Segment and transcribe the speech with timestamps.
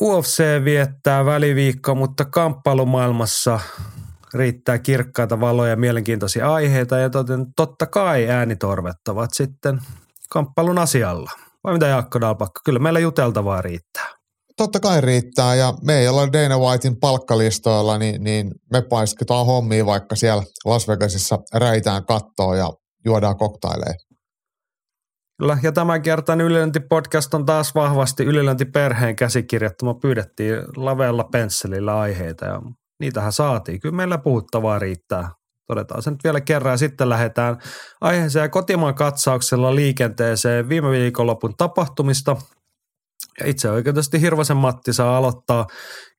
[0.00, 3.60] UFC viettää väliviikko, mutta kamppailumaailmassa
[4.34, 9.80] riittää kirkkaita valoja ja mielenkiintoisia aiheita ja toten, totta kai äänitorvet ovat sitten
[10.30, 11.30] kamppailun asialla.
[11.64, 12.60] Vai mitä Jaakko Dalpakka?
[12.64, 14.08] Kyllä meillä juteltavaa riittää.
[14.56, 19.86] Totta kai riittää ja me ei olla Dana Whitein palkkalistoilla, niin, niin me paisketaan hommia
[19.86, 22.70] vaikka siellä Las Vegasissa räitään kattoa ja
[23.04, 24.09] juodaan koktaileja.
[25.40, 29.94] Kyllä, ja tämän kertaan Ylilöinti-podcast on taas vahvasti Ylilöinti-perheen käsikirjoittama.
[29.94, 32.62] Pyydettiin lavella pensselillä aiheita ja
[33.00, 33.80] niitähän saatiin.
[33.80, 35.30] Kyllä meillä puhuttavaa riittää.
[35.66, 37.58] Todetaan se nyt vielä kerran ja sitten lähdetään
[38.00, 42.36] aiheeseen ja kotimaan katsauksella liikenteeseen viime viikonlopun tapahtumista.
[43.40, 45.66] Ja itse oikeutusti Hirvosen Matti saa aloittaa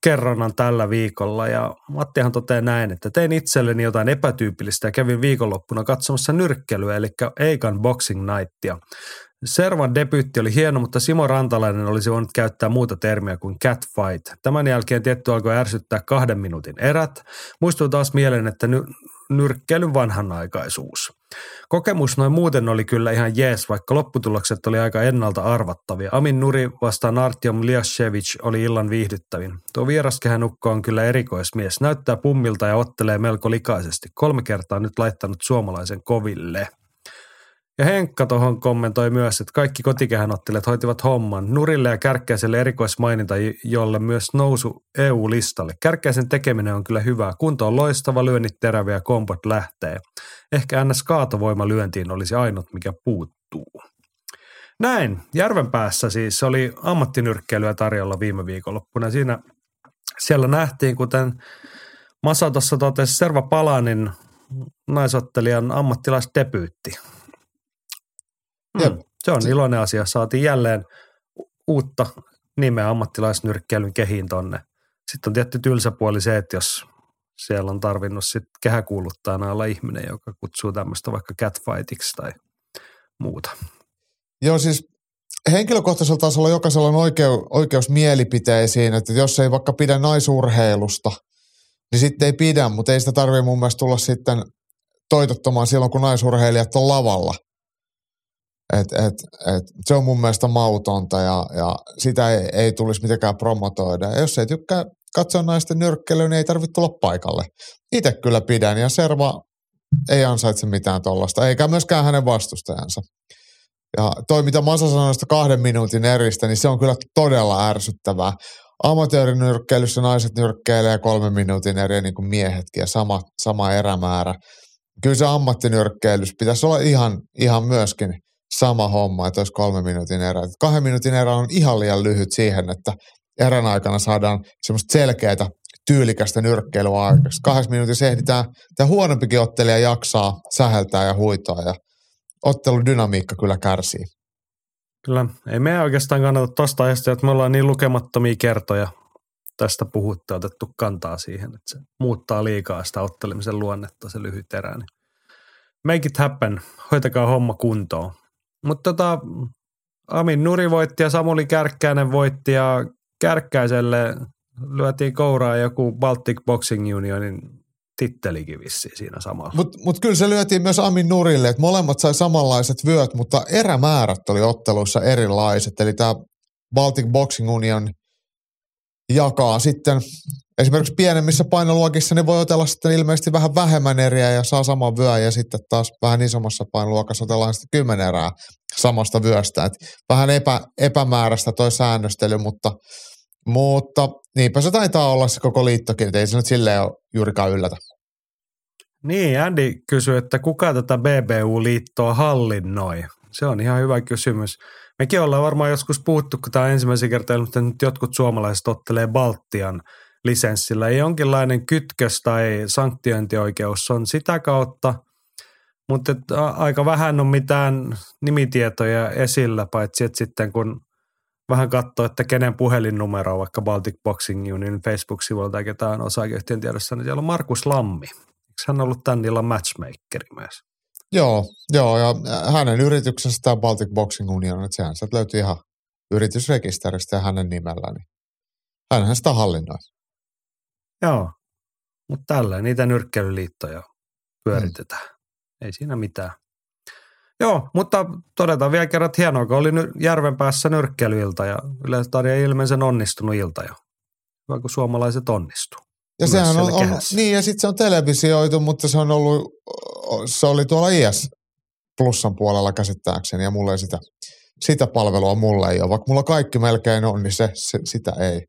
[0.04, 5.84] kerronnan tällä viikolla ja Mattihan toteaa näin, että tein itselleni jotain epätyypillistä ja kävin viikonloppuna
[5.84, 7.08] katsomassa nyrkkelyä, eli
[7.40, 8.78] Eikan Boxing Nightia.
[9.46, 14.42] Servan debyytti oli hieno, mutta Simo Rantalainen olisi voinut käyttää muuta termiä kuin catfight.
[14.42, 17.24] Tämän jälkeen tietty alkoi ärsyttää kahden minuutin erät.
[17.62, 18.84] Muistuu taas mieleen, että ny-
[19.30, 21.21] nyrkkeilyn vanhanaikaisuus.
[21.70, 26.10] Kokemus noin muuten oli kyllä ihan jees, vaikka lopputulokset oli aika ennalta arvattavia.
[26.12, 29.54] Amin Nuri vastaan Artyom Liashevich oli illan viihdyttävin.
[29.74, 31.82] Tuo vieraskehänukko on kyllä erikoismies.
[31.82, 34.10] Näyttää pummilta ja ottelee melko likaisesti.
[34.14, 36.68] Kolme kertaa nyt laittanut suomalaisen koville.
[37.78, 41.54] Ja Henkka tuohon kommentoi myös, että kaikki kotikehänottelijat hoitivat homman.
[41.54, 45.74] Nurille ja Kärkkäiselle erikoismaininta, jolle myös nousu EU-listalle.
[45.82, 47.32] Kärkkäisen tekeminen on kyllä hyvää.
[47.40, 49.98] Kunto on loistava, lyönnit teräviä kompot lähtee.
[50.52, 51.04] Ehkä ns.
[51.04, 53.84] kaatovoima lyöntiin olisi ainut, mikä puuttuu.
[54.80, 59.12] Näin, järven päässä siis oli ammattinyrkkeilyä tarjolla viime viikonloppuna.
[59.12, 59.40] Siinä
[60.20, 61.44] siellä nähtiin, kuten
[62.24, 64.12] Masa tuossa totesi, Serva Palanin
[64.88, 66.92] naisottelijan ammattilaisdebyytti.
[68.74, 70.06] Mm, se on iloinen asia.
[70.06, 70.86] Saatiin jälleen
[71.68, 72.06] uutta
[72.58, 74.60] nimeä ammattilaisnyrkkeilyn kehiin tonne.
[75.12, 76.86] Sitten on tietty tylsä puoli se, että jos
[77.46, 82.32] siellä on tarvinnut sit kehäkuuluttajana olla ihminen, joka kutsuu tämmöistä vaikka catfightiksi tai
[83.20, 83.52] muuta.
[84.42, 84.88] Joo, siis
[85.52, 91.12] henkilökohtaisella tasolla jokaisella on oikeus, oikeus mielipiteisiin, että jos ei vaikka pidä naisurheilusta,
[91.92, 94.44] niin sitten ei pidä, mutta ei sitä tarvitse mun mielestä tulla sitten
[95.10, 97.34] toitottamaan silloin, kun naisurheilijat on lavalla–
[98.74, 99.14] et, et,
[99.56, 104.06] et, se on mun mielestä mautonta ja, ja sitä ei, ei tulisi mitenkään promotoida.
[104.08, 104.86] Ja jos ei tykkää
[105.16, 107.44] katsoa naisten nyrkkelyä, niin ei tarvitse tulla paikalle.
[107.92, 109.42] Itse kyllä pidän ja Serva
[110.10, 113.02] ei ansaitse mitään tuollaista, eikä myöskään hänen vastustajansa.
[113.98, 118.34] Ja toi, mitä Masa sanoi kahden minuutin eristä, niin se on kyllä todella ärsyttävää.
[118.84, 124.36] Amatöörinyrkkeilyssä naiset nyrkkeilee kolmen minuutin eri niin kuin miehetkin ja sama, sama erämäärä.
[125.04, 128.14] Kyllä se ammattinyrkkeilyssä pitäisi olla ihan, ihan myöskin–
[128.60, 130.42] sama homma, että olisi kolme minuutin erä.
[130.60, 132.94] Kahden minuutin erä on ihan liian lyhyt siihen, että
[133.46, 135.36] erän aikana saadaan semmoista selkeää
[135.88, 137.42] tyylikästä nyrkkeilyä aikaksi.
[137.44, 138.46] Kahdessa minuutissa ehditään,
[138.76, 141.74] tämä huonompikin ottelija jaksaa säheltää ja huitoa ja
[142.46, 144.06] ottelun dynamiikka kyllä kärsii.
[145.06, 148.88] Kyllä, ei me oikeastaan kannata tuosta ajasta, että me ollaan niin lukemattomia kertoja
[149.58, 154.76] tästä puhuttu otettu kantaa siihen, että se muuttaa liikaa sitä ottelemisen luonnetta, se lyhyt erä.
[154.78, 154.86] Niin
[155.86, 158.12] make it happen, hoitakaa homma kuntoon.
[158.66, 159.20] Mutta tota,
[160.08, 162.86] Amin Nuri voitti ja Samuli Kärkkäinen voitti ja
[163.22, 164.16] Kärkkäiselle
[164.78, 167.40] lyötiin kouraa joku Baltic Boxing Unionin
[167.98, 169.52] tittelikin vissiin siinä samalla.
[169.56, 174.30] Mutta mut kyllä se lyötiin myös Amin Nurille, että molemmat sai samanlaiset vyöt, mutta erämäärät
[174.30, 175.74] oli otteluissa erilaiset.
[175.80, 176.16] Eli tämä
[176.76, 177.90] Baltic Boxing Union
[179.14, 180.02] jakaa sitten
[180.58, 185.24] esimerkiksi pienemmissä painoluokissa ne voi otella sitten ilmeisesti vähän vähemmän eriä ja saa saman vyön
[185.24, 188.32] ja sitten taas vähän isommassa painoluokassa otellaan sitten kymmenen erää
[188.78, 189.66] samasta vyöstä.
[189.66, 189.74] Et
[190.10, 192.72] vähän epä, epämääräistä toi säännöstely, mutta,
[193.46, 197.52] mutta niinpä se taitaa olla se koko liittokin, että ei se nyt silleen ole juurikaan
[197.52, 197.76] yllätä.
[199.04, 203.04] Niin, Andy kysyi, että kuka tätä BBU-liittoa hallinnoi?
[203.32, 204.58] Se on ihan hyvä kysymys.
[205.00, 209.08] Mekin ollaan varmaan joskus puhuttu, kun tämä on ensimmäisen kertaa, että nyt jotkut suomalaiset ottelee
[209.08, 209.82] Baltian–
[210.24, 210.90] lisenssillä.
[210.90, 214.96] Jonkinlainen kytkös tai sanktiointioikeus on sitä kautta,
[215.90, 216.16] mutta
[216.58, 220.82] aika vähän on mitään nimitietoja esillä, paitsi että sitten kun
[221.52, 226.96] vähän katsoa, että kenen puhelinnumero on vaikka Baltic Boxing Union Facebook-sivuilta tai ketään osakeyhtiön tiedossa,
[226.96, 228.08] niin siellä on Markus Lammi.
[228.08, 230.62] Eikö hän ollut tämän illan matchmakeri myös?
[231.12, 232.16] Joo, joo, ja
[232.52, 235.58] hänen yrityksestään Baltic Boxing Union, että sehän sieltä löytyy ihan
[236.12, 238.08] yritysrekisteristä ja hänen nimellä, niin
[238.94, 239.78] hänhän sitä hallinnoi.
[241.02, 241.32] Joo,
[242.10, 243.84] mutta tällä niitä nyrkkeilyliittoja
[244.44, 245.02] pyöritetään.
[245.02, 245.66] Hmm.
[245.66, 246.32] Ei siinä mitään.
[247.42, 248.06] Joo, mutta
[248.38, 251.58] todetaan vielä kerran, että hienoa, kun oli järven päässä nyrkkeilyilta ja
[251.88, 253.74] yleensä tarjoaa ilmeisen onnistunut ilta jo.
[254.50, 255.80] Hyvä, kun suomalaiset onnistuu.
[256.20, 259.52] Ja sehän on, on, niin ja sitten se on televisioitu, mutta se on ollut,
[260.26, 261.30] se oli tuolla IS
[261.98, 264.00] Plussan puolella käsittääkseni ja mulla ei sitä,
[264.62, 265.90] sitä palvelua mulle ei ole.
[265.90, 268.42] Vaikka mulla kaikki melkein on, niin se, se sitä ei.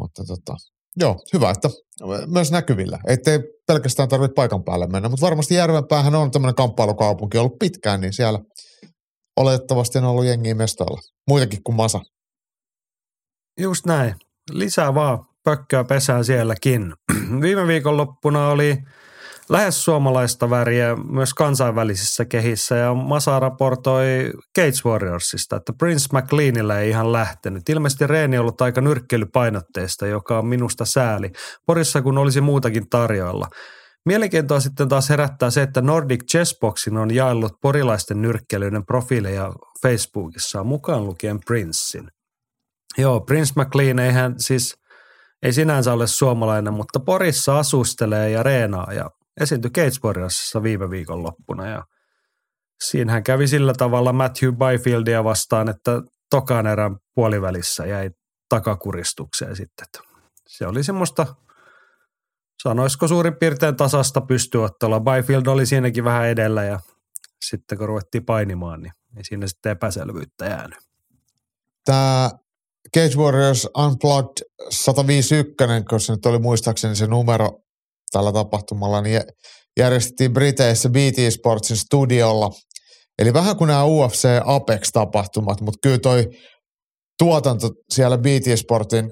[0.00, 0.56] Mutta tota,
[0.96, 1.68] joo, hyvä, että
[2.26, 2.98] myös näkyvillä.
[3.06, 8.12] Ettei pelkästään tarvitse paikan päälle mennä, mutta varmasti Järvenpäähän on tämmöinen kamppailukaupunki ollut pitkään, niin
[8.12, 8.38] siellä
[9.36, 11.00] oletettavasti on ollut jengiä mestoilla.
[11.28, 12.00] Muitakin kuin Masa.
[13.60, 14.14] Just näin.
[14.50, 16.92] Lisää vaan pökköä pesää sielläkin.
[17.42, 18.76] Viime viikonloppuna oli
[19.52, 26.90] lähes suomalaista väriä myös kansainvälisissä kehissä ja Masa raportoi Cage Warriorsista, että Prince McLeanilla ei
[26.90, 27.68] ihan lähtenyt.
[27.68, 31.32] Ilmeisesti reeni on ollut aika nyrkkeilypainotteista, joka on minusta sääli.
[31.66, 33.48] Porissa kun olisi muutakin tarjoilla.
[34.06, 39.52] Mielenkiintoa sitten taas herättää se, että Nordic Chessboxin on jaellut porilaisten nyrkkeilyiden profiileja
[39.82, 42.08] Facebookissa mukaan lukien Princein.
[42.98, 44.74] Joo, Prince McLean eihän siis,
[45.42, 51.68] ei sinänsä ole suomalainen, mutta Porissa asustelee ja reenaa ja esiintyi Gatesboriassa viime viikon loppuna
[51.68, 51.84] ja
[52.84, 58.10] siinähän kävi sillä tavalla Matthew Byfieldia vastaan, että tokaan erän puolivälissä jäi
[58.48, 59.86] takakuristukseen sitten.
[60.48, 61.26] Se oli semmoista,
[62.62, 65.00] sanoisiko suurin piirtein tasasta pystyottelua.
[65.00, 66.80] Byfield oli siinäkin vähän edellä ja
[67.48, 70.78] sitten kun ruvettiin painimaan, niin ei siinä sitten epäselvyyttä jäänyt.
[71.84, 72.30] Tämä
[72.96, 77.61] Cage Warriors Unplugged 151, kun se nyt oli muistaakseni se numero
[78.12, 79.20] tällä tapahtumalla, niin
[79.78, 82.50] järjestettiin Briteissä BT Sportsin studiolla.
[83.18, 86.26] Eli vähän kuin nämä UFC Apex-tapahtumat, mutta kyllä toi
[87.18, 89.10] tuotanto siellä BT Sportin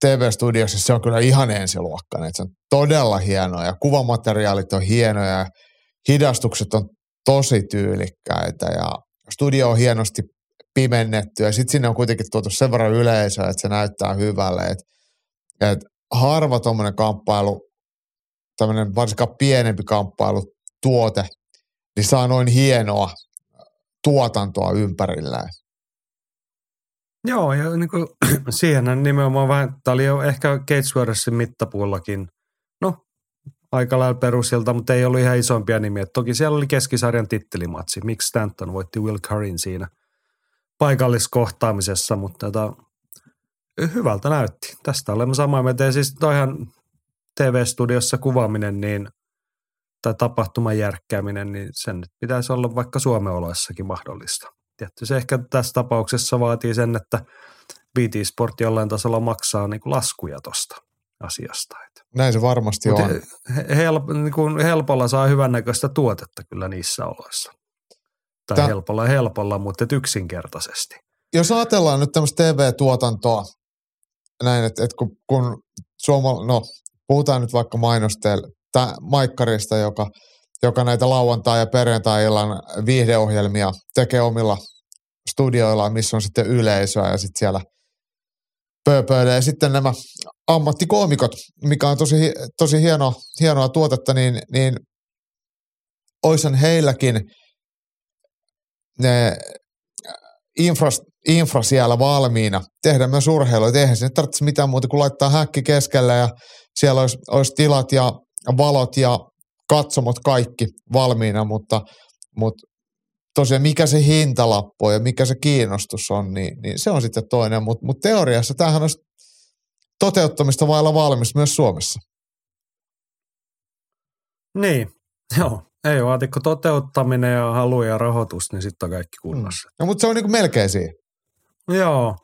[0.00, 2.30] TV-studiossa, se on kyllä ihan ensiluokkainen.
[2.34, 5.46] Se on todella hienoa ja kuvamateriaalit on hienoja ja
[6.08, 6.88] hidastukset on
[7.24, 8.90] tosi tyylikkäitä ja
[9.32, 10.22] studio on hienosti
[10.74, 14.62] pimennetty ja sitten sinne on kuitenkin tuotu sen verran yleisöä, että se näyttää hyvälle.
[14.62, 14.78] Et,
[15.60, 15.78] et
[16.12, 17.60] harva tuommoinen kamppailu
[18.56, 21.28] tämmöinen varsinkaan pienempi kamppailu tuote,
[21.96, 23.10] niin saa noin hienoa
[24.04, 25.48] tuotantoa ympärilleen.
[27.26, 28.06] Joo, ja niin kuin,
[28.50, 32.28] siihen nimenomaan vähän, tämä oli jo ehkä Gatesworthin mittapuullakin,
[32.80, 32.94] no
[33.72, 36.06] aika lailla perusilta, mutta ei ollut ihan isompia nimiä.
[36.14, 38.00] Toki siellä oli keskisarjan tittelimatsi.
[38.04, 39.88] Miksi Stanton voitti Will Curryn siinä
[40.78, 42.72] paikalliskohtaamisessa, mutta tota,
[43.94, 44.76] hyvältä näytti.
[44.82, 45.92] Tästä olemme samaa mieltä.
[45.92, 46.66] siis toihan
[47.36, 49.08] TV-studiossa kuvaaminen niin,
[50.02, 54.46] tai tapahtuman järkkääminen, niin sen nyt pitäisi olla vaikka Suomen oloissakin mahdollista.
[54.76, 57.24] Tietysti se ehkä tässä tapauksessa vaatii sen, että
[57.98, 60.76] BT Sport jollain tasolla maksaa niin kuin laskuja tuosta
[61.20, 61.76] asiasta.
[62.14, 63.10] Näin se varmasti Mut on.
[63.76, 67.52] Help, niin kuin helpolla saa hyvännäköistä tuotetta kyllä niissä oloissa.
[68.46, 68.66] Tai Tää...
[68.66, 70.96] helpolla helpolla, mutta yksinkertaisesti.
[71.32, 73.44] Jos ajatellaan nyt tämmöistä TV-tuotantoa,
[74.42, 75.62] näin, että, että kun, kun
[75.96, 76.62] Suoma, no
[77.08, 78.42] puhutaan nyt vaikka mainostel,
[79.00, 80.06] Maikkarista, joka,
[80.62, 84.58] joka näitä lauantai- ja perjantai-illan viihdeohjelmia tekee omilla
[85.30, 87.60] studioillaan, missä on sitten yleisöä ja sitten siellä
[88.84, 89.42] pööpöilee.
[89.42, 89.92] Sitten nämä
[90.46, 91.30] ammattikoomikot,
[91.64, 94.76] mikä on tosi, tosi hieno, hienoa tuotetta, niin, niin
[96.24, 97.20] oisan heilläkin
[98.98, 99.36] ne
[100.58, 100.88] infra,
[101.28, 106.16] infra siellä valmiina, tehdä myös urheilua, eihän sinne tarvitse mitään muuta kuin laittaa häkki keskelle
[106.16, 106.28] ja
[106.80, 108.12] siellä olisi, olisi tilat ja
[108.56, 109.18] valot ja
[109.68, 111.80] katsomot kaikki valmiina, mutta,
[112.36, 112.66] mutta
[113.34, 117.62] tosiaan mikä se hintalappu ja mikä se kiinnostus on, niin, niin se on sitten toinen,
[117.62, 118.98] mutta, mutta teoriassa tämähän olisi
[119.98, 122.00] toteuttamista vailla valmis myös Suomessa.
[124.58, 124.88] Niin,
[125.38, 125.62] joo.
[125.84, 129.68] Ei vaatikko toteuttaminen ja halu ja rahoitus, niin sitten on kaikki kunnossa.
[129.68, 129.74] Mm.
[129.80, 130.92] No, mutta se on niin kuin melkein siinä.
[131.68, 132.16] Joo.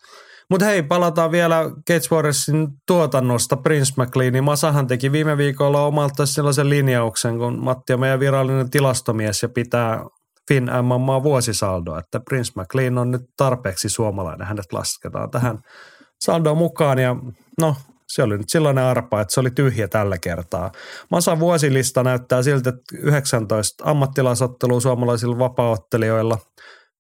[0.52, 3.56] Mutta hei, palataan vielä Gates Warriorsin tuotannosta.
[3.56, 4.44] Prince McLean.
[4.44, 10.04] Masahan teki viime viikolla omalta sellaisen linjauksen, kun Matti on meidän virallinen tilastomies ja pitää
[10.48, 14.46] Finn MMA vuosisaldoa, että Prince McLean on nyt tarpeeksi suomalainen.
[14.46, 15.58] Hänet lasketaan tähän
[16.20, 17.16] saldoon mukaan ja
[17.60, 17.76] no
[18.08, 20.72] se oli nyt sellainen arpa, että se oli tyhjä tällä kertaa.
[21.10, 26.38] Masan vuosilista näyttää siltä, että 19 ammattilaisottelua suomalaisilla vapaaottelijoilla–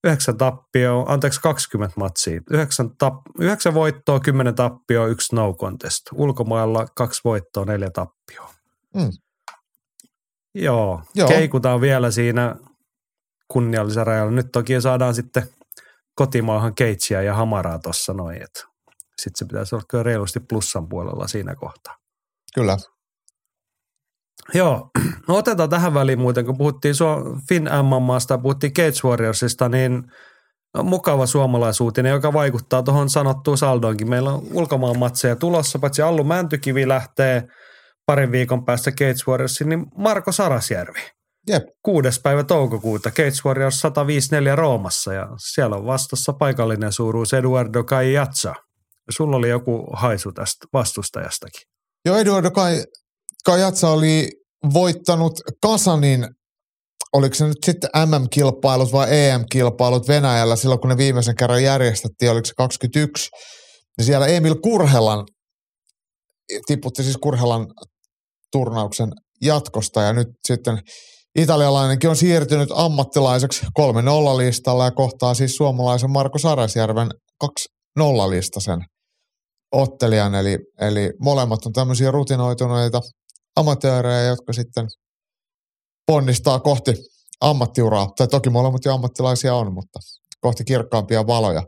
[0.04, 2.40] Yhdeksän tappio, anteeksi 20 matsia.
[2.50, 6.02] Yhdeksän, tap, yhdeksän voittoa, kymmenen tappioa, yksi no contest.
[6.14, 8.54] Ulkomailla kaksi voittoa, neljä tappioa.
[8.94, 9.10] Mm.
[10.54, 11.28] Joo, Joo.
[11.28, 12.56] keikutaan vielä siinä
[13.48, 14.30] kunniallisella rajalla.
[14.32, 15.48] Nyt toki saadaan sitten
[16.14, 18.40] kotimaahan keitsiä ja hamaraa tuossa noin.
[19.16, 21.96] Sitten se pitäisi olla kyllä reilusti plussan puolella siinä kohtaa.
[22.54, 22.76] Kyllä.
[24.54, 24.90] Joo,
[25.28, 26.94] no otetaan tähän väliin muuten, kun puhuttiin
[27.48, 30.02] Finn MMAsta ja puhuttiin Cage Warriorsista, niin
[30.82, 34.10] mukava suomalaisuutinen, joka vaikuttaa tuohon sanottuun saldoonkin.
[34.10, 37.42] Meillä on ulkomaan matseja tulossa, paitsi Allu Mäntykivi lähtee
[38.06, 41.00] parin viikon päästä Cage Warriorsiin, niin Marko Sarasjärvi.
[41.48, 41.62] Jep.
[41.82, 48.54] Kuudes päivä toukokuuta Cage Warriors 154 Roomassa ja siellä on vastassa paikallinen suuruus Eduardo Kajatsa.
[49.10, 51.62] Sulla oli joku haisu tästä vastustajastakin.
[52.04, 52.84] Joo, Eduardo Kai,
[53.44, 54.30] Kajatsa oli
[54.74, 55.32] voittanut
[55.62, 56.26] Kasanin,
[57.12, 62.44] oliko se nyt sitten MM-kilpailut vai EM-kilpailut Venäjällä silloin, kun ne viimeisen kerran järjestettiin, oliko
[62.44, 63.28] se 21.
[63.98, 65.24] Niin siellä Emil Kurhelan,
[66.66, 67.66] tiputti siis Kurhelan
[68.52, 69.08] turnauksen
[69.42, 70.78] jatkosta ja nyt sitten
[71.38, 77.08] italialainenkin on siirtynyt ammattilaiseksi 3-0 listalla ja kohtaa siis suomalaisen Marko Sarasjärven
[77.44, 77.50] 2-0
[78.30, 78.80] listasen
[79.72, 83.00] ottelijan, eli, eli molemmat on tämmöisiä rutinoituneita
[83.56, 84.86] amatöörejä, jotka sitten
[86.06, 86.94] ponnistaa kohti
[87.40, 89.98] ammattiuraa, tai toki molemmat jo ammattilaisia on, mutta
[90.40, 91.62] kohti kirkkaampia valoja.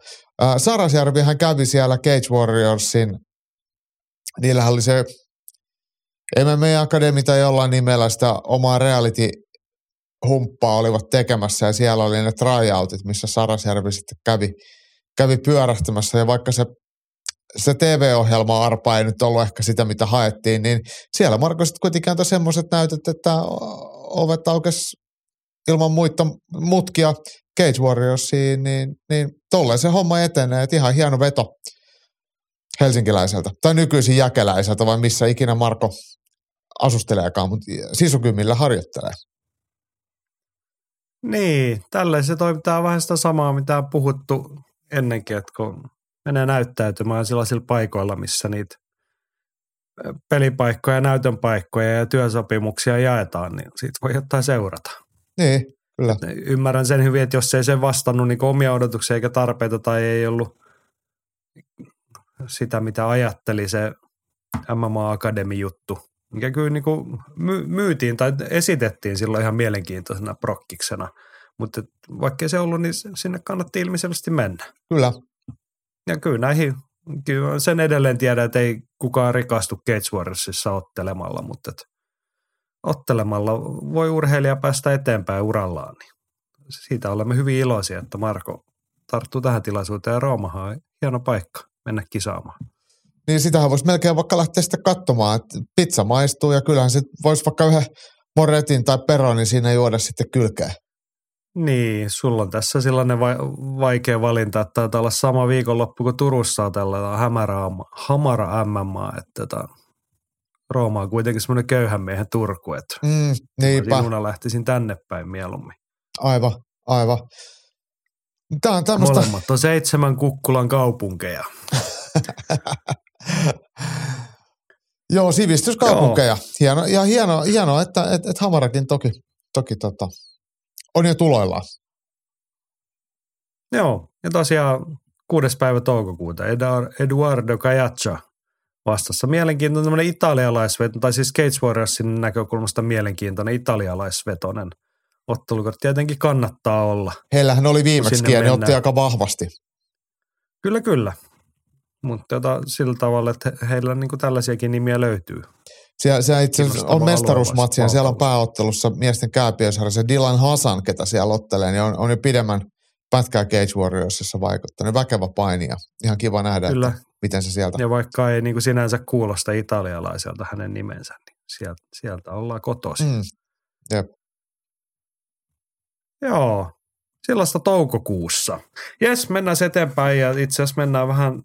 [0.56, 3.18] Sarasjärvi hän kävi siellä Cage Warriorsin,
[4.40, 5.04] niillähän oli se
[6.44, 9.28] MMA Academy tai jollain nimellä sitä omaa reality
[10.26, 11.66] humppaa olivat tekemässä.
[11.66, 14.52] Ja siellä oli ne tryoutit, missä Sarasjärvi sitten kävi,
[15.16, 16.18] kävi pyörähtämässä.
[16.18, 16.64] Ja vaikka se
[17.56, 20.80] se TV-ohjelma Arpa ei nyt ollut ehkä sitä, mitä haettiin, niin
[21.16, 23.30] siellä Marko sitten kuitenkin antoi semmoiset näytöt, että
[24.10, 24.96] ovet aukesi
[25.68, 26.26] ilman muita
[26.60, 27.14] mutkia
[27.60, 31.54] Cage Warriorsiin, niin, niin tolleen se homma etenee, että ihan hieno veto
[32.80, 35.90] helsinkiläiseltä tai nykyisin jäkeläiseltä vai missä ikinä Marko
[36.80, 39.12] asusteleekaan, mutta sisukymillä harjoittelee.
[41.22, 44.60] Niin, tälleen se toimitaan vähän sitä samaa, mitä on puhuttu
[44.92, 45.82] ennenkin, että kun
[46.24, 48.76] menee näyttäytymään sellaisilla paikoilla, missä niitä
[50.28, 54.90] pelipaikkoja, näytön paikkoja ja työsopimuksia jaetaan, niin siitä voi jotain seurata.
[55.38, 55.66] Niin,
[55.96, 56.16] kyllä.
[56.46, 60.26] Ymmärrän sen hyvin, että jos ei se vastannut niin omia odotuksia eikä tarpeita tai ei
[60.26, 60.58] ollut
[62.46, 63.92] sitä, mitä ajatteli se
[64.74, 65.98] MMA Academy juttu,
[66.32, 71.08] mikä kyllä niin kuin my- myytiin tai esitettiin silloin ihan mielenkiintoisena prokkiksena.
[71.58, 71.82] Mutta
[72.20, 74.64] vaikka se ollut, niin sinne kannatti ilmiselvästi mennä.
[74.88, 75.12] Kyllä.
[76.06, 76.74] Ja kyllä näihin,
[77.26, 81.82] kyllä sen edelleen tiedän, että ei kukaan rikastu Cage Warriorsissa ottelemalla, mutta et
[82.82, 83.60] ottelemalla
[83.94, 85.94] voi urheilija päästä eteenpäin urallaan.
[86.00, 86.10] Niin
[86.86, 88.60] siitä olemme hyvin iloisia, että Marko
[89.10, 92.58] tarttuu tähän tilaisuuteen ja Roomahan on hieno paikka mennä kisaamaan.
[93.26, 97.44] Niin sitähän voisi melkein vaikka lähteä sitten katsomaan, että pizza maistuu ja kyllähän se voisi
[97.44, 97.86] vaikka yhden
[98.36, 100.72] moretin tai peronin siinä juoda sitten kylkeen.
[101.54, 103.36] Niin, sulla on tässä sellainen vai,
[103.80, 107.56] vaikea valinta, että taitaa olla sama viikonloppu kuin Turussa on tällä hämärä,
[107.92, 109.68] hamara MMA, että tota,
[110.70, 115.74] Rooma on kuitenkin semmoinen köyhän miehen Turku, että Mm, niinpä, lähtisin tänne päin mieluummin.
[116.18, 116.52] aivan,
[116.86, 117.18] aivan.
[118.60, 121.44] Tämä on tämmöistä, Molemmat on seitsemän kukkulan kaupunkeja.
[125.14, 126.36] joo, sivistyskaupunkeja.
[126.60, 129.10] Hieno, ja hienoa, hienoa että et, et Hamarakin toki,
[129.54, 130.08] toki tota,
[130.94, 131.62] on jo tuloillaan.
[133.72, 134.98] Joo, ja tosiaan
[135.28, 138.18] kuudes päivä toukokuuta Edu- Eduardo Cajaccia
[138.86, 139.26] vastassa.
[139.26, 144.68] Mielenkiintoinen tämmöinen italialaisveto, tai siis Cage Warriorsin näkökulmasta mielenkiintoinen italialaisvetonen
[145.28, 147.12] ottelukortti tietenkin kannattaa olla.
[147.32, 149.48] Heillähän oli viimeksi ja ne otti aika vahvasti.
[150.62, 151.12] Kyllä, kyllä.
[152.02, 155.42] Mutta tota, sillä tavalla, että he- heillä niin tällaisiakin nimiä löytyy.
[155.98, 161.04] Siellä, siellä itse on alue mestaruusmatsi ja siellä on pääottelussa miesten kääpiösarjassa Dylan Hasan, ketä
[161.04, 162.60] siellä ottelee, niin on, on jo pidemmän
[163.10, 164.94] pätkää Cage Warriorsissa vaikuttanut.
[164.94, 165.76] Väkevä painija.
[166.04, 166.88] Ihan kiva nähdä, Kyllä.
[166.88, 167.78] että miten se sieltä.
[167.80, 173.06] Ja vaikka ei niin kuin sinänsä kuulosta italialaiselta hänen nimensä, niin sieltä, sieltä ollaan kotoisin.
[173.06, 173.22] Mm.
[173.90, 174.06] Jep.
[176.22, 176.70] Joo,
[177.26, 178.60] sellaista toukokuussa.
[179.00, 181.42] Jes, mennään eteenpäin ja itse asiassa mennään vähän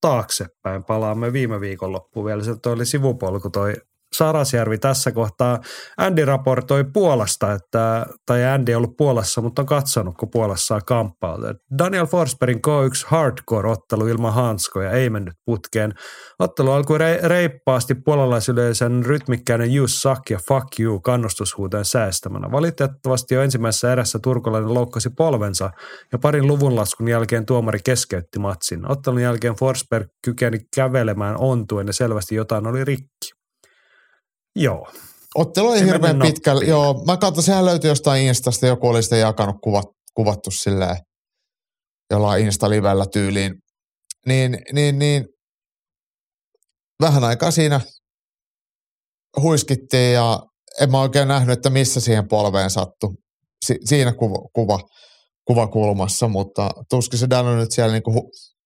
[0.00, 0.84] taaksepäin.
[0.84, 2.44] Palaamme viime viikon loppuun vielä.
[2.44, 3.74] Se toi oli sivupolku toi
[4.12, 5.58] Sarasjärvi tässä kohtaa.
[5.96, 10.80] Andy raportoi Puolasta, että, tai Andy ei ollut Puolassa, mutta on katsonut, kun Puolassa on
[10.86, 11.42] kamppailu.
[11.78, 15.94] Daniel Forsbergin K1 Hardcore-ottelu ilman hanskoja ei mennyt putkeen.
[16.38, 22.50] Ottelu alkoi re- reippaasti puolalaisyleisön rytmikkäinen You Suck ja Fuck You kannustushuuteen säästämänä.
[22.52, 25.70] Valitettavasti jo ensimmäisessä erässä turkulainen loukkasi polvensa
[26.12, 28.90] ja parin luvun laskun jälkeen tuomari keskeytti matsin.
[28.90, 33.37] Ottelun jälkeen Forsberg kykeni kävelemään ontuen ja selvästi jotain oli rikki.
[34.62, 34.92] Joo.
[35.34, 36.60] Ottelu ei hirveän pitkällä.
[36.60, 36.70] nappiin.
[36.70, 39.84] Joo, mä katsoin, sehän löytyi jostain Instasta, joku oli sitä jakanut kuvat,
[40.14, 40.96] kuvattu silleen
[42.10, 43.54] jollain Insta-livellä tyyliin.
[44.26, 45.24] Niin, niin, niin
[47.02, 47.80] vähän aikaa siinä
[49.40, 50.40] huiskittiin ja
[50.80, 53.10] en mä oikein nähnyt, että missä siihen polveen sattui.
[53.64, 54.80] Si- siinä kuva, kuva,
[55.44, 58.57] kuvakulmassa, mutta tuskin se Dano nyt siellä niinku hu-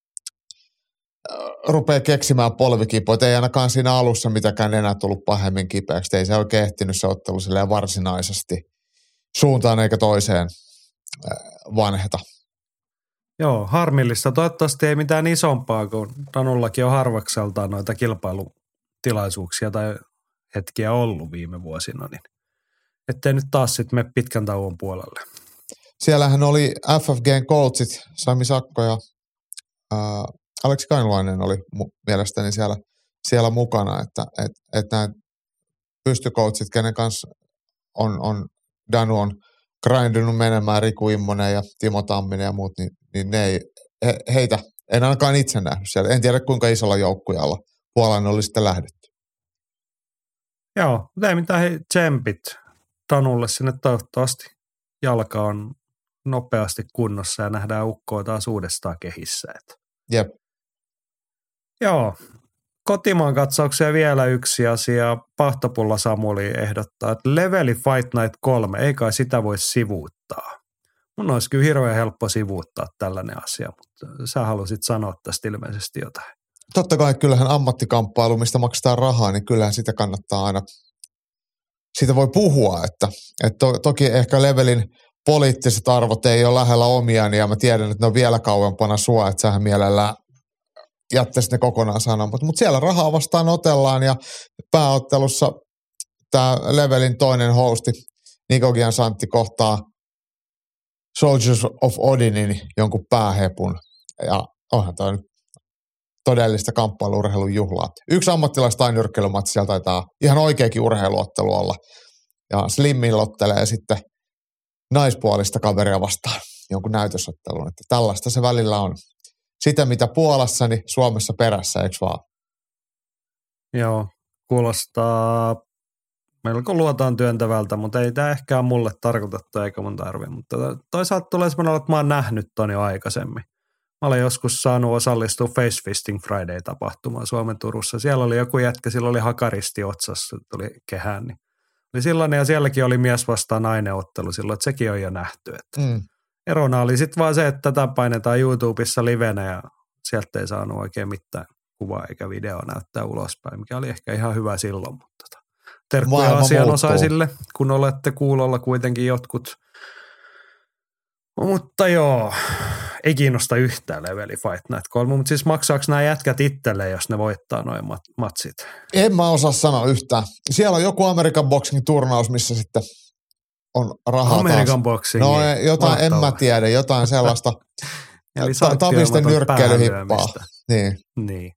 [1.69, 3.29] rupeaa keksimään polvikipoita.
[3.29, 6.17] Ei ainakaan siinä alussa mitäkään enää tullut pahemmin kipeäksi.
[6.17, 8.63] Ei se oikein ehtinyt se ottelu varsinaisesti
[9.37, 10.49] suuntaan eikä toiseen
[11.77, 12.19] vanheta.
[13.39, 14.33] Joo, harmillista.
[14.33, 19.95] Toivottavasti ei mitään isompaa, kun Danullakin on harvakseltaan noita kilpailutilaisuuksia tai
[20.55, 22.21] hetkiä ollut viime vuosina, niin
[23.09, 25.21] ettei nyt taas sitten mene pitkän tauon puolelle.
[25.99, 28.99] Siellähän oli FFGn coachit, Sami Sakko ja
[30.65, 32.77] Aleksi Kainulainen oli mu- mielestäni siellä,
[33.29, 35.09] siellä mukana, että et, et nämä
[36.05, 37.29] pystycoachit, kenen kanssa
[37.99, 38.47] on, on
[38.93, 39.31] Danu on
[39.89, 43.61] grindinut menemään, Riku Immonen ja Timo Tamminen ja muut, niin, niin ne ei,
[44.05, 44.59] he, heitä
[44.93, 46.11] en ainakaan itse nähnyt siellä.
[46.11, 47.57] En tiedä kuinka isolla joukkujalla
[47.95, 49.09] Puolan oli sitten lähdetty.
[50.77, 52.41] Joo, mutta ei mitään hei, tsempit
[53.13, 54.45] Danulle sinne toivottavasti.
[55.03, 55.75] Jalka on
[56.25, 59.53] nopeasti kunnossa ja nähdään ukkoa taas uudestaan kehissä.
[59.57, 59.79] Et.
[60.11, 60.27] Jep.
[61.83, 62.15] Joo,
[62.85, 65.17] kotimaan katsauksia vielä yksi asia.
[65.37, 70.59] Pahtopulla Samuli ehdottaa, että leveli Fight Night 3, ei kai sitä voi sivuuttaa.
[71.17, 76.33] Mun olisi kyllä hirveän helppo sivuuttaa tällainen asia, mutta sä halusit sanoa tästä ilmeisesti jotain.
[76.75, 80.61] Totta kai kyllähän ammattikamppailu, mistä maksetaan rahaa, niin kyllähän sitä kannattaa aina,
[81.99, 83.09] siitä voi puhua, että,
[83.45, 84.85] että to, toki ehkä levelin
[85.27, 89.29] poliittiset arvot ei ole lähellä omiani ja mä tiedän, että ne on vielä kauempana sua,
[89.29, 90.15] että sähän mielellään
[91.13, 92.47] jättäisit ne kokonaan sanomatta.
[92.47, 94.17] Mutta siellä rahaa vastaan otellaan ja
[94.71, 95.53] pääottelussa
[96.31, 97.91] tämä levelin toinen hosti
[98.51, 99.79] Niko Santti kohtaa
[101.19, 103.79] Soldiers of Odinin jonkun päähepun.
[104.27, 105.21] Ja onhan nyt
[106.25, 107.89] todellista kamppailurheilun juhlaa.
[108.11, 111.75] Yksi ammattilaistainyrkkeilymatsi siellä taitaa ihan oikeakin urheiluottelu olla.
[112.53, 113.99] Ja Slimmin lottelee sitten
[114.95, 117.69] naispuolista kaveria vastaan jonkun näytösottelun.
[117.69, 118.95] Että tällaista se välillä on.
[119.63, 122.19] Sitä, mitä Puolassa, niin Suomessa perässä, eikö vaan?
[123.73, 124.09] Joo,
[124.49, 125.57] kuulostaa
[126.45, 130.27] melko luotaan työntävältä, mutta ei tämä ehkä ole mulle tarkoitettu eikä mun tarvi.
[130.27, 130.57] Mutta
[130.91, 133.43] toisaalta tulee semmoinen, että mä oon nähnyt ton jo aikaisemmin.
[134.01, 137.99] Mä olen joskus saanut osallistua Face Fisting Friday-tapahtumaan Suomen Turussa.
[137.99, 141.25] Siellä oli joku jätkä, sillä oli hakaristi otsassa, tuli kehään.
[141.25, 141.37] Niin
[141.95, 145.55] oli sellainen ja sielläkin oli mies vastaan nainen ottelu silloin, että sekin on jo nähty.
[145.55, 146.03] Että Mm.
[146.47, 149.63] Erona oli sitten vaan se, että tätä painetaan YouTubessa livenä ja
[150.05, 151.47] sieltä ei saanut oikein mitään
[151.79, 154.95] kuvaa eikä videoa näyttää ulospäin, mikä oli ehkä ihan hyvä silloin.
[154.95, 155.43] Mutta tota,
[155.91, 159.57] terkkuja asianosaisille, kun olette kuulolla kuitenkin jotkut.
[161.41, 162.33] Mutta joo,
[163.05, 167.19] ei kiinnosta yhtään leveli Fight Night 3, mutta siis maksaako nämä jätkät itselleen, jos ne
[167.19, 168.55] voittaa noin mat- matsit?
[168.93, 170.23] En mä osaa sanoa yhtään.
[170.51, 172.83] Siellä on joku American Boxing turnaus, missä sitten
[173.75, 175.01] on rahaa American taas.
[175.19, 177.53] No jotain, en mä tiedä, jotain sellaista
[178.37, 180.27] Eli ta- sanktioimaton tapisten nyrkkeilyhippaa.
[180.69, 180.99] Niin.
[181.17, 181.53] Niin.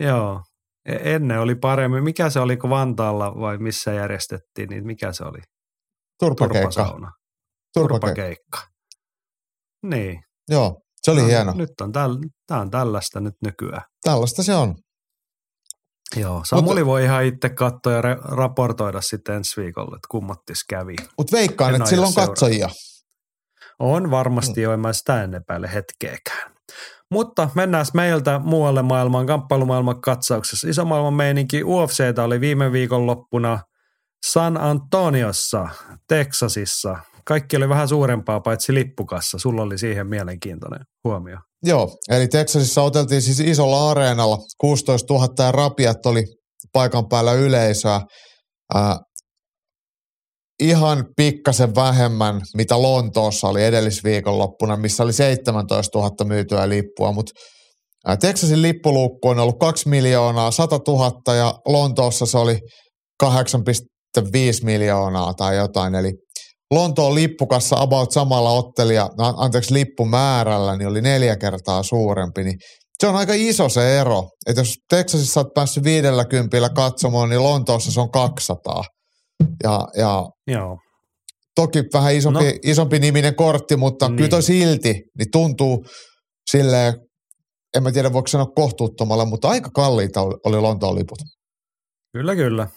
[0.00, 0.42] Joo.
[0.88, 2.04] E- Ennen oli paremmin.
[2.04, 5.38] Mikä se oli, kun Vantaalla vai missä järjestettiin, niin mikä se oli?
[6.20, 6.58] Turpakeikka.
[6.70, 7.10] Turpasauna.
[7.74, 8.06] Turpakeikka.
[8.14, 8.58] Turpakeikka.
[9.82, 10.20] Niin.
[10.50, 11.52] Joo, se oli No, hieno.
[11.52, 12.16] Nyt on, täl,
[12.46, 13.82] tää on tällaista nyt nykyään.
[14.04, 14.74] Tällaista se on.
[16.16, 20.96] Joo, Samuli voi ihan itse katsoa ja re- raportoida sitten ensi viikolla, että kummottis kävi.
[21.18, 22.68] Mutta veikkaan, En että sillä on katsojia.
[23.78, 24.62] On varmasti, mm.
[24.62, 26.52] jo en mä sitä ennen päälle hetkeäkään.
[27.10, 30.68] Mutta mennään meiltä muualle maailmaan, kamppailumaailman katsauksessa.
[30.68, 33.58] Iso maailman meininki UFCtä oli viime viikon loppuna
[34.26, 35.68] San Antoniossa,
[36.08, 36.96] Texasissa.
[37.26, 39.38] Kaikki oli vähän suurempaa paitsi lippukassa.
[39.38, 41.38] Sulla oli siihen mielenkiintoinen huomio.
[41.64, 44.38] Joo, eli Texasissa oteltiin siis isolla areenalla.
[44.58, 46.24] 16 000 ja rapiat oli
[46.72, 48.00] paikan päällä yleisöä.
[48.76, 48.98] Äh,
[50.62, 57.32] ihan pikkasen vähemmän, mitä Lontoossa oli edellisviikonloppuna, missä oli 17 000 myytyä lippua, mutta
[58.20, 62.58] Texasin lippuluukku on ollut 2 miljoonaa 100 000 ja Lontoossa se oli
[63.24, 63.30] 8,5
[64.62, 65.94] miljoonaa tai jotain.
[65.94, 66.12] Eli
[66.70, 72.44] Lontoon lippukassa about samalla ottelija, no, anteeksi lippumäärällä, niin oli neljä kertaa suurempi.
[72.44, 72.58] Niin
[72.98, 74.28] se on aika iso se ero.
[74.46, 78.84] Että jos Texasissa olet päässyt 50 katsomaan, niin Lontoossa se on 200.
[79.64, 80.78] Ja, ja Joo.
[81.54, 82.58] toki vähän isompi, no.
[82.62, 84.16] isompi niminen kortti, mutta niin.
[84.16, 85.84] kyllä toi silti niin tuntuu
[86.50, 86.94] silleen,
[87.76, 91.18] en mä tiedä voiko sanoa kohtuuttomalla, mutta aika kalliita oli Lontoon liput.
[92.12, 92.68] Kyllä, kyllä.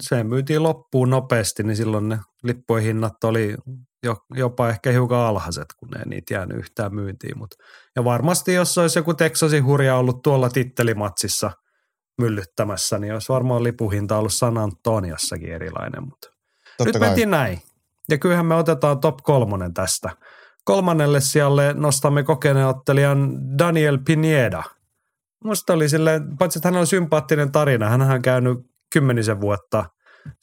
[0.00, 3.56] Se myytiin loppuun nopeasti, niin silloin ne lippujen hinnat oli
[4.02, 7.38] jo, jopa ehkä hiukan alhaiset, kun ne ei niitä jäänyt yhtään myyntiin.
[7.38, 7.54] Mut.
[7.96, 11.50] Ja varmasti jos olisi joku Texasin hurja ollut tuolla tittelimatsissa
[12.18, 16.02] myllyttämässä, niin olisi varmaan lipuhinta ollut San Antoniossakin erilainen.
[16.04, 16.28] Mutta
[16.84, 17.00] nyt kai.
[17.00, 17.62] mentiin näin.
[18.08, 20.10] Ja kyllähän me otetaan top kolmonen tästä.
[20.64, 24.62] Kolmannelle sijalle nostamme kokeneen ottelijan Daniel Pineda.
[25.44, 29.84] Musta oli sille, paitsi että hän on sympaattinen tarina, hän on käynyt kymmenisen vuotta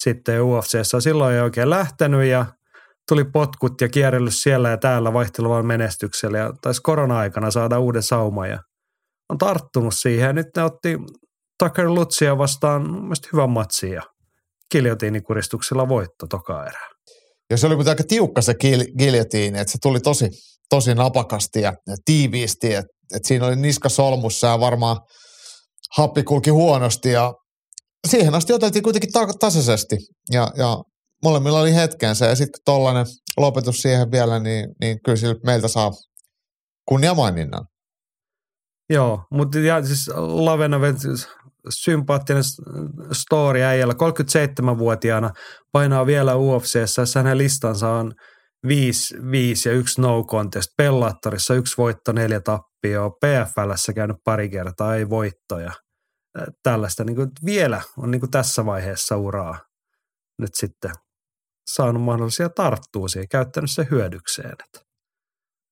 [0.04, 1.00] sitten UFCssä.
[1.00, 2.46] Silloin ei oikein lähtenyt ja
[3.10, 8.50] tuli potkut ja kierrellyt siellä ja täällä vaihtelevan menestyksellä ja taisi korona-aikana saada uuden sauman
[8.50, 8.60] ja
[9.30, 10.36] on tarttunut siihen.
[10.36, 10.98] Nyt ne otti
[11.60, 14.02] Tucker Lutsia vastaan mun hyvän matsin ja
[14.72, 16.90] kiljotiinikuristuksella voitto toka erää.
[17.50, 18.56] Ja se oli aika tiukka se
[19.00, 20.30] giljotiini, että se tuli tosi,
[20.70, 24.98] tosi napakasti ja, ja tiiviisti, että, että siinä oli niska solmussa ja varmaan
[25.98, 27.34] happi kulki huonosti ja
[28.08, 29.96] siihen asti otettiin kuitenkin ta- tasaisesti.
[30.32, 30.78] Ja, ja
[31.24, 32.26] molemmilla oli hetkensä.
[32.26, 33.06] Ja sitten kun tollainen
[33.38, 35.92] lopetus siihen vielä, niin, niin kyllä sillä meiltä saa
[36.88, 37.66] kunnia maininnan.
[38.90, 40.80] Joo, mutta ja siis Lavena
[41.70, 42.44] sympaattinen
[43.12, 45.32] story äijällä, 37-vuotiaana
[45.72, 48.14] painaa vielä UFCssä, hänen listansa on
[48.68, 54.96] 5, 5 ja yksi no contest, Pellattorissa yksi voitto, neljä tappioa, PFLssä käynyt pari kertaa,
[54.96, 55.72] ei voittoja.
[56.64, 59.60] Tällaista niin kuin vielä on niin kuin tässä vaiheessa uraa
[60.40, 60.92] nyt sitten
[61.74, 64.56] saanut mahdollisia tarttua siihen, käyttänyt se hyödykseen.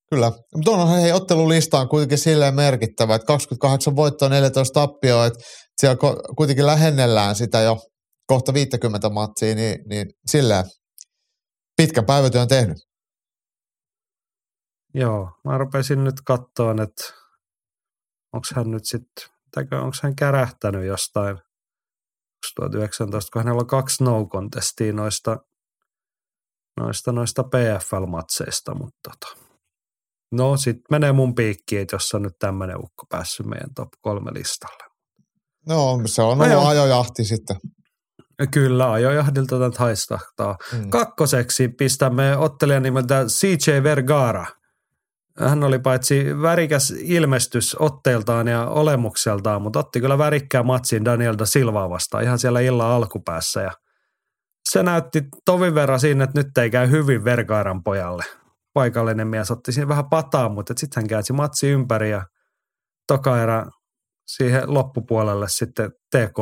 [0.10, 5.40] Kyllä, mutta onhan hei ottelulista on kuitenkin silleen merkittävä, että 28 voittoa, 14 tappioa, että
[5.78, 5.98] siellä
[6.38, 7.78] kuitenkin lähennellään sitä jo
[8.28, 10.66] kohta 50 matsia, niin, niin silleen
[11.78, 12.78] pitkän päivätyön tehnyt.
[14.94, 17.04] Joo, mä rupesin nyt katsoa, että
[18.34, 21.38] onko hän nyt sitten, onko hän kärähtänyt jostain
[22.56, 25.38] 2019, kun hänellä on kaksi no contestia noista,
[26.80, 29.38] noista, noista PFL-matseista, mutta tota.
[30.32, 34.34] no sitten menee mun piikki, että jos on nyt tämmöinen ukko päässyt meidän top kolme
[34.34, 34.84] listalle.
[35.68, 37.58] No se on no ollut ajojahti sitten.
[38.52, 40.58] Kyllä, ajojahdilta tätä haistahtaa.
[40.72, 40.90] Hmm.
[40.90, 44.46] Kakkoseksi pistämme ottelijan nimeltä CJ Vergara.
[45.40, 51.46] Hän oli paitsi värikäs ilmestys otteeltaan ja olemukseltaan, mutta otti kyllä värikkään matsin Daniel da
[51.46, 53.62] Silvaa vastaan ihan siellä illan alkupäässä.
[53.62, 53.72] Ja
[54.70, 58.24] se näytti tovin verran siinä, että nyt ei käy hyvin Vergaaran pojalle.
[58.74, 62.26] Paikallinen mies otti siinä vähän pataa, mutta sitten hän käänsi matsi ympäri ja
[63.08, 63.66] toka erä
[64.28, 66.38] siihen loppupuolelle sitten TK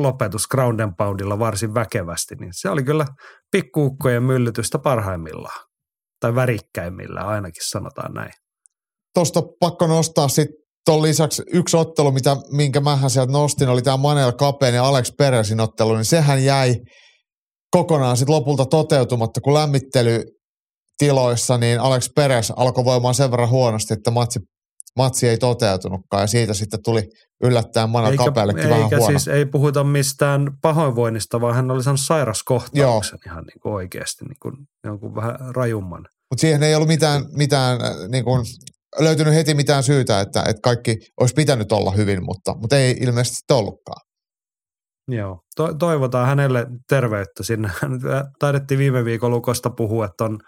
[0.00, 3.06] lopetus ground and poundilla varsin väkevästi, niin se oli kyllä
[3.50, 5.73] pikkuukkojen myllytystä parhaimmillaan.
[6.24, 8.32] Tai värikkäimmillään ainakin sanotaan näin.
[9.14, 10.56] Tuosta pakko nostaa sitten
[10.86, 15.12] tuon lisäksi yksi ottelu, mitä, minkä mähän sieltä nostin, oli tämä Manel Kapeen ja Alex
[15.18, 16.74] Peresin ottelu, niin sehän jäi
[17.70, 24.10] kokonaan sitten lopulta toteutumatta, kun lämmittelytiloissa, niin Alex Peres alkoi voimaan sen verran huonosti, että
[24.10, 24.40] matsi
[24.98, 27.02] matsi ei toteutunutkaan ja siitä sitten tuli
[27.42, 29.06] yllättäen Manel Kapeellekin vähän huono.
[29.06, 33.32] siis ei puhuta mistään pahoinvoinnista, vaan hän oli saanut sairaskohtauksen Joo.
[33.32, 36.06] ihan niin kuin oikeasti niin kuin jonkun vähän rajumman.
[36.34, 38.44] Mutta siihen ei ollut mitään, mitään äh, niin kuin,
[39.00, 43.52] löytynyt heti mitään syytä, että, että kaikki olisi pitänyt olla hyvin, mutta, mutta ei ilmeisesti
[43.52, 44.00] ollutkaan.
[45.08, 47.70] Joo, to- toivotaan hänelle terveyttä sinne.
[48.40, 50.38] Taidettiin viime viikon lukosta puhua, että on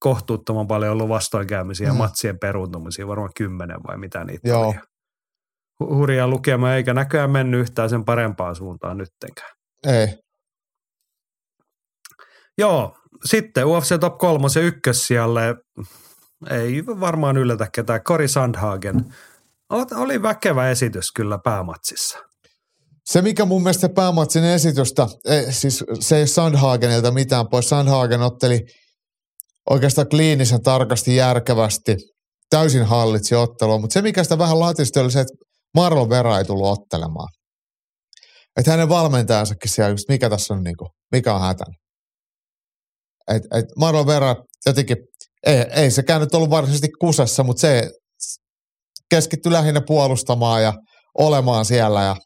[0.00, 1.96] kohtuuttoman paljon ollut vastoinkäymisiä mm.
[1.96, 4.66] matsien peruuntumisia, varmaan kymmenen vai mitä niitä Joo.
[4.66, 4.76] oli.
[5.80, 9.50] Hurjaa lukema eikä näköjään mennyt yhtään sen parempaan suuntaan nyttenkään.
[9.86, 10.08] Ei.
[12.58, 15.54] Joo, sitten UFC Top 3 ja ykkössijalle
[16.50, 18.02] ei varmaan yllätä ketään.
[18.04, 19.14] Kori Sandhagen.
[19.96, 22.18] Oli väkevä esitys kyllä päämatsissa.
[23.04, 27.68] Se, mikä mun mielestä päämatsin esitystä, ei, siis se ei Sandhagenilta mitään pois.
[27.68, 28.66] Sandhagen otteli
[29.70, 31.96] oikeastaan kliinisen tarkasti järkevästi,
[32.50, 35.34] täysin hallitsi ottelua, mutta se mikä sitä vähän latisti oli se, että
[35.74, 37.28] Marlon Vera ei tullut ottelemaan.
[38.56, 41.74] Että hänen valmentajansakin siellä mikä tässä on niinku, mikä on hätän.
[43.34, 44.36] Et, et Marlon Vera
[44.66, 44.96] jotenkin,
[45.46, 47.90] ei, ei sekään nyt ollut varsinaisesti kusessa, mutta se,
[49.10, 50.72] keskittyi lähinnä puolustamaan ja
[51.18, 52.16] olemaan siellä ja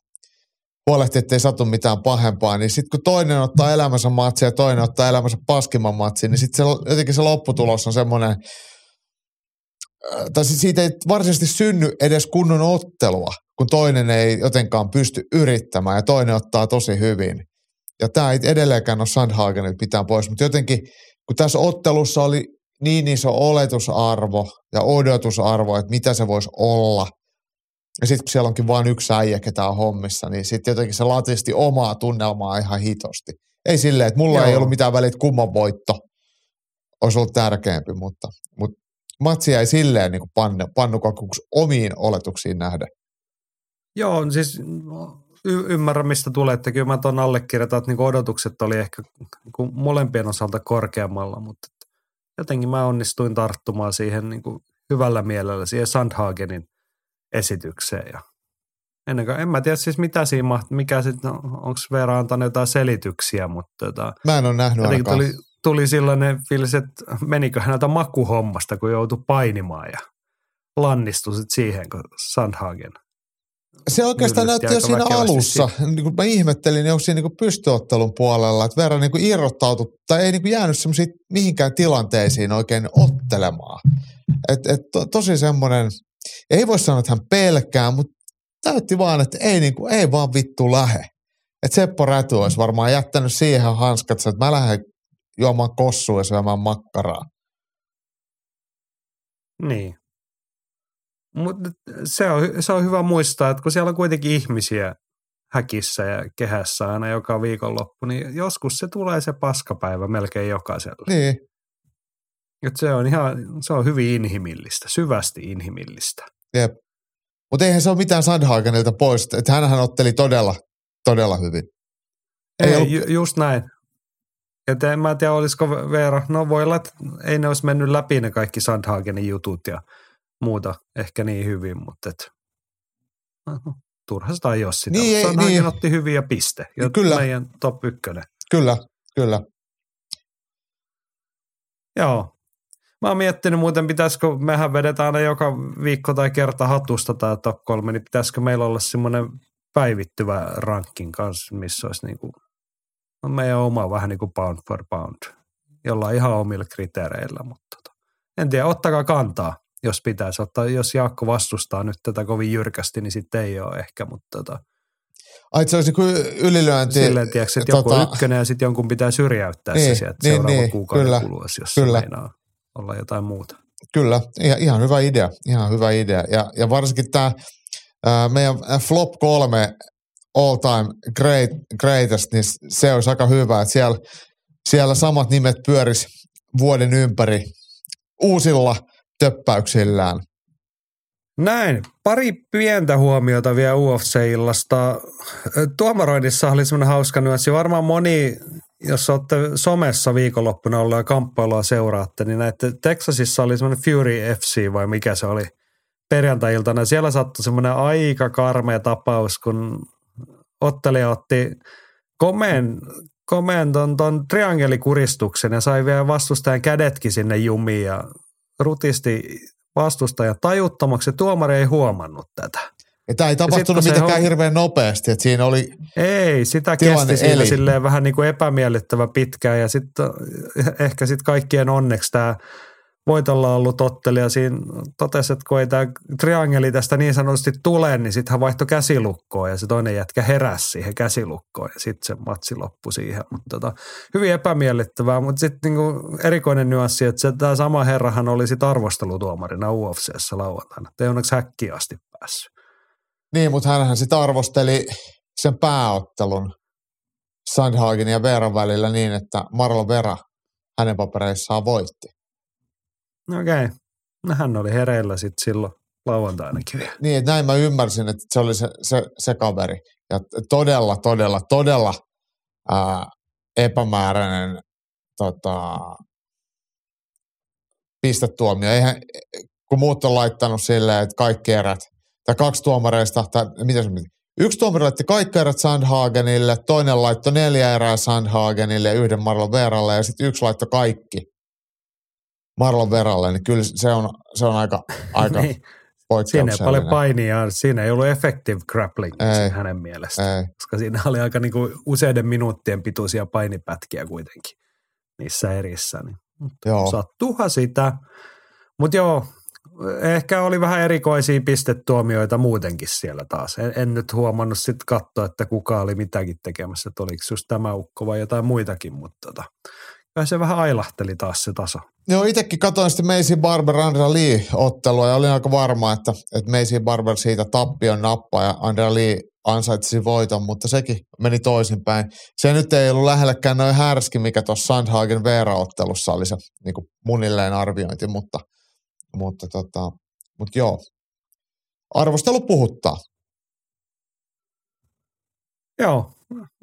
[0.91, 5.09] huolehti, ettei satu mitään pahempaa, niin sitten kun toinen ottaa elämänsä matsi ja toinen ottaa
[5.09, 10.91] elämänsä paskimman matsi, niin sitten jotenkin se lopputulos on semmoinen, äh, tai siis siitä ei
[11.09, 16.99] varsinaisesti synny edes kunnon ottelua, kun toinen ei jotenkaan pysty yrittämään ja toinen ottaa tosi
[16.99, 17.50] hyvin.
[18.01, 20.79] Ja tämä ei edelleenkään ole Sandhagenilta pitää pois, mutta jotenkin
[21.27, 22.45] kun tässä ottelussa oli
[22.83, 27.07] niin iso oletusarvo ja odotusarvo, että mitä se voisi olla–
[28.01, 31.05] ja sitten kun siellä onkin vain yksi äijä, ketä on hommissa, niin sitten jotenkin se
[31.05, 33.33] latisti omaa tunnelmaa ihan hitosti.
[33.69, 34.49] Ei silleen, että mulla Joo.
[34.49, 35.99] ei ollut mitään välit kumman voitto
[37.01, 38.81] olisi ollut tärkeämpi, mutta, mutta
[39.21, 42.87] matsi ei silleen niin pannu, pannukakuksi omiin oletuksiin nähdä.
[43.97, 44.61] Joo, siis
[45.45, 49.71] y- ymmärrän, mistä tulee, että kyllä mä tuon allekirjoitan, että niin odotukset oli ehkä niin
[49.73, 51.69] molempien osalta korkeammalla, mutta
[52.39, 54.43] jotenkin mä onnistuin tarttumaan siihen niin
[54.91, 56.69] hyvällä mielellä, siihen Sandhagenin–
[57.33, 58.11] esitykseen.
[58.13, 58.21] Ja
[59.07, 62.47] ennen kuin, en mä tiedä siis mitä siinä mahti, mikä sitten, no, onko Veera antanut
[62.47, 65.19] jotain selityksiä, mutta tota, Mä en ole nähnyt ainakaan.
[65.19, 69.99] Tuli, tuli sellainen fiilis, että menikö häneltä makuhommasta, kun joutui painimaan ja
[70.77, 72.93] lannistui sitten siihen, kun Sandhagen
[73.89, 75.69] se oikeastaan näytti jo siinä alussa.
[75.79, 80.23] Niin kuin mä ihmettelin, niin onko siinä niin pystyottelun puolella, että verran niin irrottautu tai
[80.23, 83.81] ei niin kuin jäänyt semmoisiin mihinkään tilanteisiin oikein ottelemaan.
[84.49, 85.91] Et, et to, tosi semmoinen–
[86.51, 88.13] ei voi sanoa, että hän pelkää, mutta
[88.63, 91.05] täytti vaan, että ei, niin kuin, ei vaan vittu lähe.
[91.63, 94.81] Että Seppo Räty olisi varmaan jättänyt siihen hanskat, että mä lähden
[95.39, 97.23] juomaan kossua ja syömään makkaraa.
[99.63, 99.95] Niin.
[101.35, 101.71] Mutta
[102.05, 104.95] se on, se on hyvä muistaa, että kun siellä on kuitenkin ihmisiä
[105.53, 111.15] häkissä ja kehässä aina joka viikonloppu, niin joskus se tulee se paskapäivä melkein jokaiselle.
[111.15, 111.37] Niin.
[112.67, 116.25] Et se on ihan, se on hyvin inhimillistä, syvästi inhimillistä.
[116.57, 116.73] Jep.
[117.51, 120.55] Mutta eihän se ole mitään Sandhagenilta pois, että hänhän otteli todella,
[121.05, 121.63] todella hyvin.
[122.63, 122.91] Ei, ei ollut...
[122.91, 123.63] ju, just näin.
[124.69, 126.91] Et en mä tiedä, olisiko Veera, no voi olla, että
[127.25, 129.81] ei ne olisi mennyt läpi ne kaikki Sandhagenin jutut ja
[130.41, 132.31] muuta ehkä niin hyvin, mutta et,
[133.47, 133.61] no,
[134.09, 134.91] turha sitä ei ole sitä.
[134.91, 135.67] Niin, Sandhagen niin.
[135.67, 137.17] otti hyviä piste, ja kyllä.
[137.17, 138.25] meidän top ykkönen.
[138.51, 138.77] Kyllä,
[139.15, 139.43] kyllä.
[141.97, 142.41] Joo,
[143.03, 147.65] Mä oon miettinyt muuten, pitäisikö, mehän vedetään aina joka viikko tai kerta hatusta tämä top
[147.65, 149.27] kolme, niin pitäisikö meillä olla semmoinen
[149.73, 152.33] päivittyvä rankin kanssa, missä olisi niin kuin,
[153.23, 155.17] no meidän oma vähän niin kuin pound for pound,
[155.85, 157.97] jolla ihan omilla kriteereillä, mutta tota,
[158.39, 163.13] en tiedä, ottakaa kantaa, jos pitäisi ottaa, jos Jaakko vastustaa nyt tätä kovin jyrkästi, niin
[163.13, 164.59] sitten ei ole ehkä, mutta tota,
[165.53, 166.95] Ai se olisi kuin ylilyönti.
[166.95, 170.35] Silleen, tiedätkö, että tota, joku ykkönen ja sitten jonkun pitää syrjäyttää niin, se sieltä niin,
[170.35, 172.01] seuraavan niin, kuukauden kyllä, kuluessa, jos kyllä.
[172.01, 172.31] se meinaa
[172.79, 173.57] olla jotain muuta.
[173.93, 174.21] Kyllä,
[174.59, 176.25] ihan hyvä idea, ihan hyvä idea.
[176.31, 177.33] Ja, ja varsinkin tämä
[178.33, 179.73] meidän flop kolme
[180.35, 183.99] all time great, greatest, niin se olisi aika hyvä, että siellä,
[184.69, 186.07] siellä samat nimet pyöris
[186.59, 187.45] vuoden ympäri
[188.23, 188.77] uusilla
[189.21, 190.21] töppäyksillään.
[191.39, 191.83] Näin.
[192.05, 195.01] Pari pientä huomiota vielä UFC-illasta.
[195.77, 197.53] Tuomaroinnissa oli semmoinen hauska nyanssi.
[197.53, 198.37] Varmaan moni
[198.81, 204.73] jos olette somessa viikonloppuna ollut ja kamppailua seuraatte, niin näette Texasissa oli semmoinen Fury FC
[204.73, 205.45] vai mikä se oli
[206.11, 206.85] perjantai-iltana.
[206.85, 209.83] Siellä sattui semmoinen aika karmea tapaus, kun
[210.61, 211.51] ottelija otti
[212.19, 212.79] komeen,
[213.27, 218.05] komeen ton, ton triangelikuristuksen ja sai vielä vastustajan kädetkin sinne jumiin ja
[218.61, 219.41] rutisti
[219.77, 221.13] vastustajan tajuttomaksi.
[221.13, 222.61] Tuomari ei huomannut tätä.
[223.09, 224.23] Ja tämä ei tapahtunut mitenkään on...
[224.23, 229.61] hirveän nopeasti, että siinä oli Ei, sitä kesti siinä silleen vähän niin kuin epämiellyttävä pitkään
[229.61, 230.07] ja sitten
[230.79, 232.37] ehkä sitten kaikkien onneksi tämä
[233.11, 234.57] voitolla ollut ottelija siinä
[234.99, 235.87] totesi, että kun ei tämä
[236.21, 240.71] triangeli tästä niin sanotusti tule, niin sitten hän vaihtoi käsilukkoon ja se toinen jätkä heräsi
[240.71, 243.23] siihen käsilukkoon ja sitten se matsi loppui siihen.
[243.31, 243.73] Mutta tota,
[244.15, 245.83] hyvin epämiellyttävää, mutta sitten niinku
[246.25, 250.91] erikoinen nyanssi, että tämä sama herrahan oli sitten arvostelutuomarina UFCssä lauantaina.
[251.01, 252.53] Ei onneksi häkkiä asti päässyt.
[253.35, 254.87] Niin, mutta hänhän sitten arvosteli
[255.41, 256.55] sen pääottelun
[257.55, 260.17] Sandhagen ja Veran välillä niin, että Marlon Vera
[260.79, 262.20] hänen papereissaan voitti.
[263.33, 263.65] Okei.
[263.65, 263.77] Okay.
[264.27, 265.73] No hän oli hereillä sitten silloin
[266.07, 266.93] lauantainakin vielä.
[267.03, 269.81] Niin, näin mä ymmärsin, että se oli se, se, se kaveri.
[270.11, 271.95] Ja todella, todella, todella
[272.71, 273.07] ää,
[273.57, 274.59] epämääräinen
[275.17, 275.79] tota,
[278.03, 278.71] pistetuomio.
[278.71, 278.97] Eihän,
[279.69, 281.79] kun muut on laittanut silleen, että kaikki erät
[282.27, 283.91] tai kaksi tuomareista, tai mitä se
[284.41, 290.03] Yksi tuomari laitti kaikki erät Sandhagenille, toinen laittoi neljä erää Sandhagenille yhden Marlon Veralle ja
[290.03, 291.23] sitten yksi laittoi kaikki
[292.61, 294.83] Marlon Veralle, niin kyllä se on, se on aika,
[295.15, 295.57] aika niin.
[296.25, 299.51] Siinä ei paljon painia, siinä ei ollut effective grappling Ei.
[299.51, 300.37] hänen mielestä.
[300.39, 300.45] Ei.
[300.47, 304.59] Koska siinä oli aika niinku useiden minuuttien pituisia painipätkiä kuitenkin
[305.19, 306.01] niissä erissä.
[306.05, 306.17] Niin
[306.67, 306.91] Joo.
[306.91, 307.93] sattuuhan sitä.
[308.79, 309.27] Mutta joo,
[310.01, 313.59] ehkä oli vähän erikoisia pistetuomioita muutenkin siellä taas.
[313.59, 317.75] En, en nyt huomannut sitten katsoa, että kuka oli mitäkin tekemässä, että oliko just tämä
[317.75, 319.45] ukko vai jotain muitakin, mutta tota,
[320.15, 321.79] kyllä se vähän ailahteli taas se taso.
[322.09, 326.51] Joo, itsekin katsoin sitten Macy Barber Andrea Lee ottelua ja olin aika varma, että, että
[326.51, 332.05] Macy Barber siitä tappion nappaa ja Andrea Lee ansaitsisi voiton, mutta sekin meni toisinpäin.
[332.37, 336.87] Se nyt ei ollut lähellekään noin härski, mikä tuossa Sandhagen Veera-ottelussa oli se niin kuin
[337.07, 338.39] munilleen arviointi, mutta,
[339.17, 339.91] mutta, tota,
[340.39, 340.79] mutta joo.
[341.95, 342.97] Arvostelu puhuttaa.
[345.79, 346.13] Joo,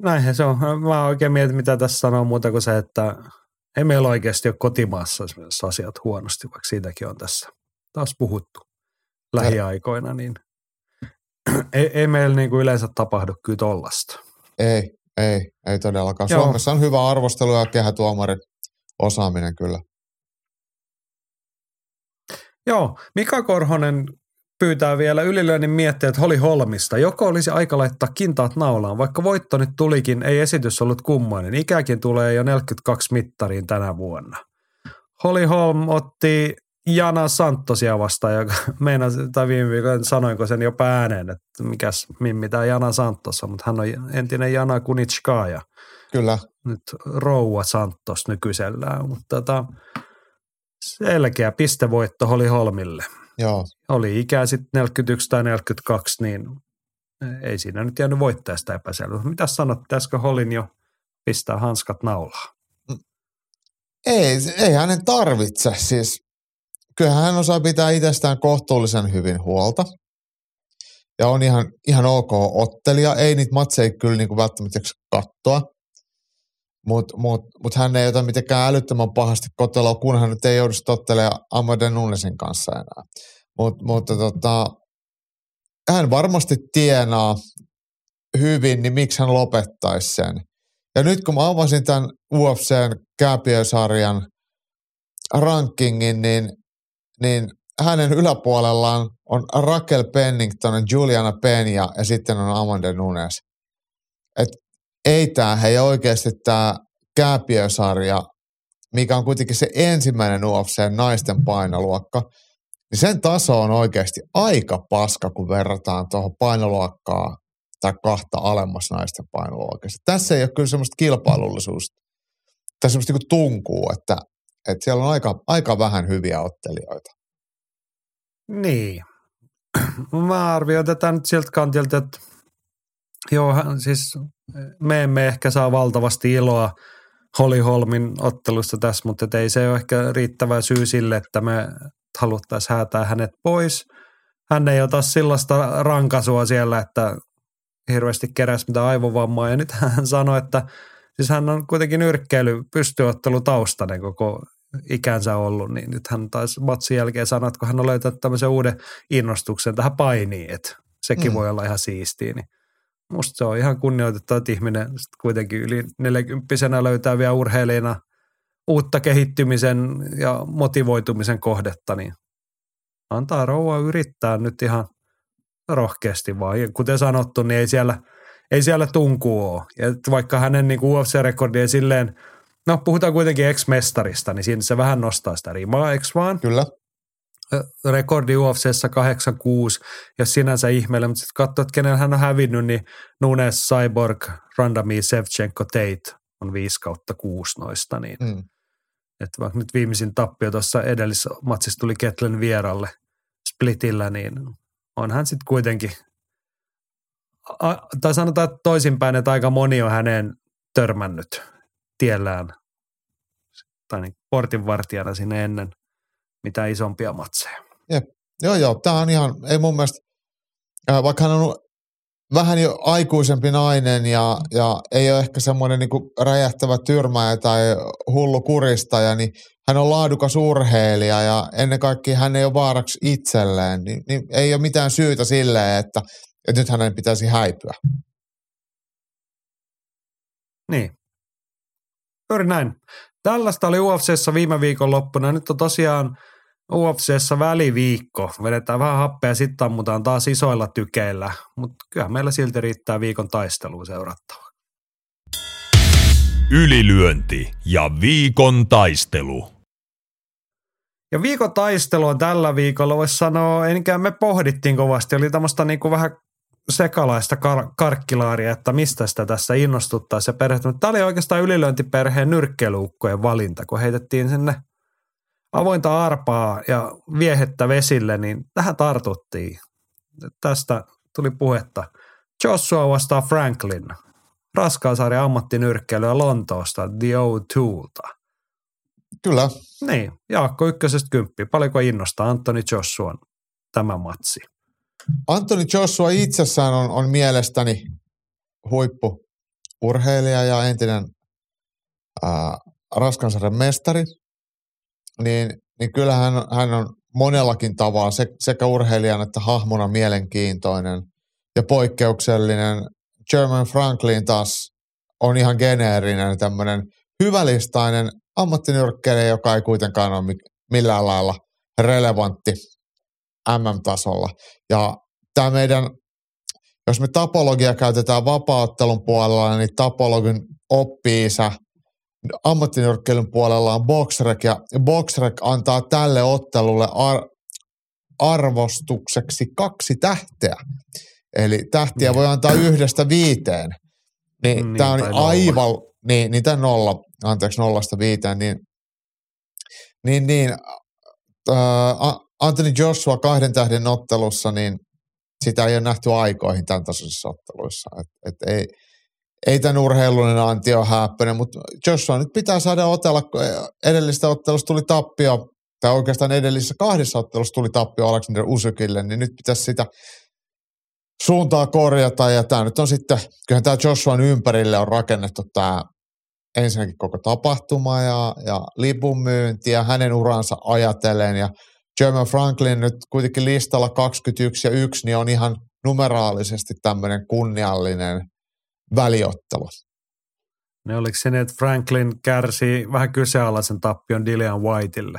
[0.02, 0.58] näinhän se on.
[0.82, 3.16] Mä oikein mietin, mitä tässä sanoo muuta kuin se, että
[3.76, 7.48] ei meillä oikeasti ole kotimaassa esimerkiksi asiat huonosti, vaikka siitäkin on tässä
[7.92, 8.60] taas puhuttu
[9.32, 10.34] lähiaikoina, niin
[11.72, 14.18] ei, ei meillä niin kuin yleensä tapahdu kyllä tollasta.
[14.58, 16.28] Ei, ei, ei todellakaan.
[16.30, 16.42] Joo.
[16.42, 18.38] Suomessa on hyvä arvostelu ja kehätuomarin
[19.02, 19.80] osaaminen kyllä.
[22.66, 24.04] Joo, Mika Korhonen
[24.58, 26.98] pyytää vielä ylilyönnin miettiä, että Holi Holmista.
[26.98, 31.54] Joko olisi aika laittaa kintaat naulaan, vaikka voitto nyt tulikin, ei esitys ollut kummoinen.
[31.54, 34.36] Ikäkin tulee jo 42 mittariin tänä vuonna.
[35.24, 41.30] Holly Holm otti Jana Santosia vastaan, joka meinasi, tai viime viikolla sanoinko sen jopa ääneen,
[41.30, 45.60] että mikäs Mimmi tämä Jana Santos on, mutta hän on entinen Jana Kunitskaya,
[46.12, 49.64] Kyllä, nyt Rouva Santos nykyisellään, mutta tota,
[50.84, 53.04] selkeä pistevoitto Holly Holmille
[53.38, 53.64] joo.
[53.88, 56.44] oli ikää sitten 41 tai 42, niin
[57.42, 59.22] ei siinä nyt jäänyt voittajasta epäselvä.
[59.22, 60.68] Mitä sanot, pitäisikö Holin jo
[61.24, 62.54] pistää hanskat naulaa?
[64.06, 65.72] Ei, ei hänen tarvitse.
[65.76, 66.22] Siis,
[66.96, 69.84] kyllähän hän osaa pitää itsestään kohtuullisen hyvin huolta.
[71.18, 73.14] Ja on ihan, ihan ok ottelija.
[73.14, 75.62] Ei niitä matseja kyllä niin kuin välttämättä katsoa.
[76.88, 80.72] Mutta mut, mut hän ei ota mitenkään älyttömän pahasti kotelua, kun hän nyt ei joudu
[80.86, 83.02] tottelemaan Amade Nunesin kanssa enää.
[83.58, 84.66] Mut, mutta tota,
[85.90, 87.34] hän varmasti tienaa
[88.38, 90.40] hyvin, niin miksi hän lopettaisi sen.
[90.96, 94.26] Ja nyt kun mä avasin tämän UFCn kääpiösarjan
[95.34, 96.50] rankingin, niin,
[97.22, 97.48] niin
[97.82, 103.47] hänen yläpuolellaan on Raquel Pennington, Juliana Peña ja sitten on Amanda Nunes.
[105.08, 106.74] Ei tämä, hei oikeasti tämä
[107.16, 108.22] kääpiösarja,
[108.94, 112.22] mikä on kuitenkin se ensimmäinen UFCn naisten painoluokka,
[112.90, 117.36] niin sen taso on oikeasti aika paska, kun verrataan tuohon painoluokkaa
[117.80, 120.02] tai kahta alemmas naisten painoluokassa.
[120.04, 121.96] Tässä ei ole kyllä semmoista kilpailullisuutta
[122.80, 124.16] tai semmoista niin tunkuu, että,
[124.68, 127.10] että siellä on aika, aika vähän hyviä ottelijoita.
[128.48, 129.02] Niin.
[130.28, 132.18] Mä arvioin tätä nyt sieltä kantilta, että
[133.30, 134.18] joo, siis
[134.80, 136.72] me emme ehkä saa valtavasti iloa
[137.38, 141.68] Holly Holmin ottelusta tässä, mutta ei se ole ehkä riittävä syy sille, että me
[142.18, 143.84] haluttaisiin häätää hänet pois.
[144.50, 147.16] Hän ei ota sellaista rankasua siellä, että
[147.92, 149.50] hirveästi keräsi mitä aivovammaa.
[149.50, 150.62] Ja nyt hän sanoi, että
[151.16, 154.42] siis hän on kuitenkin nyrkkeily pystyottelutaustainen koko
[154.90, 158.48] ikänsä ollut, niin nyt hän taisi matsin jälkeen sanoa, että kun hän on löytänyt tämmöisen
[158.48, 158.76] uuden
[159.10, 161.34] innostuksen tähän painiin, että sekin mm.
[161.34, 162.46] voi olla ihan siistiä, niin
[163.12, 167.96] musta se on ihan kunnioitettava, että ihminen sit kuitenkin yli 40 löytää vielä urheilijana
[168.68, 172.12] uutta kehittymisen ja motivoitumisen kohdetta, niin
[173.10, 174.88] antaa rouva yrittää nyt ihan
[175.68, 176.60] rohkeasti vaan.
[176.60, 177.98] Ja kuten sanottu, niin ei siellä,
[178.50, 179.62] ei siellä tunkua ole.
[179.78, 182.14] Et vaikka hänen niin UFC-rekordi ei silleen,
[182.66, 186.40] no puhutaan kuitenkin ex-mestarista, niin siinä se vähän nostaa sitä rimaa, eikö vaan?
[186.40, 186.66] Kyllä.
[187.84, 189.80] Rekordi UFCssä 86,
[190.18, 192.80] jos sinänsä ihmeellä, mutta sitten katsoo, että kenellä hän on hävinnyt, niin
[193.20, 194.24] Nunes, Cyborg,
[194.58, 198.38] Randami, Sevchenko, Tate on 5 kautta 6 noista, niin Mm.
[199.20, 202.88] että vaikka nyt viimeisin tappio tuossa edellisessä matsissa tuli Ketlen vieralle
[203.48, 204.32] splitillä, niin
[204.96, 205.90] on hän sitten kuitenkin,
[207.62, 210.34] a, tai sanotaan että toisinpäin, että aika moni on häneen
[210.74, 211.42] törmännyt
[211.98, 212.48] tiellään
[213.88, 215.68] tai niin portinvartijana sinne ennen
[216.44, 217.68] mitään isompia matseja.
[218.42, 219.98] Joo, joo, tämä on ihan, ei mun mielestä,
[220.88, 221.56] ää, vaikka hän on
[222.34, 225.88] vähän jo aikuisempi nainen ja, ja ei ole ehkä semmoinen niin
[226.20, 227.60] räjähtävä tyrmäjä tai
[228.06, 229.32] hullu kuristaja, niin
[229.68, 234.54] hän on laadukas urheilija ja ennen kaikkea hän ei ole vaaraksi itselleen, niin, niin ei
[234.54, 236.00] ole mitään syytä silleen, että,
[236.48, 237.72] että nyt hänen pitäisi häipyä.
[240.70, 240.90] Niin.
[242.30, 242.72] Juuri näin.
[243.28, 245.32] Tällaista oli UFCssä viime viikon loppuna.
[245.32, 246.16] Nyt on tosiaan
[246.72, 248.30] UFCssä väliviikko.
[248.42, 251.32] Vedetään vähän happea, sitten ammutaan taas isoilla tykeillä.
[251.56, 254.44] Mutta kyllä meillä silti riittää viikon taistelua seurattava.
[256.50, 259.48] Ylilyönti ja viikon taistelu.
[261.12, 265.90] Ja viikon taistelu on tällä viikolla, voisi sanoa, enikään me pohdittiin kovasti, oli tämmöistä niinku
[265.90, 266.10] vähän
[266.70, 270.74] sekalaista kar- karkkilaaria, että mistä sitä tässä innostuttaisiin ja perhettä.
[270.80, 274.54] Tämä oli oikeastaan ylilöintiperheen nyrkkeilyukkojen valinta, kun heitettiin sinne
[275.52, 279.58] avointa arpaa ja viehettä vesille, niin tähän tartuttiin.
[280.40, 280.84] Tästä
[281.16, 281.84] tuli puhetta.
[282.44, 283.84] Joshua vastaa Franklin.
[284.54, 288.16] Raskaasarja ammattinyrkkeilyä Lontoosta, The O2.
[289.22, 289.48] Kyllä.
[289.86, 291.46] Niin, Jaakko ykkösestä kymppi.
[291.46, 293.18] Paljonko innostaa Antoni Joshuan
[293.72, 294.40] tämä matsi?
[295.26, 297.82] Antoni Joshua itsessään on, on mielestäni
[298.70, 299.24] huippu
[299.82, 301.04] urheilija ja entinen
[302.96, 304.04] raskansarjan mestari,
[305.22, 311.02] niin, niin kyllähän hän, hän on monellakin tavalla se, sekä urheilijan että hahmona mielenkiintoinen
[311.56, 312.84] ja poikkeuksellinen.
[313.30, 314.70] German Franklin taas
[315.20, 316.82] on ihan geneerinen tämmöinen
[317.24, 320.34] hyvälistainen ammattinyrkkeilijä, joka ei kuitenkaan ole
[320.70, 321.34] millään lailla
[321.80, 322.52] relevantti
[323.58, 324.28] MM-tasolla.
[324.70, 324.94] Ja
[325.34, 325.90] tämä meidän,
[326.86, 330.40] jos me tapologia käytetään vapauttelun puolella, niin tapologin
[330.70, 331.52] oppiisä
[332.44, 337.28] ammattinyrkkeilyn puolella on Boxrec, ja Boxrec antaa tälle ottelulle ar-
[338.18, 340.56] arvostukseksi kaksi tähteä.
[341.36, 343.70] Eli tähtiä voi antaa yhdestä viiteen.
[344.44, 345.70] Niin, niin tämä on aivan,
[346.08, 346.94] niin, niin tämä nolla,
[347.24, 348.56] anteeksi nollasta viiteen, niin,
[350.06, 350.50] niin, niin
[351.50, 351.56] äh,
[352.40, 354.78] Anthony Joshua kahden tähden ottelussa, niin
[355.44, 357.90] sitä ei ole nähty aikoihin tämän tasoisissa otteluissa.
[358.00, 358.66] Et, et ei,
[359.46, 363.22] ei tämän urheilullinen anti ole häppöinen, mutta Joshua nyt pitää saada otella,
[363.84, 365.46] edellisestä ottelusta tuli tappio,
[365.80, 369.86] tai oikeastaan edellisessä kahdessa ottelussa tuli tappio Alexander Usykille, niin nyt pitäisi sitä
[371.22, 373.18] suuntaa korjata, ja tämä nyt on sitten,
[373.48, 375.82] kyllähän tämä Joshuan ympärille on rakennettu tämä
[376.56, 381.48] ensinnäkin koko tapahtuma ja, ja lipun myynti ja hänen uransa ajatellen, ja
[381.98, 388.20] German Franklin nyt kuitenkin listalla 21 ja 1, niin on ihan numeraalisesti tämmöinen kunniallinen
[388.96, 389.68] väliottelu.
[390.88, 395.18] Ne oliko se niin, että Franklin kärsi vähän kyseenalaisen tappion Dillian Whiteille?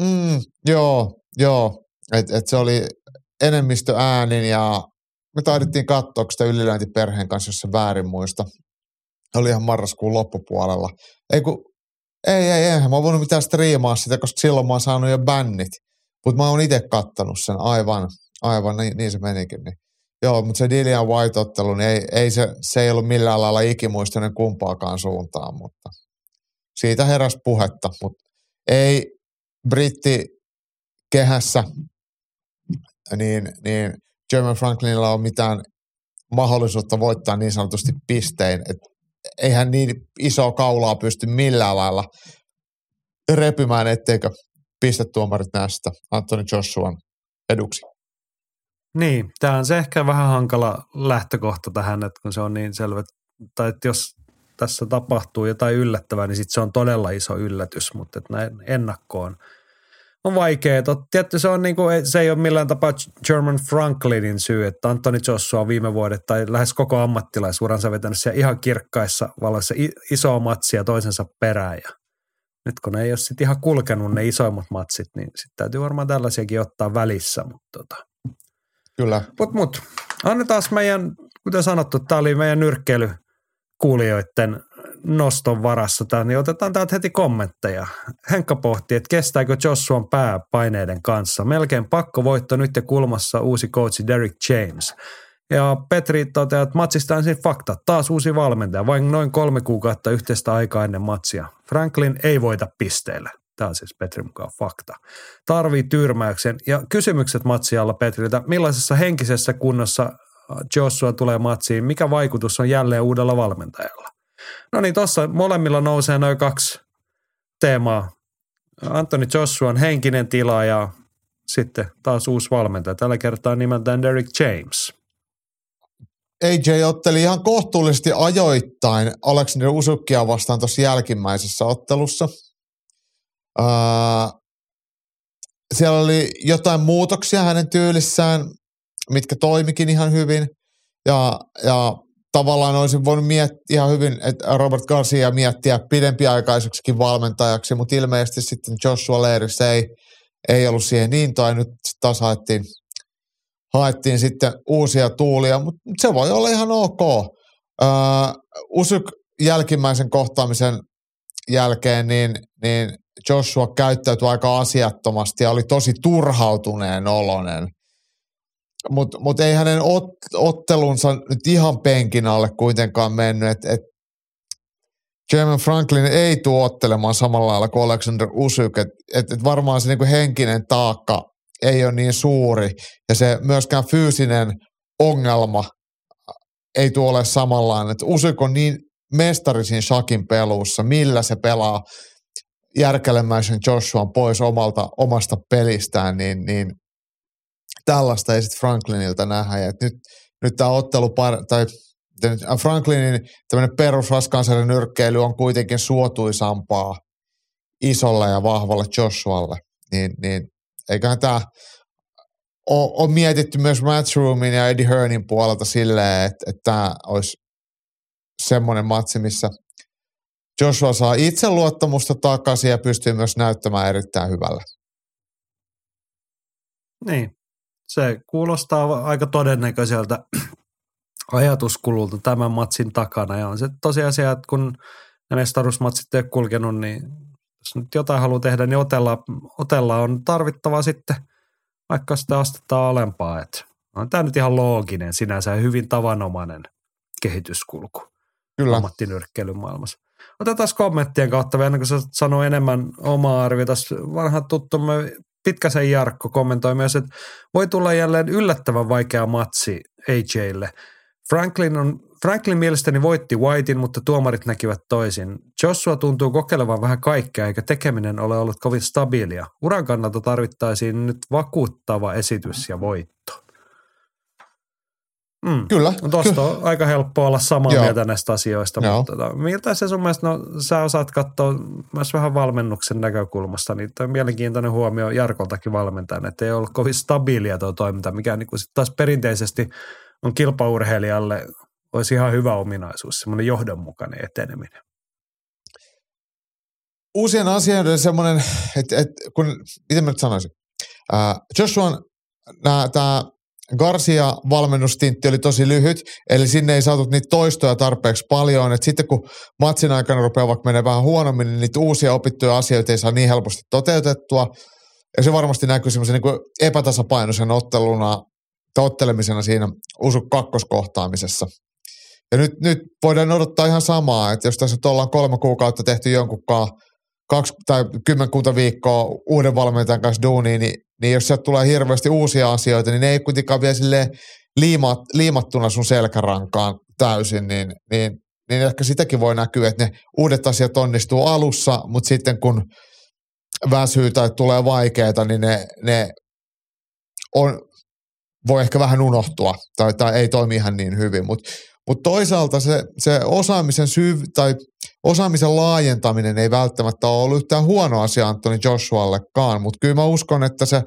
[0.00, 1.84] Mm, joo, joo.
[2.12, 2.86] Et, et se oli
[3.42, 4.82] enemmistö äänin ja
[5.36, 8.44] me taidettiin katsoa sitä ylilöintiperheen kanssa, jos se väärin muista.
[9.36, 10.88] Oli ihan marraskuun loppupuolella.
[11.32, 11.64] Ei kun,
[12.26, 15.83] ei, ei, eihän mä voinut mitään striimaa sitä, koska silloin mä oon saanut jo bännit.
[16.24, 18.08] Mutta mä oon itse kattanut sen aivan,
[18.42, 19.62] aivan niin, niin se menikin.
[19.64, 19.74] Niin.
[20.22, 24.34] Joo, mutta se Dillian White-ottelu, niin ei, ei se, se ei ollut millään lailla ikimuistoinen
[24.34, 25.90] kumpaakaan suuntaan, mutta
[26.76, 27.88] siitä heräsi puhetta.
[28.02, 28.24] Mutta
[28.70, 29.06] ei
[29.68, 30.24] britti
[31.12, 31.64] kehässä,
[33.16, 33.92] niin, niin
[34.30, 35.60] German Franklinilla ole mitään
[36.34, 38.60] mahdollisuutta voittaa niin sanotusti pistein.
[38.70, 38.76] Et
[39.42, 42.04] eihän niin isoa kaulaa pysty millään lailla
[43.32, 44.30] repymään, etteikö
[44.84, 46.96] pistetuomarit näistä Anthony Joshuan
[47.50, 47.82] eduksi.
[48.98, 53.02] Niin, tämä on se ehkä vähän hankala lähtökohta tähän, että kun se on niin selvä,
[53.54, 54.14] tai että jos
[54.56, 59.36] tässä tapahtuu jotain yllättävää, niin sitten se on todella iso yllätys, mutta että näin ennakkoon
[60.24, 60.82] on vaikeaa.
[61.10, 62.92] Tietysti se, on niin kuin, se ei ole millään tapaa
[63.26, 68.38] German Franklinin syy, että Antoni Joshua on viime vuodet tai lähes koko ammattilaisuransa vetänyt siellä
[68.38, 69.74] ihan kirkkaissa valoissa
[70.10, 72.03] isoa matsia toisensa perään ja
[72.64, 76.08] nyt kun ne ei ole sitten ihan kulkenut ne isoimmat matsit, niin sitten täytyy varmaan
[76.08, 77.44] tällaisiakin ottaa välissä.
[77.44, 77.96] Mutta tota.
[78.96, 79.22] Kyllä.
[79.40, 79.82] Mut, mut,
[80.24, 81.12] annetaan meidän,
[81.42, 83.10] kuten sanottu, tämä oli meidän nyrkkeily
[83.80, 84.60] kuulijoiden
[85.04, 87.86] noston varassa tämä, niin otetaan täältä heti kommentteja.
[88.30, 91.44] Henkka pohti, että kestääkö Joshuan pää paineiden kanssa.
[91.44, 94.94] Melkein pakko voitto nyt ja kulmassa uusi coachi Derek James.
[95.54, 97.76] Ja Petri toteaa, että matsista ensin fakta.
[97.86, 101.46] Taas uusi valmentaja, vain noin kolme kuukautta yhteistä aikaa ennen matsia.
[101.68, 103.30] Franklin ei voita pisteillä.
[103.56, 104.92] Tämä on siis Petri mukaan fakta.
[105.46, 106.56] Tarvii tyrmäyksen.
[106.66, 108.42] Ja kysymykset matsialla Petriltä.
[108.46, 110.12] Millaisessa henkisessä kunnossa
[110.76, 111.84] Joshua tulee matsiin?
[111.84, 114.08] Mikä vaikutus on jälleen uudella valmentajalla?
[114.72, 116.80] No niin, tuossa molemmilla nousee noin kaksi
[117.60, 118.10] teemaa.
[118.90, 120.88] Anthony Joshuan henkinen tila ja
[121.46, 122.94] sitten taas uusi valmentaja.
[122.94, 125.03] Tällä kertaa nimeltään Derek James.
[126.42, 132.28] AJ otteli ihan kohtuullisesti ajoittain Alexander Usukkia vastaan tuossa jälkimmäisessä ottelussa.
[133.60, 134.40] Uh,
[135.74, 138.46] siellä oli jotain muutoksia hänen tyylissään,
[139.10, 140.48] mitkä toimikin ihan hyvin.
[141.08, 141.96] Ja, ja
[142.32, 148.76] tavallaan olisin voinut miettiä ihan hyvin, että Robert Garcia miettiä pidempiaikaiseksikin valmentajaksi, mutta ilmeisesti sitten
[148.84, 149.88] Joshua Leiris ei,
[150.48, 151.68] ei ollut siihen niin, tai nyt
[152.00, 152.64] taas haettiin,
[153.74, 157.00] haettiin sitten uusia tuulia, mutta se voi olla ihan ok.
[157.82, 157.88] Öö,
[158.70, 159.02] Usyk
[159.42, 160.78] jälkimmäisen kohtaamisen
[161.50, 162.90] jälkeen, niin, niin
[163.28, 167.68] Joshua käyttäytyi aika asiattomasti ja oli tosi turhautuneen olonen.
[168.90, 170.04] Mutta mut ei hänen ot,
[170.34, 173.50] ottelunsa nyt ihan penkin alle kuitenkaan mennyt.
[173.50, 173.80] Et, et
[175.32, 178.78] Jeremy Franklin ei tule ottelemaan samalla lailla kuin Alexander Usyk.
[178.78, 181.22] Et, et, et varmaan se niinku henkinen taakka
[181.62, 182.70] ei ole niin suuri
[183.08, 184.52] ja se myöskään fyysinen
[184.98, 185.64] ongelma
[186.78, 187.92] ei tule ole samanlainen.
[187.92, 188.78] Et Usyk niin
[189.12, 191.82] mestarisin Shakin peluussa, millä se pelaa
[192.78, 196.72] järkelemäisen Joshuan pois omalta, omasta pelistään, niin, niin
[197.84, 199.58] tällaista ei sitten Franklinilta nähdä.
[199.58, 199.92] Ja nyt,
[200.42, 201.14] nyt tämä ottelu,
[201.48, 201.66] tai
[202.60, 206.94] Franklinin tämmöinen perusraskaansainen nyrkkeily on kuitenkin suotuisampaa
[207.80, 209.56] isolle ja vahvalle Joshualle,
[209.92, 210.48] niin, niin
[210.90, 211.40] eiköhän tämä
[212.66, 217.36] on, mietitty myös Matchroomin ja Eddie Hearnin puolelta silleen, että, että tämä olisi
[218.42, 219.50] semmoinen matsi, missä
[220.60, 224.62] Joshua saa itseluottamusta takaisin ja pystyy myös näyttämään erittäin hyvällä.
[227.06, 227.30] Niin,
[227.88, 230.18] se kuulostaa aika todennäköiseltä
[231.32, 233.38] ajatuskululta tämän matsin takana.
[233.38, 234.72] Ja on se tosiasia, että kun
[235.30, 237.02] ne mestaruusmatsit ei ole kulkenut, niin
[237.66, 239.22] jos nyt jotain haluaa tehdä, niin otella,
[239.58, 241.16] otella on tarvittava sitten,
[241.88, 243.42] vaikka sitä astetta alempaa.
[243.42, 243.64] Että
[243.96, 246.62] on tämä nyt ihan looginen sinänsä hyvin tavanomainen
[247.22, 248.02] kehityskulku
[248.56, 248.76] Kyllä.
[248.76, 249.98] ammattinyrkkeilyn maailmassa.
[250.40, 253.72] Otetaan kommenttien kautta vielä, kun sä sanoo enemmän omaa arviota.
[254.14, 255.12] Vanha tuttumme
[255.44, 257.16] Pitkäsen Jarkko kommentoi myös, että
[257.54, 260.70] voi tulla jälleen yllättävän vaikea matsi AJlle.
[261.28, 265.38] Franklin, on, Franklin mielestäni voitti Whitein, mutta tuomarit näkivät toisin.
[265.62, 269.46] Joshua tuntuu kokeilevan vähän kaikkea, eikä tekeminen ole ollut kovin stabiilia.
[269.62, 273.44] Uran kannalta tarvittaisiin nyt vakuuttava esitys ja voitto.
[275.44, 275.68] Mm.
[275.68, 275.92] Kyllä.
[276.10, 277.82] Tuosta on aika helppo olla samaa Joo.
[277.82, 278.96] mieltä näistä asioista, Joo.
[278.96, 281.54] mutta tota, miltä se sun mielestä, no sä osaat katsoa
[281.94, 287.58] myös vähän valmennuksen näkökulmasta, niin toi mielenkiintoinen huomio Jarkoltakin valmentajan, että ei ollut kovin stabiilia
[287.58, 289.68] tuo toiminta, mikä niin kuin sit taas perinteisesti
[290.22, 291.46] on kilpaurheilijalle
[291.92, 294.82] olisi ihan hyvä ominaisuus, semmoinen johdonmukainen eteneminen.
[297.14, 298.44] Uusien asioiden semmoinen,
[298.76, 299.46] että, että kun,
[299.88, 300.50] miten mä nyt sanoisin,
[301.12, 301.18] uh,
[301.58, 301.98] Joshua,
[302.92, 303.22] tämä
[303.76, 308.72] Garcia-valmennustintti oli tosi lyhyt, eli sinne ei saatu niitä toistoja tarpeeksi paljon.
[308.72, 309.28] Et sitten kun
[309.60, 313.28] matsin aikana rupeaa vaikka menee vähän huonommin, niin niitä uusia opittuja asioita ei saa niin
[313.28, 314.46] helposti toteutettua.
[315.16, 318.22] Ja se varmasti näkyy semmoisen niin epätasapainoisen otteluna,
[318.82, 319.68] ottelemisena siinä
[320.02, 321.46] usu kakkoskohtaamisessa.
[322.32, 326.68] Ja nyt, nyt voidaan odottaa ihan samaa, että jos tässä ollaan kolme kuukautta tehty jonkunkaan
[327.30, 332.52] kaksi tai kymmenkunta viikkoa uuden valmentajan kanssa duuniin, niin niin jos sieltä tulee hirveästi uusia
[332.52, 334.08] asioita, niin ne ei kuitenkaan vielä sille
[334.60, 338.12] liimat, liimattuna sun selkärankaan täysin, niin, niin,
[338.50, 342.62] niin ehkä sitäkin voi näkyä, että ne uudet asiat onnistuu alussa, mutta sitten kun
[343.70, 346.10] väsyy tai tulee vaikeita, niin ne, ne
[347.34, 347.60] on,
[348.48, 351.50] voi ehkä vähän unohtua tai, tai ei toimi ihan niin hyvin, mutta
[351.88, 354.54] mutta toisaalta se, se osaamisen syv, tai
[355.04, 360.42] osaamisen laajentaminen ei välttämättä ole ollut yhtään huono asia Antoni Joshuallekaan, mutta kyllä mä uskon,
[360.42, 360.82] että se,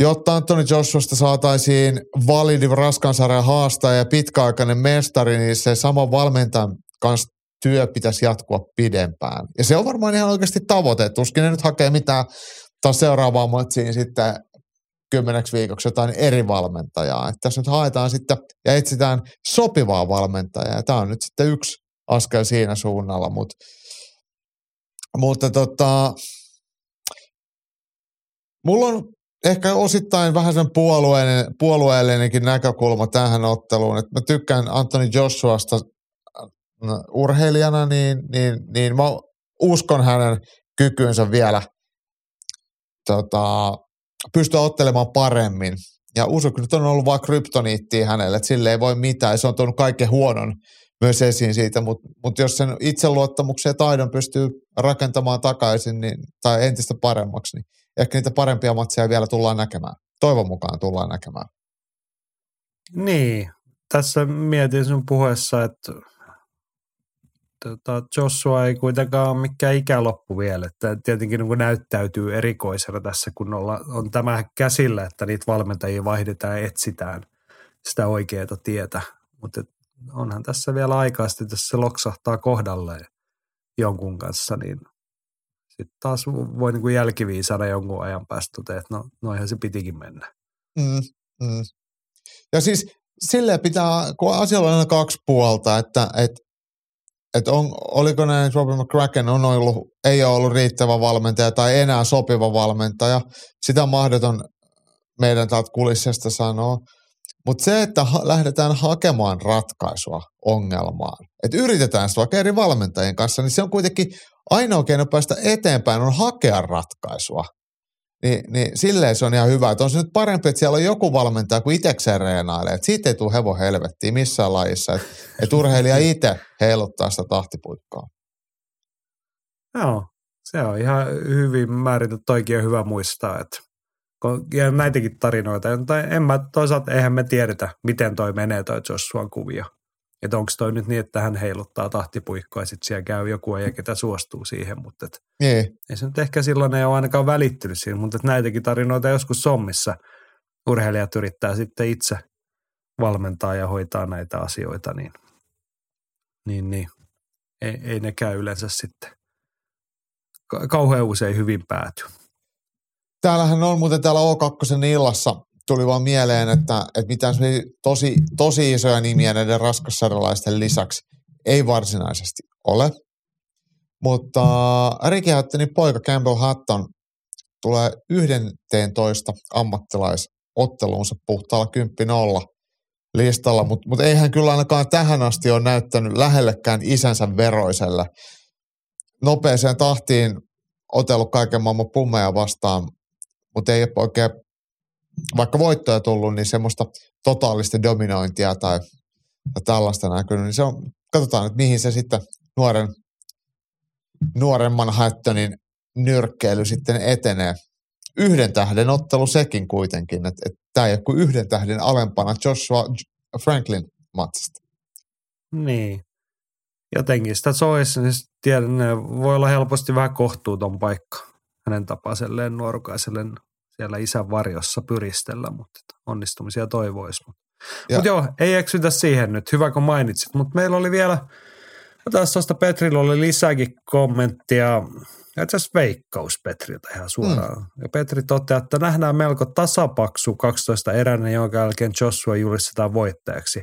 [0.00, 7.28] jotta Antoni Joshuasta saataisiin validi raskansarjan haastaja ja pitkäaikainen mestari, niin se sama valmentajan kanssa
[7.62, 9.46] työ pitäisi jatkua pidempään.
[9.58, 11.08] Ja se on varmaan ihan oikeasti tavoite.
[11.08, 12.24] Tuskin ne nyt hakee mitään
[12.80, 14.34] taas seuraavaan matsiin sitten
[15.14, 17.28] kymmeneksi viikoksi jotain eri valmentajaa.
[17.28, 20.82] Että tässä nyt haetaan sitten ja etsitään sopivaa valmentajaa.
[20.82, 21.72] Tämä on nyt sitten yksi
[22.08, 23.54] askel siinä suunnalla, mutta,
[25.18, 26.12] mutta tota,
[28.66, 29.02] mulla on
[29.44, 36.44] ehkä osittain vähän sen puolueellinen, puolueellinenkin näkökulma tähän otteluun, että mä tykkään Antoni Joshuasta äh,
[37.14, 39.02] urheilijana, niin, niin, niin mä
[39.62, 40.36] uskon hänen
[40.78, 41.62] kykynsä vielä
[43.06, 43.76] tota,
[44.32, 45.74] pystyä ottelemaan paremmin.
[46.16, 49.38] Ja Usuk nyt on ollut vain kryptoniittia hänelle, että sille ei voi mitään.
[49.38, 50.54] Se on tuonut kaiken huonon
[51.00, 56.66] myös esiin siitä, mutta mut jos sen itseluottamuksen ja taidon pystyy rakentamaan takaisin niin, tai
[56.66, 57.64] entistä paremmaksi, niin
[57.96, 59.94] ehkä niitä parempia matseja vielä tullaan näkemään.
[60.20, 61.46] Toivon mukaan tullaan näkemään.
[62.94, 63.50] Niin,
[63.92, 65.92] tässä mietin sun puheessa, että
[67.68, 70.66] tota, Joshua ei kuitenkaan ole mikään ikäloppu vielä.
[70.66, 76.60] Että tietenkin niin näyttäytyy erikoisena tässä, kun olla, on tämä käsillä, että niitä valmentajia vaihdetaan
[76.60, 77.22] ja etsitään
[77.88, 79.02] sitä oikeaa tietä.
[79.42, 79.64] Mutta
[80.12, 83.06] onhan tässä vielä aikaa sitten, jos se loksahtaa kohdalleen
[83.78, 84.80] jonkun kanssa, niin
[85.68, 90.32] Sitten taas voi niin kuin jälkiviisana jonkun ajan päästä, että no, noihän se pitikin mennä.
[90.78, 91.00] Mm,
[91.40, 91.62] mm.
[92.52, 92.86] Ja siis
[93.18, 96.30] silleen pitää, kun asialla on aina kaksi puolta, että et,
[97.34, 101.78] et on, oliko näin, että Robin McCracken on ollut, ei ole ollut riittävä valmentaja tai
[101.78, 103.20] enää sopiva valmentaja.
[103.66, 104.44] Sitä on mahdoton
[105.20, 106.78] meidän täältä kulissesta sanoa.
[107.46, 113.42] Mutta se, että ha- lähdetään hakemaan ratkaisua ongelmaan, että yritetään sitä vaikka eri valmentajien kanssa,
[113.42, 114.06] niin se on kuitenkin
[114.50, 117.44] ainoa keino päästä eteenpäin on hakea ratkaisua.
[118.24, 119.70] Niin, niin silleen se on ihan hyvä.
[119.70, 122.74] Että on se nyt parempi, että siellä on joku valmentaja kuin itsekseen reenailee.
[122.74, 124.94] Että siitä ei tule hevo helvettiin missään lajissa.
[124.94, 125.06] Että
[125.42, 128.06] et urheilija itse heiluttaa sitä tahtipuikkoa.
[129.74, 130.06] Joo,
[130.44, 132.22] se on ihan hyvin määritelty.
[132.26, 133.56] Toikin on hyvä muistaa, että
[134.54, 139.30] ja näitäkin tarinoita, tai en mä, toisaalta eihän me tiedetä, miten toi menee toi Joshuan
[139.30, 139.64] kuvio.
[140.24, 143.72] Että onko toi nyt niin, että hän heiluttaa tahtipuikkoa ja sitten siellä käy joku ja
[143.72, 145.78] ketä suostuu siihen, mutta et, Niin.
[145.90, 149.42] ei se nyt ehkä silloin ei ole ainakaan välittynyt siinä, mutta et näitäkin tarinoita joskus
[149.42, 149.96] sommissa
[150.70, 152.18] urheilijat yrittää sitten itse
[153.00, 155.12] valmentaa ja hoitaa näitä asioita, niin,
[156.48, 156.88] niin, niin
[157.62, 159.10] ei, ei ne käy yleensä sitten
[160.68, 162.04] kauhean usein hyvin pääty.
[163.20, 167.34] Täällähän on muuten täällä O2 illassa tuli vaan mieleen, että, että mitään
[167.82, 171.00] tosi, tosi isoja nimiä näiden raskassarjalaisten lisäksi
[171.46, 172.90] ei varsinaisesti ole.
[174.02, 174.42] Mutta
[175.08, 176.86] Ricky Hattonin poika Campbell Hatton
[177.62, 182.16] tulee 11 ammattilaisotteluunsa puhtaalla 10
[183.14, 188.06] listalla, mutta mut eihän kyllä ainakaan tähän asti ole näyttänyt lähellekään isänsä veroiselle.
[189.22, 190.34] Nopeeseen tahtiin
[190.92, 192.88] otellut kaiken maailman pummeja vastaan,
[193.54, 194.30] mutta ei ole oikein,
[195.36, 196.84] vaikka voittoja tullut, niin semmoista
[197.24, 198.78] totaalista dominointia tai,
[199.54, 202.20] tai tällaista näkynyt, niin se on, katsotaan, että mihin se sitten
[202.56, 202.88] nuoren,
[204.34, 205.56] nuoremman Hattonin
[205.96, 207.54] nyrkkeily sitten etenee.
[208.16, 212.84] Yhden tähden ottelu sekin kuitenkin, että, että tämä ei ole kuin yhden tähden alempana Joshua
[213.44, 213.84] Franklin
[214.16, 214.60] matsista.
[215.52, 216.00] Niin.
[216.96, 218.12] Jotenkin sitä soisi, niin
[218.42, 218.78] tiedän,
[219.22, 221.18] voi olla helposti vähän kohtuuton paikka
[221.66, 223.20] hänen tapaiselleen nuorukaiselle
[223.76, 227.24] siellä isän varjossa pyristellä, mutta onnistumisia toivoisi.
[227.26, 227.44] Mutta
[227.96, 229.52] Mut joo, ei eksytä siihen nyt.
[229.52, 230.34] Hyvä kun mainitsit.
[230.34, 231.18] Mutta meillä oli vielä,
[232.10, 234.82] tässä tuosta Petrillä oli lisääkin kommenttia.
[235.42, 237.58] Itse asiassa veikkaus Petriltä ihan suoraan.
[237.58, 237.66] Mm.
[237.82, 243.62] Ja Petri toteaa, että nähdään melko tasapaksu 12 eräinen, jonka jälkeen Joshua julistetaan voittajaksi.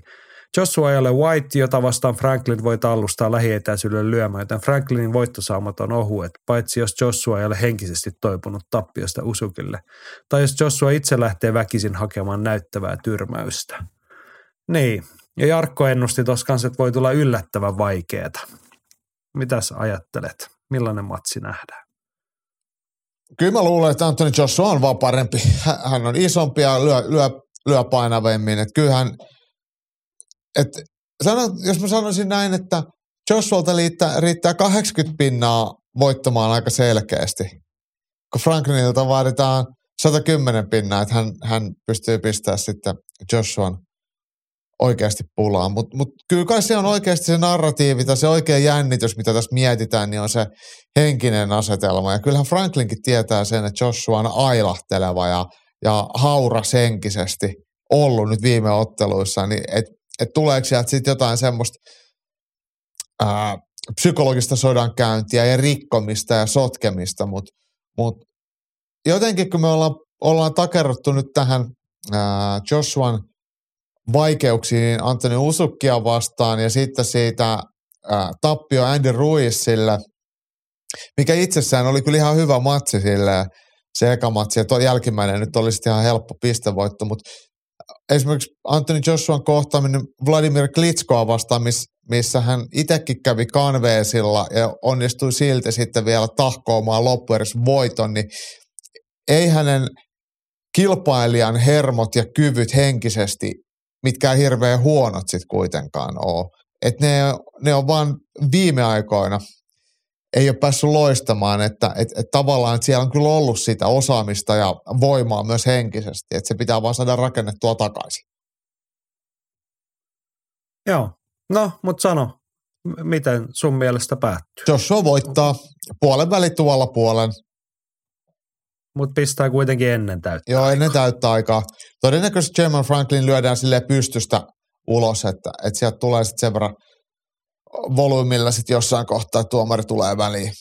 [0.58, 5.91] Joshua ei ole White, jota vastaan Franklin voi tallustaa lähietäisyydelle lyömään, joten Franklinin voittosaamat on
[5.91, 9.80] ohuet, paitsi jos Joshua ei ole henkisesti toipunut tappiosta Usukille,
[10.30, 13.84] tai jos Joshua itse lähtee väkisin hakemaan näyttävää tyrmäystä.
[14.68, 15.04] Niin,
[15.38, 18.39] ja Jarkko ennusti tuossa että voi tulla yllättävän vaikeeta.
[19.38, 20.47] Mitäs ajattelet?
[20.70, 21.84] Millainen matsi nähdään?
[23.39, 25.38] Kyllä mä luulen, että Anthony Joshua on vaan parempi.
[25.91, 27.30] Hän on isompi ja lyö, lyö,
[27.66, 28.60] lyö painavemmin.
[28.60, 29.12] Että kyllähän
[30.60, 30.68] et
[31.24, 32.84] sano, jos mä sanoisin näin, että
[33.30, 37.43] Joshualta riittää, riittää 80 pinnaa voittamaan aika selkeästi,
[38.34, 39.66] kun Franklinilta vaaditaan
[40.02, 42.95] 110 pinnaa, että hän, hän pystyy pistämään sitten
[43.34, 43.78] Joshuan
[44.82, 45.72] oikeasti pulaan.
[45.72, 49.54] Mutta mut kyllä kai se on oikeasti se narratiivi tai se oikea jännitys, mitä tässä
[49.54, 50.45] mietitään, niin on se
[50.99, 52.12] henkinen asetelma.
[52.12, 55.45] Ja kyllähän Franklinkin tietää sen, että Joshua on ailahteleva ja,
[55.86, 57.54] ja hauras henkisesti
[57.91, 59.86] ollut nyt viime otteluissa, niin et
[60.22, 61.78] että tuleeko sieltä sitten jotain semmoista
[63.22, 63.57] ää,
[63.95, 67.51] psykologista sodankäyntiä ja rikkomista ja sotkemista, mutta
[67.97, 68.15] mut
[69.05, 71.65] jotenkin kun me ollaan, ollaan takerruttu nyt tähän
[72.11, 73.19] ää, Joshuan
[74.13, 77.59] vaikeuksiin Antoni Usukkia vastaan ja sitten siitä
[78.09, 79.99] ää, tappio Andy Ruizille,
[81.17, 83.45] mikä itsessään oli kyllä ihan hyvä matsi sille
[83.99, 87.30] se eka matsi ja tuo jälkimmäinen nyt olisi ihan helppo pistevoitto, mutta
[88.12, 91.62] esimerkiksi Anthony Joshuan kohtaaminen Vladimir Klitskoa vastaan,
[92.09, 98.26] missä hän itsekin kävi kanveesilla ja onnistui silti sitten vielä tahkoamaan loppuedes voiton, niin
[99.28, 99.88] ei hänen
[100.76, 103.51] kilpailijan hermot ja kyvyt henkisesti
[104.03, 106.49] mitkään hirveän huonot sitten kuitenkaan ole.
[106.82, 107.20] Et ne,
[107.62, 108.16] ne on vaan
[108.51, 109.39] viime aikoina
[110.38, 114.55] ei ole päässyt loistamaan, että et, et tavallaan että siellä on kyllä ollut sitä osaamista
[114.55, 118.23] ja voimaa myös henkisesti, että se pitää vaan saada rakennettua takaisin.
[120.88, 121.09] Joo,
[121.49, 122.38] no mutta sano,
[123.03, 124.63] miten sun mielestä päättyy?
[124.67, 125.55] Joshua voittaa
[125.99, 127.29] puolen väli tuolla puolen.
[128.97, 131.63] Mutta pistää kuitenkin ennen täyttä Joo, ennen täyttä aikaa.
[132.01, 134.41] Todennäköisesti German Franklin lyödään sille pystystä
[134.88, 136.75] ulos, että, että sieltä tulee sitten sen verran–
[137.74, 140.53] volyymilla sitten jossain kohtaa tuomari tulee väliin.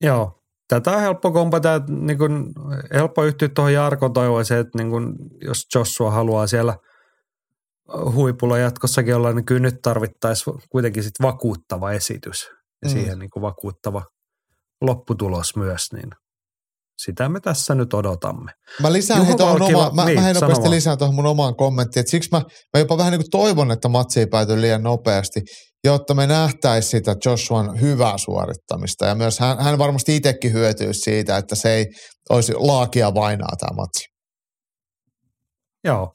[0.00, 2.52] Joo, tätä on helppo kompata, niin kuin,
[2.94, 6.76] helppo yhtyä tuohon Jarkon toivoiseen, että niin kuin, jos Joshua haluaa siellä
[8.12, 12.48] huipulla jatkossakin olla, niin kyllä nyt tarvittaisiin kuitenkin sit vakuuttava esitys
[12.82, 12.92] ja mm.
[12.92, 14.04] siihen niin vakuuttava
[14.80, 16.10] lopputulos myös, niin
[16.96, 18.52] sitä me tässä nyt odotamme.
[18.82, 22.10] Mä lisään Juho tuohon oma, mä, niin, mä nopeasti lisään tuohon mun omaan kommenttiin, että
[22.10, 22.38] siksi mä,
[22.74, 25.40] mä jopa vähän niin kuin toivon, että matsi ei pääty liian nopeasti,
[25.84, 31.36] jotta me nähtäisi sitä Joshuan hyvää suorittamista ja myös hän, hän varmasti itsekin hyötyisi siitä,
[31.36, 31.86] että se ei
[32.30, 34.04] olisi laakia vainaa tämä matsi.
[35.84, 36.12] Joo,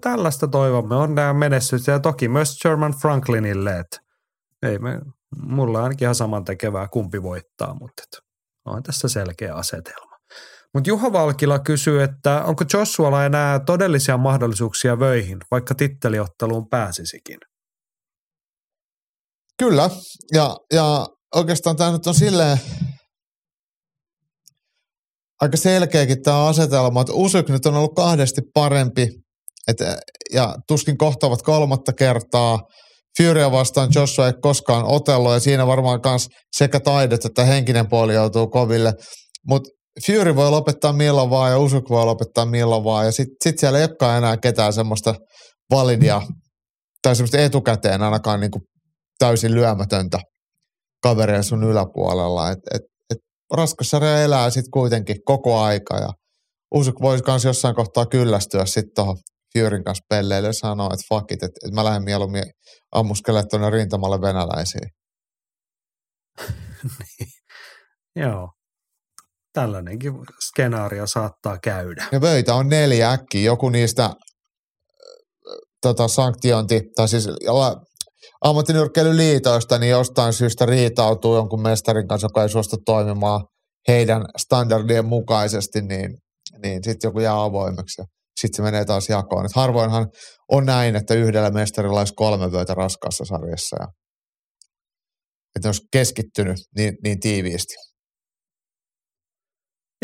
[0.00, 0.96] tällaista toivomme.
[0.96, 3.96] On nämä menestyt ja toki myös German Franklinille, että
[4.62, 5.00] ei me,
[5.42, 8.29] mulla on ainakin ihan saman tekevää kumpi voittaa, mutta et,
[8.64, 10.16] on tässä selkeä asetelma.
[10.74, 17.38] Mutta Juha Valkila kysyy, että onko Joshualla enää todellisia mahdollisuuksia vöihin, vaikka titteliotteluun pääsisikin?
[19.58, 19.90] Kyllä,
[20.34, 22.60] ja, ja oikeastaan tämä nyt on silleen
[25.40, 29.08] aika selkeäkin tämä asetelma, että Usyk nyt on ollut kahdesti parempi,
[29.68, 29.76] et,
[30.32, 32.60] ja tuskin kohtaavat kolmatta kertaa.
[33.18, 38.14] Furya vastaan Joshua ei koskaan otellut, ja siinä varmaan myös sekä taidet että henkinen puoli
[38.14, 38.92] joutuu koville.
[39.46, 39.70] Mutta
[40.06, 43.78] Fury voi lopettaa milloin vaan ja Usyk voi lopettaa milloin vaan, ja sitten sit siellä
[43.78, 45.14] ei olekaan enää ketään semmoista
[45.70, 46.22] validia
[47.02, 48.58] tai semmoista etukäteen ainakaan niinku
[49.18, 50.18] täysin lyömätöntä
[51.02, 52.50] kaveria sun yläpuolella.
[52.50, 53.18] Et, et, et
[53.56, 56.08] raskas sarja elää sitten kuitenkin koko aika ja
[56.74, 59.16] Usyk voisi myös jossain kohtaa kyllästyä sitten tuohon
[59.58, 62.44] Furyn kanssa pelleille ja sanoa, että fuck it, että, et mä lähden mieluummin
[62.92, 64.88] ammuskelemaan tuonne rintamalle venäläisiin.
[66.98, 67.28] niin.
[68.16, 68.50] Joo.
[69.52, 70.12] Tällainenkin
[70.50, 72.04] skenaario saattaa käydä.
[72.12, 73.42] Ja vöitä on neljä äkkiä.
[73.42, 74.10] Joku niistä
[75.82, 77.28] tota, sanktiointi, tai siis
[78.44, 83.44] ammattinyrkkeilyliitoista, niin jostain syystä riitautuu jonkun mestarin kanssa, joka ei suostu toimimaan
[83.88, 86.18] heidän standardien mukaisesti, niin,
[86.62, 88.02] niin sitten joku jää avoimeksi
[88.40, 89.46] sitten se menee taas jakoon.
[89.46, 90.08] Et harvoinhan
[90.48, 93.88] on näin, että yhdellä mestarilla olisi kolme vyötä raskaassa sarjassa ja
[95.56, 97.74] että olisi keskittynyt niin, niin tiiviisti.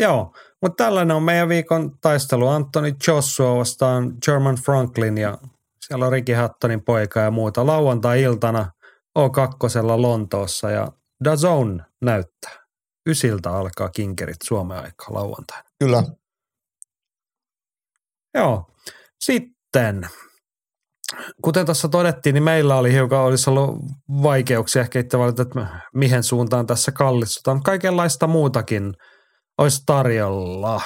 [0.01, 2.47] Joo, mutta tällainen on meidän viikon taistelu.
[2.47, 5.37] Anthony Joshua vastaan German Franklin ja
[5.87, 7.65] siellä on Ricky Hattonin poika ja muuta.
[7.65, 8.71] Lauantai-iltana
[9.19, 10.87] O2 Lontoossa ja
[11.23, 12.67] Dazone näyttää.
[13.09, 15.69] Ysiltä alkaa kinkerit Suomen aikaa lauantaina.
[15.79, 16.03] Kyllä.
[18.33, 18.63] Joo.
[19.19, 20.09] Sitten,
[21.43, 23.75] kuten tuossa todettiin, niin meillä oli hiukan, olisi ollut
[24.23, 27.63] vaikeuksia ehkä itse valita, että mihin suuntaan tässä kallistutaan.
[27.63, 28.93] Kaikenlaista muutakin
[29.57, 30.81] olisi tarjolla.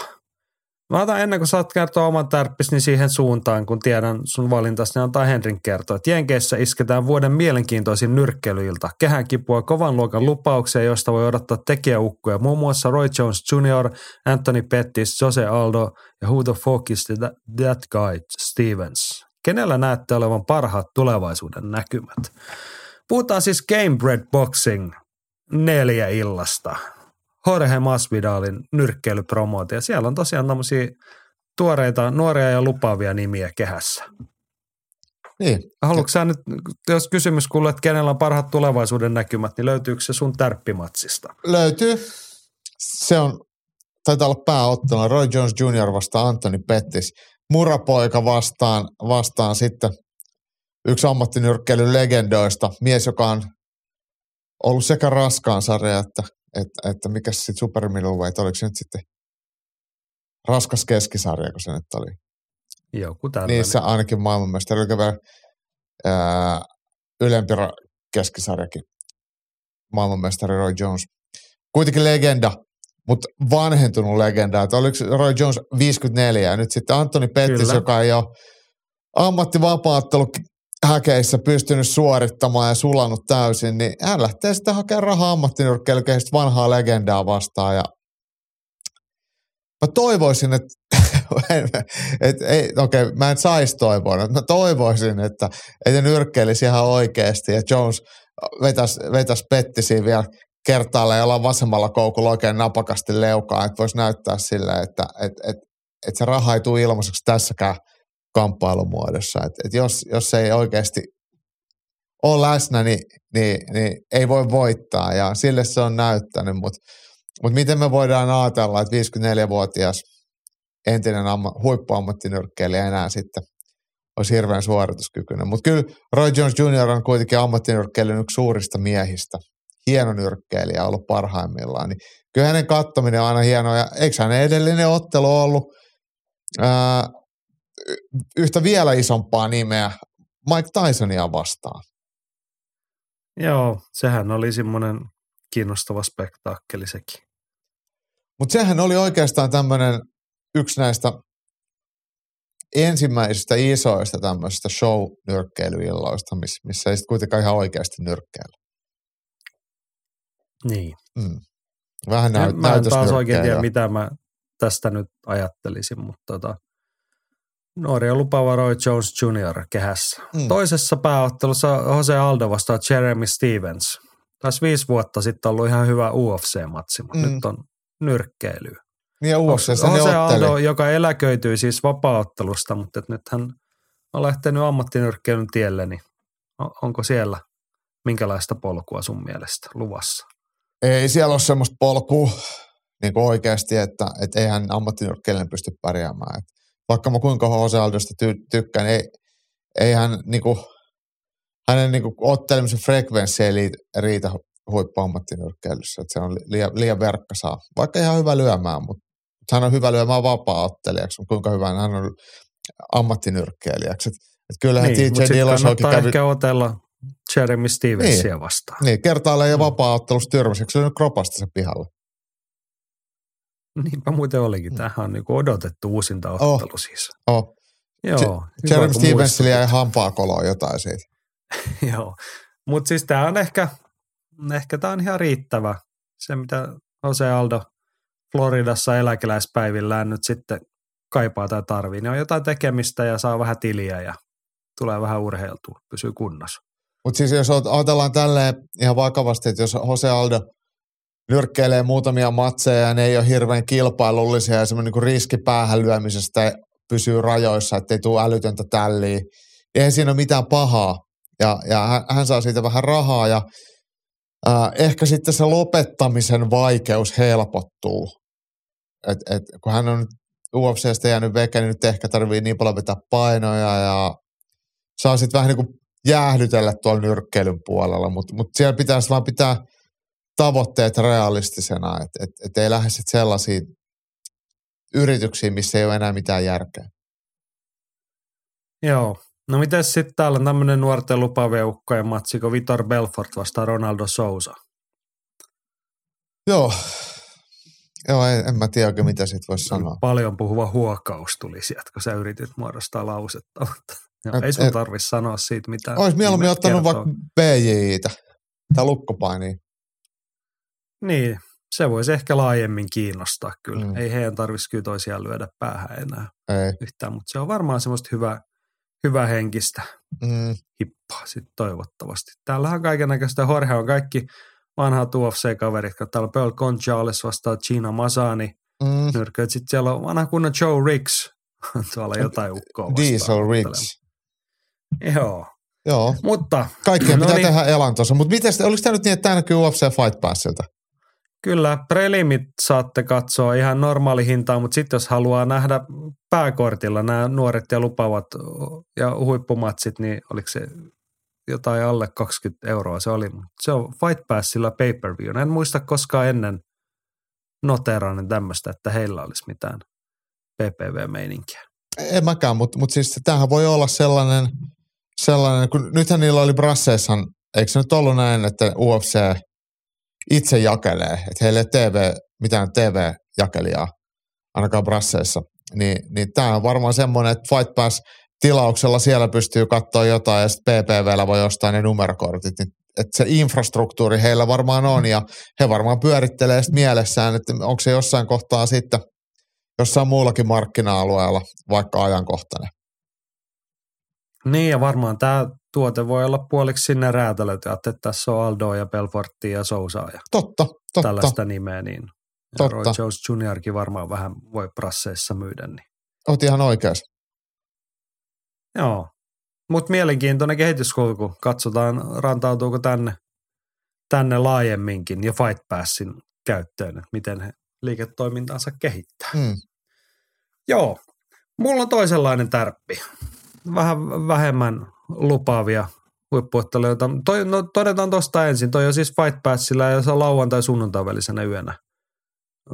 [0.91, 4.95] Mä otan ennen kuin saat kertoa oman tärppis, niin siihen suuntaan, kun tiedän sun valintas,
[4.95, 8.89] niin antaa Henrin kertoa, että Jenkeissä isketään vuoden mielenkiintoisin nyrkkeilyilta.
[8.99, 13.89] Kehän kipua kovan luokan lupauksia, joista voi odottaa tekijäukkoja, muun muassa Roy Jones Jr.,
[14.25, 19.25] Anthony Pettis, Jose Aldo ja Who the fuck is that, that guy, Stevens.
[19.45, 22.31] Kenellä näette olevan parhaat tulevaisuuden näkymät?
[23.07, 24.91] Puhutaan siis Gamebred Boxing
[25.51, 26.75] neljä illasta.
[27.47, 29.81] Jorge Masvidalin nyrkkeilypromootio.
[29.81, 30.87] Siellä on tosiaan tämmöisiä
[31.57, 34.03] tuoreita, nuoria ja lupaavia nimiä kehässä.
[35.39, 35.59] Niin.
[35.81, 36.37] Haluatko sä nyt,
[36.89, 41.35] jos kysymys kuuluu, että kenellä on parhaat tulevaisuuden näkymät, niin löytyykö se sun tärppimatsista?
[41.45, 42.05] Löytyy.
[42.77, 43.39] Se on,
[44.03, 45.93] taitaa olla pääottelu, Roy Jones Jr.
[45.93, 47.13] vastaan Anthony Pettis.
[47.53, 49.89] Murapoika vastaan, vastaan sitten
[50.87, 53.43] yksi ammattinyrkkeilyn legendoista, mies, joka on
[54.63, 56.23] ollut sekä raskaan sarja että
[56.55, 59.01] että, että mikä sitten super middleweight, oliko se nyt sitten
[60.47, 62.11] raskas keskisarja, kun se nyt oli.
[62.93, 63.55] Joku tällainen.
[63.57, 65.17] Niissä ainakin maailmanmestari, oliko vielä
[66.05, 66.61] ää,
[67.21, 67.53] ylempi
[68.13, 68.81] keskisarjakin,
[69.93, 71.01] maailmanmestari Roy Jones.
[71.71, 72.51] Kuitenkin legenda,
[73.07, 74.61] mutta vanhentunut legenda.
[74.61, 77.73] Että oliko Roy Jones 54 ja nyt sitten Anthony Pettis, Kyllä.
[77.73, 78.23] joka ei ole
[79.15, 80.27] ammattivapaattelu
[80.85, 87.25] häkeissä pystynyt suorittamaan ja sulanut täysin, niin hän lähtee sitten hakemaan rahaa ammattinyrkkeilykeistä vanhaa legendaa
[87.25, 87.75] vastaan.
[87.75, 87.83] Ja
[89.85, 90.67] mä toivoisin, että
[92.21, 95.49] et, ei, okei, okay, mä en saisi toivoa, mutta mä toivoisin, että,
[95.85, 98.01] että nyrkkeilisi ihan oikeasti, että Jones
[98.61, 100.23] vetäisi vetäis pettisiin vielä
[100.65, 105.55] kertaalle jolla vasemmalla koukulla oikein napakasti leukaa, että voisi näyttää sille, että et, et,
[106.07, 107.75] et se raha ei tule ilmaiseksi tässäkään–
[108.33, 109.39] kamppailumuodossa.
[109.45, 111.01] Et, et jos, jos ei oikeasti
[112.23, 112.99] ole läsnä, niin,
[113.33, 116.79] niin, niin ei voi voittaa ja sille se on näyttänyt, mutta
[117.43, 120.01] mut miten me voidaan ajatella, että 54-vuotias
[120.87, 123.43] entinen amma, huippuammattinyrkkeilijä enää sitten
[124.17, 125.47] olisi hirveän suorituskykyinen.
[125.47, 125.83] Mutta kyllä
[126.15, 126.89] Roy Jones Jr.
[126.89, 129.37] on kuitenkin ammattinyrkkeilyn yksi suurista miehistä.
[129.87, 131.97] hieno nyrkkeilijä ollut parhaimmillaan, niin
[132.33, 133.77] kyllä hänen kattominen on aina hienoa.
[133.77, 135.63] Ja eikö hänen edellinen ottelu ollut
[136.59, 137.07] ää,
[138.37, 139.91] yhtä vielä isompaa nimeä
[140.49, 141.83] Mike Tysonia vastaan?
[143.37, 144.99] Joo, sehän oli semmoinen
[145.53, 147.23] kiinnostava spektaakkeli sekin.
[148.39, 150.01] Mutta sehän oli oikeastaan tämmöinen
[150.55, 151.11] yksi näistä
[152.75, 158.57] ensimmäisistä isoista tämmöisistä show-nyrkkeilyilloista, missä, missä ei sitten kuitenkaan ihan oikeasti nyrkkeillä.
[160.63, 160.93] Niin.
[161.15, 161.39] Mm.
[162.09, 164.09] Vähän näyt, Mä en taas oikein tiedä, mitä mä
[164.57, 166.55] tästä nyt ajattelisin, mutta tota,
[167.75, 169.65] nuori ja lupaava Roy Jones Jr.
[169.71, 170.21] kehässä.
[170.35, 170.47] Mm.
[170.47, 173.99] Toisessa pääottelussa Jose Aldo vastaa Jeremy Stevens.
[174.41, 177.33] Taisi viisi vuotta sitten ollut ihan hyvä UFC-matsi, mutta mm.
[177.33, 177.57] nyt on
[178.01, 178.81] nyrkkeilyä.
[179.21, 183.53] Niin ja Jose ne Aldo, joka eläköityi siis vapaaottelusta, mutta et nyt hän
[184.13, 186.01] on lähtenyt ammattinyrkkeilyn tielle, niin
[186.81, 187.39] onko siellä
[188.05, 190.25] minkälaista polkua sun mielestä luvassa?
[190.81, 192.29] Ei siellä ole semmoista polkua
[193.01, 196.37] niin kuin oikeasti, että, että eihän ammattinyrkkeilijän pysty pärjäämään.
[196.37, 199.01] Et vaikka mä kuinka Jose Aldosta ty- tykkään, ei,
[199.79, 200.57] ei hän niin kuin,
[201.69, 204.31] hänen niin kuin, ottelemisen frekvenssi ei liitä, riitä
[204.71, 206.01] huippuammattinyrkkeilyssä.
[206.01, 207.57] Että se on liian, liian verkkasaa.
[207.77, 209.05] Vaikka ihan hyvä lyömään, mutta
[209.51, 212.11] hän on hyvä lyömään vapaa-ottelijaksi, mutta kuinka hyvä hän on
[212.93, 214.09] ammattinyrkkeilijäksi.
[214.09, 214.19] Että,
[214.49, 216.07] että kyllähän niin, TJ Dillashaw kävi...
[216.07, 216.75] ehkä otella
[217.35, 218.77] Jeremy Stevensia niin, vastaan.
[218.85, 219.61] Niin, kertaalleen ja mm.
[219.61, 220.63] vapaa-ottelussa tyrmäsi.
[220.69, 221.85] se on kropasta se pihalla?
[223.83, 224.75] Niinpä muuten olikin.
[224.75, 226.79] Tämähän on niinku odotettu uusinta ottelu oh.
[226.79, 227.09] siis.
[227.27, 227.55] Oh.
[228.03, 228.45] Joo.
[228.69, 231.03] Jeremy Stevensille jäi hampaakoloon jotain siitä.
[231.93, 232.15] Joo.
[232.67, 233.67] Mutta siis tämä on ehkä,
[234.53, 235.75] ehkä tämä on ihan riittävä.
[236.19, 236.67] Se, mitä
[237.03, 237.61] Jose Aldo
[238.31, 240.61] Floridassa eläkeläispäivillään nyt sitten
[241.11, 244.13] kaipaa tai tarvii, niin on jotain tekemistä ja saa vähän tiliä ja
[244.79, 246.61] tulee vähän urheiltua, pysyy kunnossa.
[247.05, 250.41] Mutta siis jos ajatellaan tälleen ihan vakavasti, että jos Jose Aldo
[251.29, 256.53] nyrkkeilee muutamia matseja ja ne ei ole hirveän kilpailullisia ja semmoinen niin riski päähän lyömisestä
[256.89, 259.19] pysyy rajoissa, ettei tule älytöntä tälliä,
[259.75, 260.97] eihän siinä ole mitään pahaa.
[261.39, 263.41] Ja, ja hän saa siitä vähän rahaa ja
[264.47, 268.07] äh, ehkä sitten se lopettamisen vaikeus helpottuu.
[269.07, 270.07] Et, et, kun hän on
[270.55, 274.15] UFCstä jäänyt veke, niin nyt ehkä tarvii niin paljon vetää painoja ja
[275.01, 275.67] saa sitten vähän niin kuin
[276.07, 279.57] jäähdytellä tuolla nyrkkeilyn puolella, mutta mut siellä pitäisi vaan pitää
[280.35, 283.61] tavoitteet realistisena, että et, et ei lähde sitten sellaisiin
[284.93, 286.89] yrityksiin, missä ei ole enää mitään järkeä.
[288.83, 289.17] Joo.
[289.47, 294.07] No miten sitten täällä on tämmöinen nuorten lupaavien ukkojen matsi, kun Vitor Belfort vastaa Ronaldo
[294.07, 294.53] Sousa?
[296.47, 296.73] Joo.
[298.07, 299.97] Joo, en, en mä tiedä oikein, mitä siitä voisi sanoa.
[300.01, 303.67] Paljon puhuva huokaus tuli sieltä, kun sä yritit muodostaa lausetta.
[304.25, 305.97] Joo, et, ei sun tarvitse sanoa siitä mitään.
[305.97, 307.05] Olisi mieluummin ottanut vaikka
[307.35, 308.09] BJitä
[308.75, 309.55] tai lukkopainia.
[311.01, 311.37] Niin,
[311.75, 313.85] se voisi ehkä laajemmin kiinnostaa kyllä.
[313.85, 313.95] Mm.
[313.95, 316.73] Ei heidän tarvitsisi kyllä toisiaan lyödä päähän enää ei.
[316.81, 318.41] yhtään, mutta se on varmaan semmoista hyvää,
[319.07, 319.81] hyvää henkistä
[320.21, 320.55] mm.
[320.79, 322.31] hippaa sitten toivottavasti.
[322.45, 323.41] Täällähän on kaiken näköistä.
[323.41, 324.25] Jorge on kaikki
[324.77, 328.51] vanhat UFC-kaverit, kun täällä Pearl Gonzalez vastaa Gina Masani.
[328.83, 329.11] Mm.
[329.47, 331.29] Sitten siellä on vanha kunnon Joe Riggs,
[331.93, 333.07] tuolla jotain ukkoa vastaan.
[333.07, 334.01] Diesel Riggs.
[335.15, 335.45] Joo.
[335.85, 336.15] Joo.
[336.23, 336.65] Mutta.
[336.85, 338.15] Kaikkien no pitää niin, tehdä elantonsa.
[338.15, 340.63] Mutta miten, oliko tämä nyt niin, että tämä näkyy UFC Fight Passilta?
[341.43, 345.81] Kyllä, prelimit saatte katsoa ihan normaali hintaa, mutta sitten jos haluaa nähdä
[346.29, 348.25] pääkortilla nämä nuoret ja lupavat
[348.99, 350.67] ja huippumatsit, niin oliko se
[351.47, 353.29] jotain alle 20 euroa se oli.
[353.61, 355.37] Se on Fight Passilla pay-per-view.
[355.37, 356.59] En muista koskaan ennen
[357.63, 359.79] noteraanen tämmöistä, että heillä olisi mitään
[360.61, 361.61] PPV-meininkiä.
[361.99, 364.47] En mäkään, mutta mut siis tämähän voi olla sellainen,
[365.21, 367.27] sellainen kun nythän niillä oli Brasseissan,
[367.57, 369.19] eikö se nyt ollut näin, että UFC
[370.31, 372.11] itse jakelee, että heille ei TV,
[372.41, 373.87] mitään TV-jakelijaa,
[374.53, 375.41] ainakaan Brasseissa,
[375.75, 378.01] niin, niin tämä on varmaan semmoinen, että Fight Pass
[378.41, 382.67] tilauksella siellä pystyy katsoa jotain ja sitten PPVllä voi ostaa ne numerokortit, niin
[382.99, 385.21] että se infrastruktuuri heillä varmaan on ja
[385.59, 388.99] he varmaan pyörittelee sitten mielessään, että onko se jossain kohtaa sitten
[389.79, 392.69] jossain muullakin markkina-alueella vaikka ajankohtainen.
[394.45, 398.85] Niin ja varmaan tämä tuote voi olla puoliksi sinne räätälöity, että tässä on Aldo ja
[398.85, 401.01] Belfortti ja Sousa ja totta, totta.
[401.01, 402.03] tällaista nimeä, niin
[402.57, 402.75] totta.
[402.75, 405.67] Roy Jones Juniorkin varmaan vähän voi prasseissa myydä.
[405.67, 405.87] Niin.
[406.27, 407.03] Oot ihan oikeas.
[408.75, 409.07] Joo,
[409.69, 411.35] mutta mielenkiintoinen kehityskulku.
[411.41, 413.13] Katsotaan, rantautuuko tänne,
[414.09, 416.13] tänne laajemminkin ja Fight Passin
[416.45, 419.29] käyttöön, että miten he liiketoimintaansa kehittää.
[419.33, 419.55] Mm.
[420.67, 420.97] Joo,
[421.57, 423.01] mulla on toisenlainen tärppi.
[423.75, 425.87] Vähän vähemmän lupaavia
[426.31, 427.09] huippuottelijoita.
[427.25, 428.71] Toi, no, todetaan tuosta ensin.
[428.71, 431.79] Toi on siis Fight Passilla ja se on lauantai sunnuntai välisenä yönä.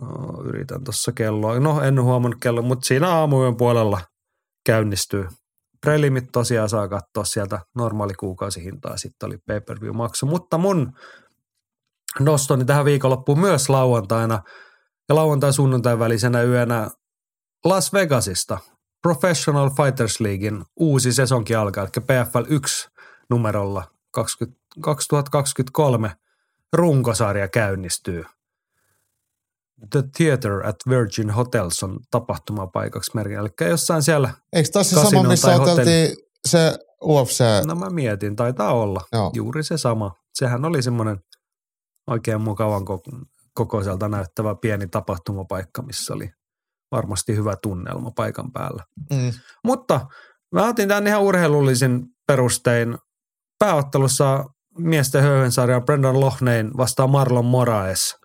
[0.01, 1.59] Oh, yritän tuossa kelloa.
[1.59, 4.01] No en huomannut kello, mutta siinä aamuyön puolella
[4.65, 5.27] käynnistyy.
[5.81, 10.25] Prelimit tosiaan saa katsoa sieltä normaali kuukausihintaa, sitten oli pay-per-view-maksu.
[10.25, 10.93] Mutta mun
[12.19, 14.41] nostoni tähän viikonloppuun myös lauantaina
[15.09, 16.89] ja lauantai-sunnuntai välisenä yönä
[17.65, 18.57] Las Vegasista.
[19.01, 22.89] Professional Fighters Leaguein uusi sesonki alkaa, eli PFL 1
[23.29, 26.11] numerolla 20, 2023
[26.73, 28.25] runkosarja käynnistyy.
[29.89, 33.37] The Theater at Virgin Hotels on tapahtumapaikaksi merkin.
[33.37, 36.17] Eli jossain siellä Eikö tässä se sama, missä oteltiin
[36.47, 37.43] se UFC?
[37.65, 39.01] No mä mietin, taitaa olla.
[39.11, 39.31] Joo.
[39.33, 40.11] Juuri se sama.
[40.33, 41.17] Sehän oli semmoinen
[42.07, 42.83] oikein mukavan
[43.53, 46.29] kokoiselta näyttävä pieni tapahtumapaikka, missä oli
[46.91, 48.83] varmasti hyvä tunnelma paikan päällä.
[49.13, 49.31] Mm.
[49.63, 50.07] Mutta
[50.51, 52.97] mä otin tämän ihan urheilullisin perustein.
[53.59, 54.45] Pääottelussa
[54.77, 58.15] miesten höyhensarja Brendan Lohnein vastaa Marlon Moraes.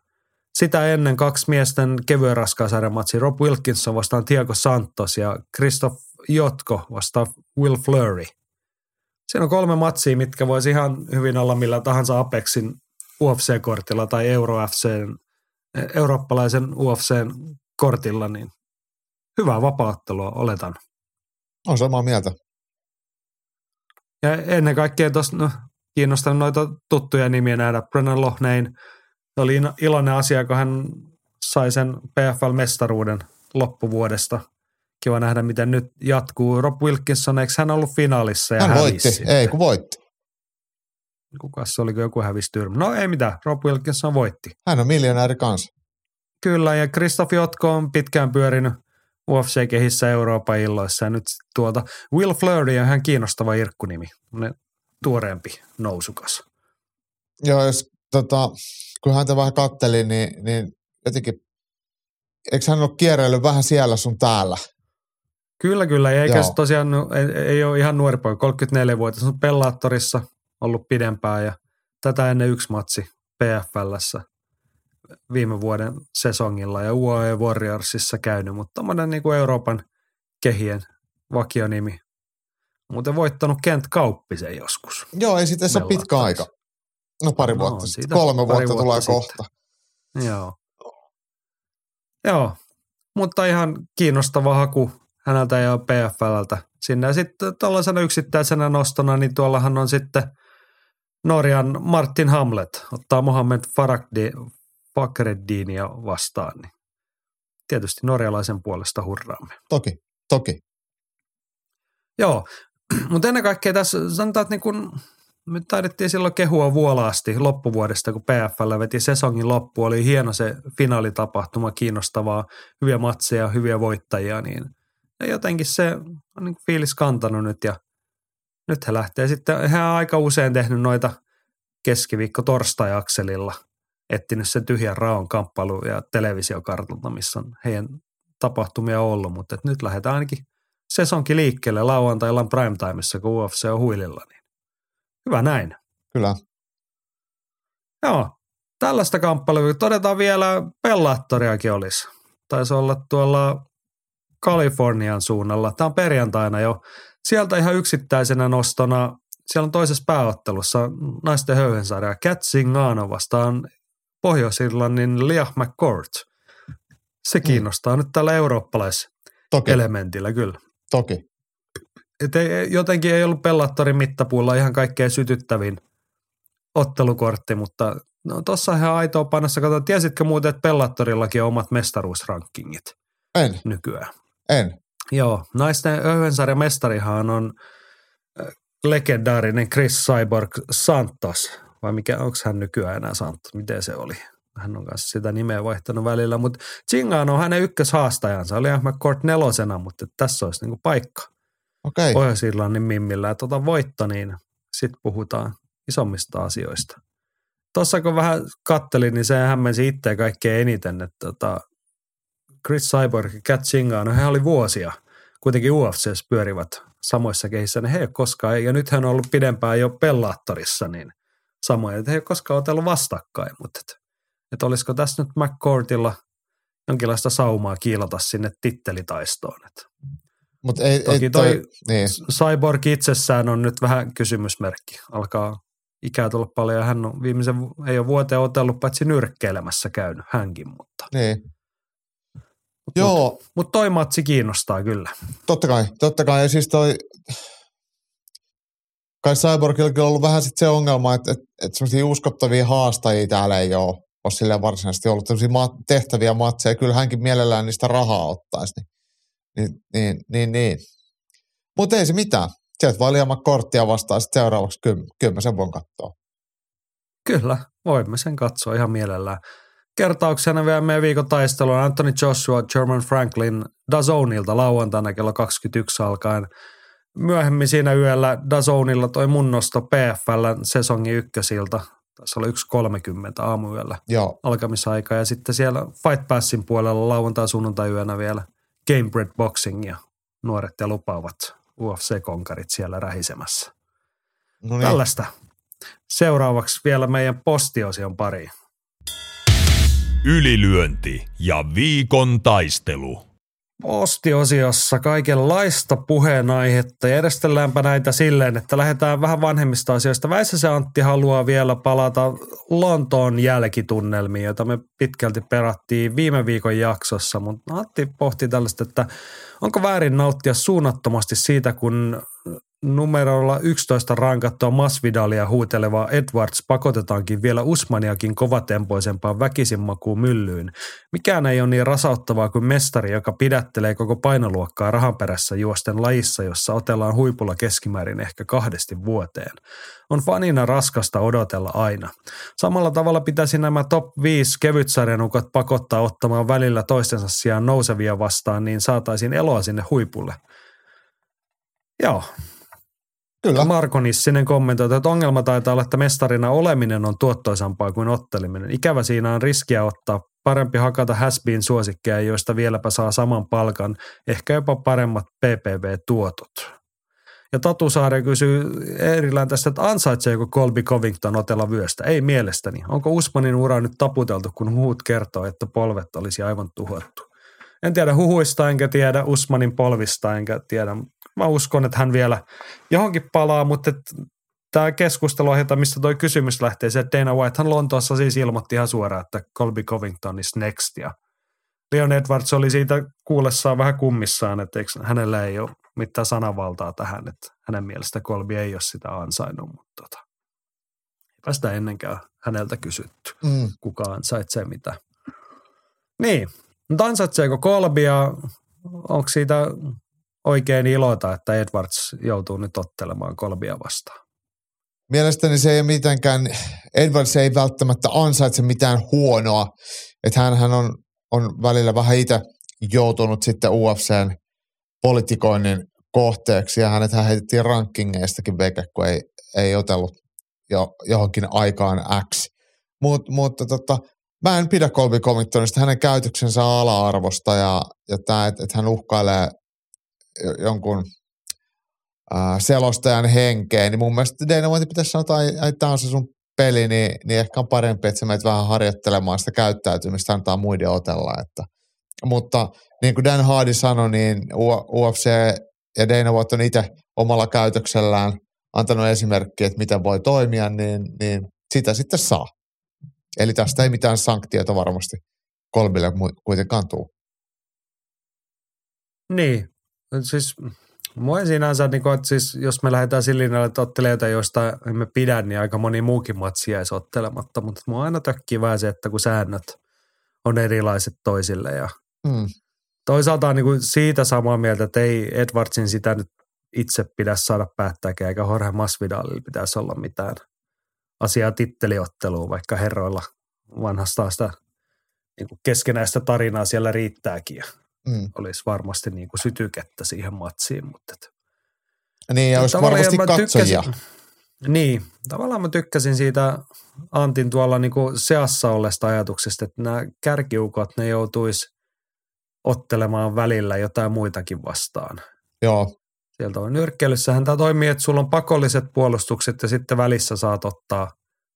[0.59, 5.97] Sitä ennen kaksi miesten kevyen raskaasarjan matsi Rob Wilkinson vastaan Tiago Santos ja Christoph
[6.29, 7.27] Jotko vastaan
[7.59, 8.25] Will Flurry.
[9.33, 12.75] Siinä on kolme matsia, mitkä voisi ihan hyvin olla millä tahansa Apexin
[13.23, 15.17] UFC-kortilla tai Euro FCn,
[15.95, 17.33] eurooppalaisen UFCn
[17.83, 18.49] kortilla, niin
[19.41, 20.75] hyvää vapauttelua oletan.
[21.69, 22.31] On samaa mieltä.
[24.23, 25.51] Ja ennen kaikkea tuossa no,
[25.95, 27.83] kiinnostanut noita tuttuja nimiä nähdä.
[27.83, 28.69] Brennan Lohnein
[29.37, 30.85] oli iloinen asia, kun hän
[31.47, 33.19] sai sen PFL-mestaruuden
[33.55, 34.41] loppuvuodesta.
[35.05, 36.61] Kiva nähdä, miten nyt jatkuu.
[36.61, 39.97] Rob Wilkinson, eikö hän ollut finaalissa ja Hän hävisi voitti, ei kun voitti.
[41.41, 42.77] Kukas se oli, joku hävisi tyrmä.
[42.77, 44.51] No ei mitään, Rob Wilkinson voitti.
[44.69, 45.82] Hän on miljonääri kanssa.
[46.43, 48.73] Kyllä, ja Christoph Jotko on pitkään pyörinyt
[49.31, 51.05] UFC-kehissä Euroopan illoissa.
[51.05, 51.25] Ja nyt
[51.55, 51.85] tuolta
[52.15, 54.07] Will Flurry on ihan kiinnostava irkkunimi.
[55.05, 56.43] Tuoreempi nousukas.
[57.43, 58.51] Joo, jos tota,
[59.03, 60.73] kun häntä vähän kattelin, niin, niin
[61.07, 61.35] jotenkin,
[62.53, 64.57] eikö hän ole kierreillyt vähän siellä sun täällä?
[65.61, 66.11] Kyllä, kyllä.
[66.11, 66.53] Eikä Joo.
[66.57, 69.27] tosiaan, ei, ei ole ihan nuori poika, 34 vuotta.
[69.27, 70.23] on Pellaattorissa
[70.61, 71.53] ollut pidempään ja
[72.01, 73.05] tätä ennen yksi matsi
[73.39, 74.23] PFLssä
[75.33, 79.85] viime vuoden sesongilla ja UAE Warriorsissa käynyt, mutta tämmöinen niin kuin Euroopan
[80.43, 80.81] kehien
[81.33, 81.99] vakionimi.
[82.93, 85.07] Muuten voittanut Kent Kauppisen joskus.
[85.13, 86.47] Joo, ei sitten se ole pitkä aika.
[87.23, 88.19] No pari no, vuotta sitten.
[88.19, 89.15] Kolme vuotta, vuotta tulee sitten.
[89.15, 89.45] kohta.
[90.27, 90.55] Joo.
[92.25, 92.57] Joo,
[93.17, 94.91] mutta ihan kiinnostava haku
[95.27, 97.07] häneltä ja PFLltä sinne.
[97.07, 100.23] Ja sitten tällaisena yksittäisenä nostona, niin tuollahan on sitten
[101.25, 104.31] Norjan Martin Hamlet ottaa Mohamed Farakdi,
[104.95, 106.59] Fakhreddinia vastaan.
[106.59, 106.73] Niin
[107.69, 109.55] tietysti norjalaisen puolesta hurraamme.
[109.69, 109.97] Toki,
[110.29, 110.59] toki.
[112.19, 112.45] Joo,
[113.11, 114.93] mutta ennen kaikkea tässä sanotaan, että niin kun
[115.47, 119.85] me taidettiin silloin kehua vuolaasti loppuvuodesta, kun PFL veti sesongin loppu.
[119.85, 122.45] Oli hieno se finaalitapahtuma, kiinnostavaa,
[122.81, 124.65] hyviä matseja, hyviä voittajia, niin
[125.21, 125.93] ja jotenkin se
[126.37, 127.81] on niin fiilis kantanut nyt ja
[128.69, 131.11] nyt he lähtee sitten, he on aika usein tehnyt noita
[131.85, 133.55] keskiviikko torstai-akselilla,
[134.13, 137.89] etsinyt sen tyhjän raon kamppailu ja televisiokartalta, missä on heidän
[138.39, 140.39] tapahtumia ollut, mutta nyt lähdetään ainakin
[140.93, 144.43] sesonkin liikkeelle lauantai-illan primetimeissa, kun UFC on huililla, niin
[145.27, 145.75] Hyvä näin.
[146.13, 146.35] Kyllä.
[148.07, 148.31] Joo,
[148.79, 149.75] tällaista kamppailua.
[149.75, 152.09] Todetaan vielä Pellattoriakin olisi.
[152.49, 153.65] Taisi olla tuolla
[154.41, 155.73] Kalifornian suunnalla.
[155.73, 156.81] Tämä on perjantaina jo.
[157.29, 160.91] Sieltä ihan yksittäisenä nostona, siellä on toisessa pääottelussa
[161.25, 163.69] naisten höyhensarja Cat Singano vastaan
[164.23, 166.13] Pohjois-Irlannin Liah McCourt.
[167.29, 167.43] Se mm.
[167.43, 168.01] kiinnostaa mm.
[168.01, 170.59] nyt tällä eurooppalaiselementillä kyllä.
[170.91, 171.33] Toki
[172.25, 175.77] et ei, jotenkin ei ollut Pellattorin mittapuulla ihan kaikkein sytyttävin
[176.75, 179.61] ottelukortti, mutta no tossa ihan aitoa panossa.
[179.61, 182.85] Kato, tiesitkö muuten, että Pellattorillakin on omat mestaruusrankingit?
[183.35, 183.61] En.
[183.65, 184.13] Nykyään.
[184.49, 184.79] En.
[185.13, 187.53] Joo, naisten Öyhensarjan mestarihan on
[188.85, 194.15] legendaarinen Chris Cyborg Santos, vai mikä, onko hän nykyään enää Santos, miten se oli?
[194.57, 196.59] Hän on kanssa sitä nimeä vaihtanut välillä, mutta
[196.91, 201.23] Chingaan on hänen ykköshaastajansa, oli ihan Court nelosena, mutta tässä olisi niinku paikka.
[201.85, 202.13] Okay.
[202.13, 203.29] Pohjois-Irlannin mimmillä.
[203.29, 204.37] Ja tuota voitto, niin
[204.77, 205.55] sitten puhutaan
[205.89, 207.01] isommista asioista.
[207.75, 211.61] Tuossa kun vähän kattelin, niin se hämmensi itseä kaikkein eniten, että tota
[212.67, 214.93] Chris Cyborg ja Kat Chingaan, no he oli vuosia
[215.41, 216.69] kuitenkin UFCs pyörivät
[217.03, 220.89] samoissa kehissä, niin he ei ole koskaan, ja nyt hän on ollut pidempään jo pellaattorissa,
[220.89, 221.13] niin
[221.67, 224.03] samoin, että he ei ole koskaan otellut vastakkain, mutta että,
[224.53, 226.15] että olisiko tässä nyt McCourtilla
[226.89, 229.83] jonkinlaista saumaa kiilata sinne tittelitaistoon, että
[230.65, 232.09] Mut ei, Toki ei toi- niin.
[232.33, 234.99] Cyborg itsessään on nyt vähän kysymysmerkki.
[235.13, 235.61] Alkaa
[236.03, 237.55] ikää tulla paljon hän on viimeisen,
[237.87, 241.43] ei ole vuoteen otellut paitsi nyrkkeilemässä käynyt hänkin, mutta, niin.
[242.97, 245.11] Joo, mutta toi matsi kiinnostaa kyllä.
[245.47, 246.43] totta kai, totta kai.
[246.43, 246.95] Ja siis toi,
[249.23, 253.61] kai Cyborgillakin on ollut vähän sit se ongelma, että, että, että semmoisia uskottavia haastajia täällä
[253.61, 253.95] ei ole,
[254.25, 255.49] ole silleen varsinaisesti ollut tämmöisiä
[255.87, 256.75] tehtäviä matseja.
[256.75, 258.75] Kyllä hänkin mielellään niistä rahaa ottaisi.
[259.57, 260.53] Niin, niin, niin, niin.
[260.53, 260.79] niin.
[261.79, 262.49] Mutta ei se mitään.
[262.81, 264.79] Sieltä valjaama korttia vastaan sitten seuraavaksi.
[264.83, 266.13] Kyllä, kyllä mä sen voin katsoa.
[267.27, 269.39] Kyllä, voimme sen katsoa ihan mielellään.
[269.97, 276.47] Kertauksena vielä meidän viikon taistelu on Anthony Joshua, German Franklin Dazonilta lauantaina kello 21 alkaen.
[277.17, 281.81] Myöhemmin siinä yöllä Dazonilla toi mun nosto PFL sesongin ykkösiltä.
[282.21, 282.53] Tässä oli 1.30
[283.39, 288.43] aamuyöllä Joo, alkamisaika ja sitten siellä Fight Passin puolella lauantai sunnuntai yönä vielä
[288.87, 289.97] Gamebred Boxing ja
[290.43, 293.73] nuoret ja lupaavat UFC-konkarit siellä rähisemässä.
[294.63, 294.87] no niin.
[294.87, 295.25] Tällaista.
[296.11, 298.51] Seuraavaksi vielä meidän postiosion pariin.
[300.25, 303.32] Ylilyönti ja viikon taistelu.
[303.83, 310.29] Postiosiossa kaikenlaista puheenaihetta ja edestelläänpä näitä silleen, että lähdetään vähän vanhemmista asioista.
[310.29, 312.33] Väisäsen Antti haluaa vielä palata
[312.71, 319.07] Lontoon jälkitunnelmiin, jota me pitkälti perattiin viime viikon jaksossa, mutta Antti pohti tällaista, että
[319.61, 322.23] onko väärin nauttia suunnattomasti siitä, kun
[322.83, 330.73] numerolla 11 rankattua Masvidalia huuteleva Edwards pakotetaankin vielä Usmaniakin kovatempoisempaan väkisinmakuun myllyyn.
[331.13, 336.43] Mikään ei ole niin rasauttavaa kuin mestari, joka pidättelee koko painoluokkaa rahan perässä juosten lajissa,
[336.43, 339.57] jossa otellaan huipulla keskimäärin ehkä kahdesti vuoteen.
[340.11, 342.09] On fanina raskasta odotella aina.
[342.57, 348.81] Samalla tavalla pitäisi nämä top 5 kevytsarjanukot pakottaa ottamaan välillä toistensa sijaan nousevia vastaan, niin
[348.81, 350.35] saataisiin eloa sinne huipulle.
[352.03, 352.23] Joo,
[353.43, 353.65] Kyllä.
[353.65, 358.71] Marko Nissinen kommentoi, että ongelma taitaa olla, että mestarina oleminen on tuottoisampaa kuin otteleminen.
[358.71, 364.53] Ikävä siinä on riskiä ottaa parempi hakata häsbiin suosikkeja, joista vieläpä saa saman palkan, ehkä
[364.53, 366.83] jopa paremmat PPV-tuotot.
[367.53, 372.05] Ja Tatu Saari kysyy erillään tästä, että ansaitseeko Colby Covington otella vyöstä?
[372.05, 372.83] Ei mielestäni.
[372.89, 377.23] Onko Usmanin ura nyt taputeltu, kun huut kertoo, että polvet olisi aivan tuhottu?
[377.83, 380.97] En tiedä huhuista, enkä tiedä Usmanin polvista, enkä tiedä.
[381.37, 382.43] Mä uskon, että hän vielä
[382.91, 383.93] johonkin palaa, mutta
[384.73, 388.89] tämä keskustelu aiheuttaa, mistä tuo kysymys lähtee, se, että Dana Whitehan Lontoossa siis ilmoitti ihan
[388.89, 391.15] suoraan, että Colby Covington is next, ja
[391.95, 397.29] Leon Edwards oli siitä kuullessaan vähän kummissaan, että eikö, hänellä ei ole mitään sananvaltaa tähän,
[397.29, 400.25] että hänen mielestä Colby ei ole sitä ansainnut, mutta tota,
[401.37, 403.69] eipä sitä ennenkään häneltä kysytty, Mm.
[403.81, 404.95] kuka ansaitsee mitä.
[406.23, 406.49] Niin,
[406.89, 408.33] mutta ansaitseeko Colby ja
[409.09, 409.67] onko siitä
[410.47, 414.19] oikein ilota, että Edwards joutuu nyt ottelemaan Colbya vastaan?
[415.11, 416.47] Mielestäni se ei mitenkään,
[416.97, 419.67] Edwards ei välttämättä ansaitse mitään huonoa,
[420.25, 420.95] että hän on,
[421.33, 422.41] on välillä vähän itse
[422.93, 424.31] joutunut sitten UFCn
[425.03, 425.79] politikoinnin
[426.13, 429.21] kohteeksi ja hänet hän heitettiin rankingeistakin veke, kun ei,
[429.57, 430.13] ei otellut
[430.71, 432.01] jo, johonkin aikaan
[432.35, 432.47] X.
[433.03, 433.99] Mut, mutta tota,
[434.45, 439.49] mä en pidä Colby Covingtonista hänen käytöksensä ala-arvosta ja, ja tämä, että et hän uhkailee
[440.59, 441.05] jonkun
[442.35, 446.29] äh, selostajan henkeen, niin mun mielestä Dana White pitäisi sanoa, että tämä on se sun
[446.57, 450.91] peli, niin, niin ehkä on parempi, että sä menet vähän harjoittelemaan sitä käyttäytymistä, antaa muiden
[450.91, 451.35] otella.
[451.41, 451.65] Että.
[452.25, 452.69] Mutta
[453.03, 454.39] niin kuin Dan Hardy sanoi, niin
[454.93, 455.27] UFC
[455.99, 458.33] ja Dana White on itse omalla käytöksellään
[458.73, 461.41] antanut esimerkkiä, että miten voi toimia, niin, niin
[461.75, 462.47] sitä sitten saa.
[463.39, 465.17] Eli tästä ei mitään sanktioita varmasti
[465.71, 467.07] Kolbille mu- kuitenkaan tule.
[469.33, 469.69] Niin,
[470.21, 470.55] siis
[471.15, 474.79] mua ei sinänsä, niin kuin, että siis, jos me lähdetään sillä linjalla, että ottelijoita, joista
[474.87, 478.89] emme pidä, niin aika moni muukin matsi jäisi ottelematta, mutta mua aina tökkii vähän se,
[478.89, 479.63] että kun säännöt
[480.45, 481.89] on erilaiset toisille ja
[482.27, 482.47] Mm.
[483.07, 486.31] toisaalta on niin kuin siitä samaa mieltä, että ei Edwardsin sitä nyt
[486.77, 490.35] itse pidä saada päättääkään, eikä Jorge Masvidalilla pitäisi olla mitään
[491.21, 493.23] asiaa titteliotteluun, vaikka herroilla
[493.83, 494.51] vanhasta sitä
[495.41, 497.65] niin kuin keskenäistä tarinaa siellä riittääkin ja
[498.07, 498.31] Mm.
[498.39, 501.29] olisi varmasti niin kuin sytykettä siihen matsiin, mutta et,
[502.33, 503.83] Niin, ja olisi varmasti katsojia.
[503.83, 503.95] Tykkäsin,
[504.67, 506.59] niin, tavallaan mä tykkäsin siitä
[507.13, 511.67] Antin tuolla niin kuin seassa olleesta ajatuksesta, että nämä kärkiukot, ne joutuisi
[512.65, 515.21] ottelemaan välillä jotain muitakin vastaan.
[515.63, 516.03] Joo,
[516.33, 521.11] Sieltä on nyrkkeilyssähän tämä toimii, että sulla on pakolliset puolustukset ja sitten välissä saat ottaa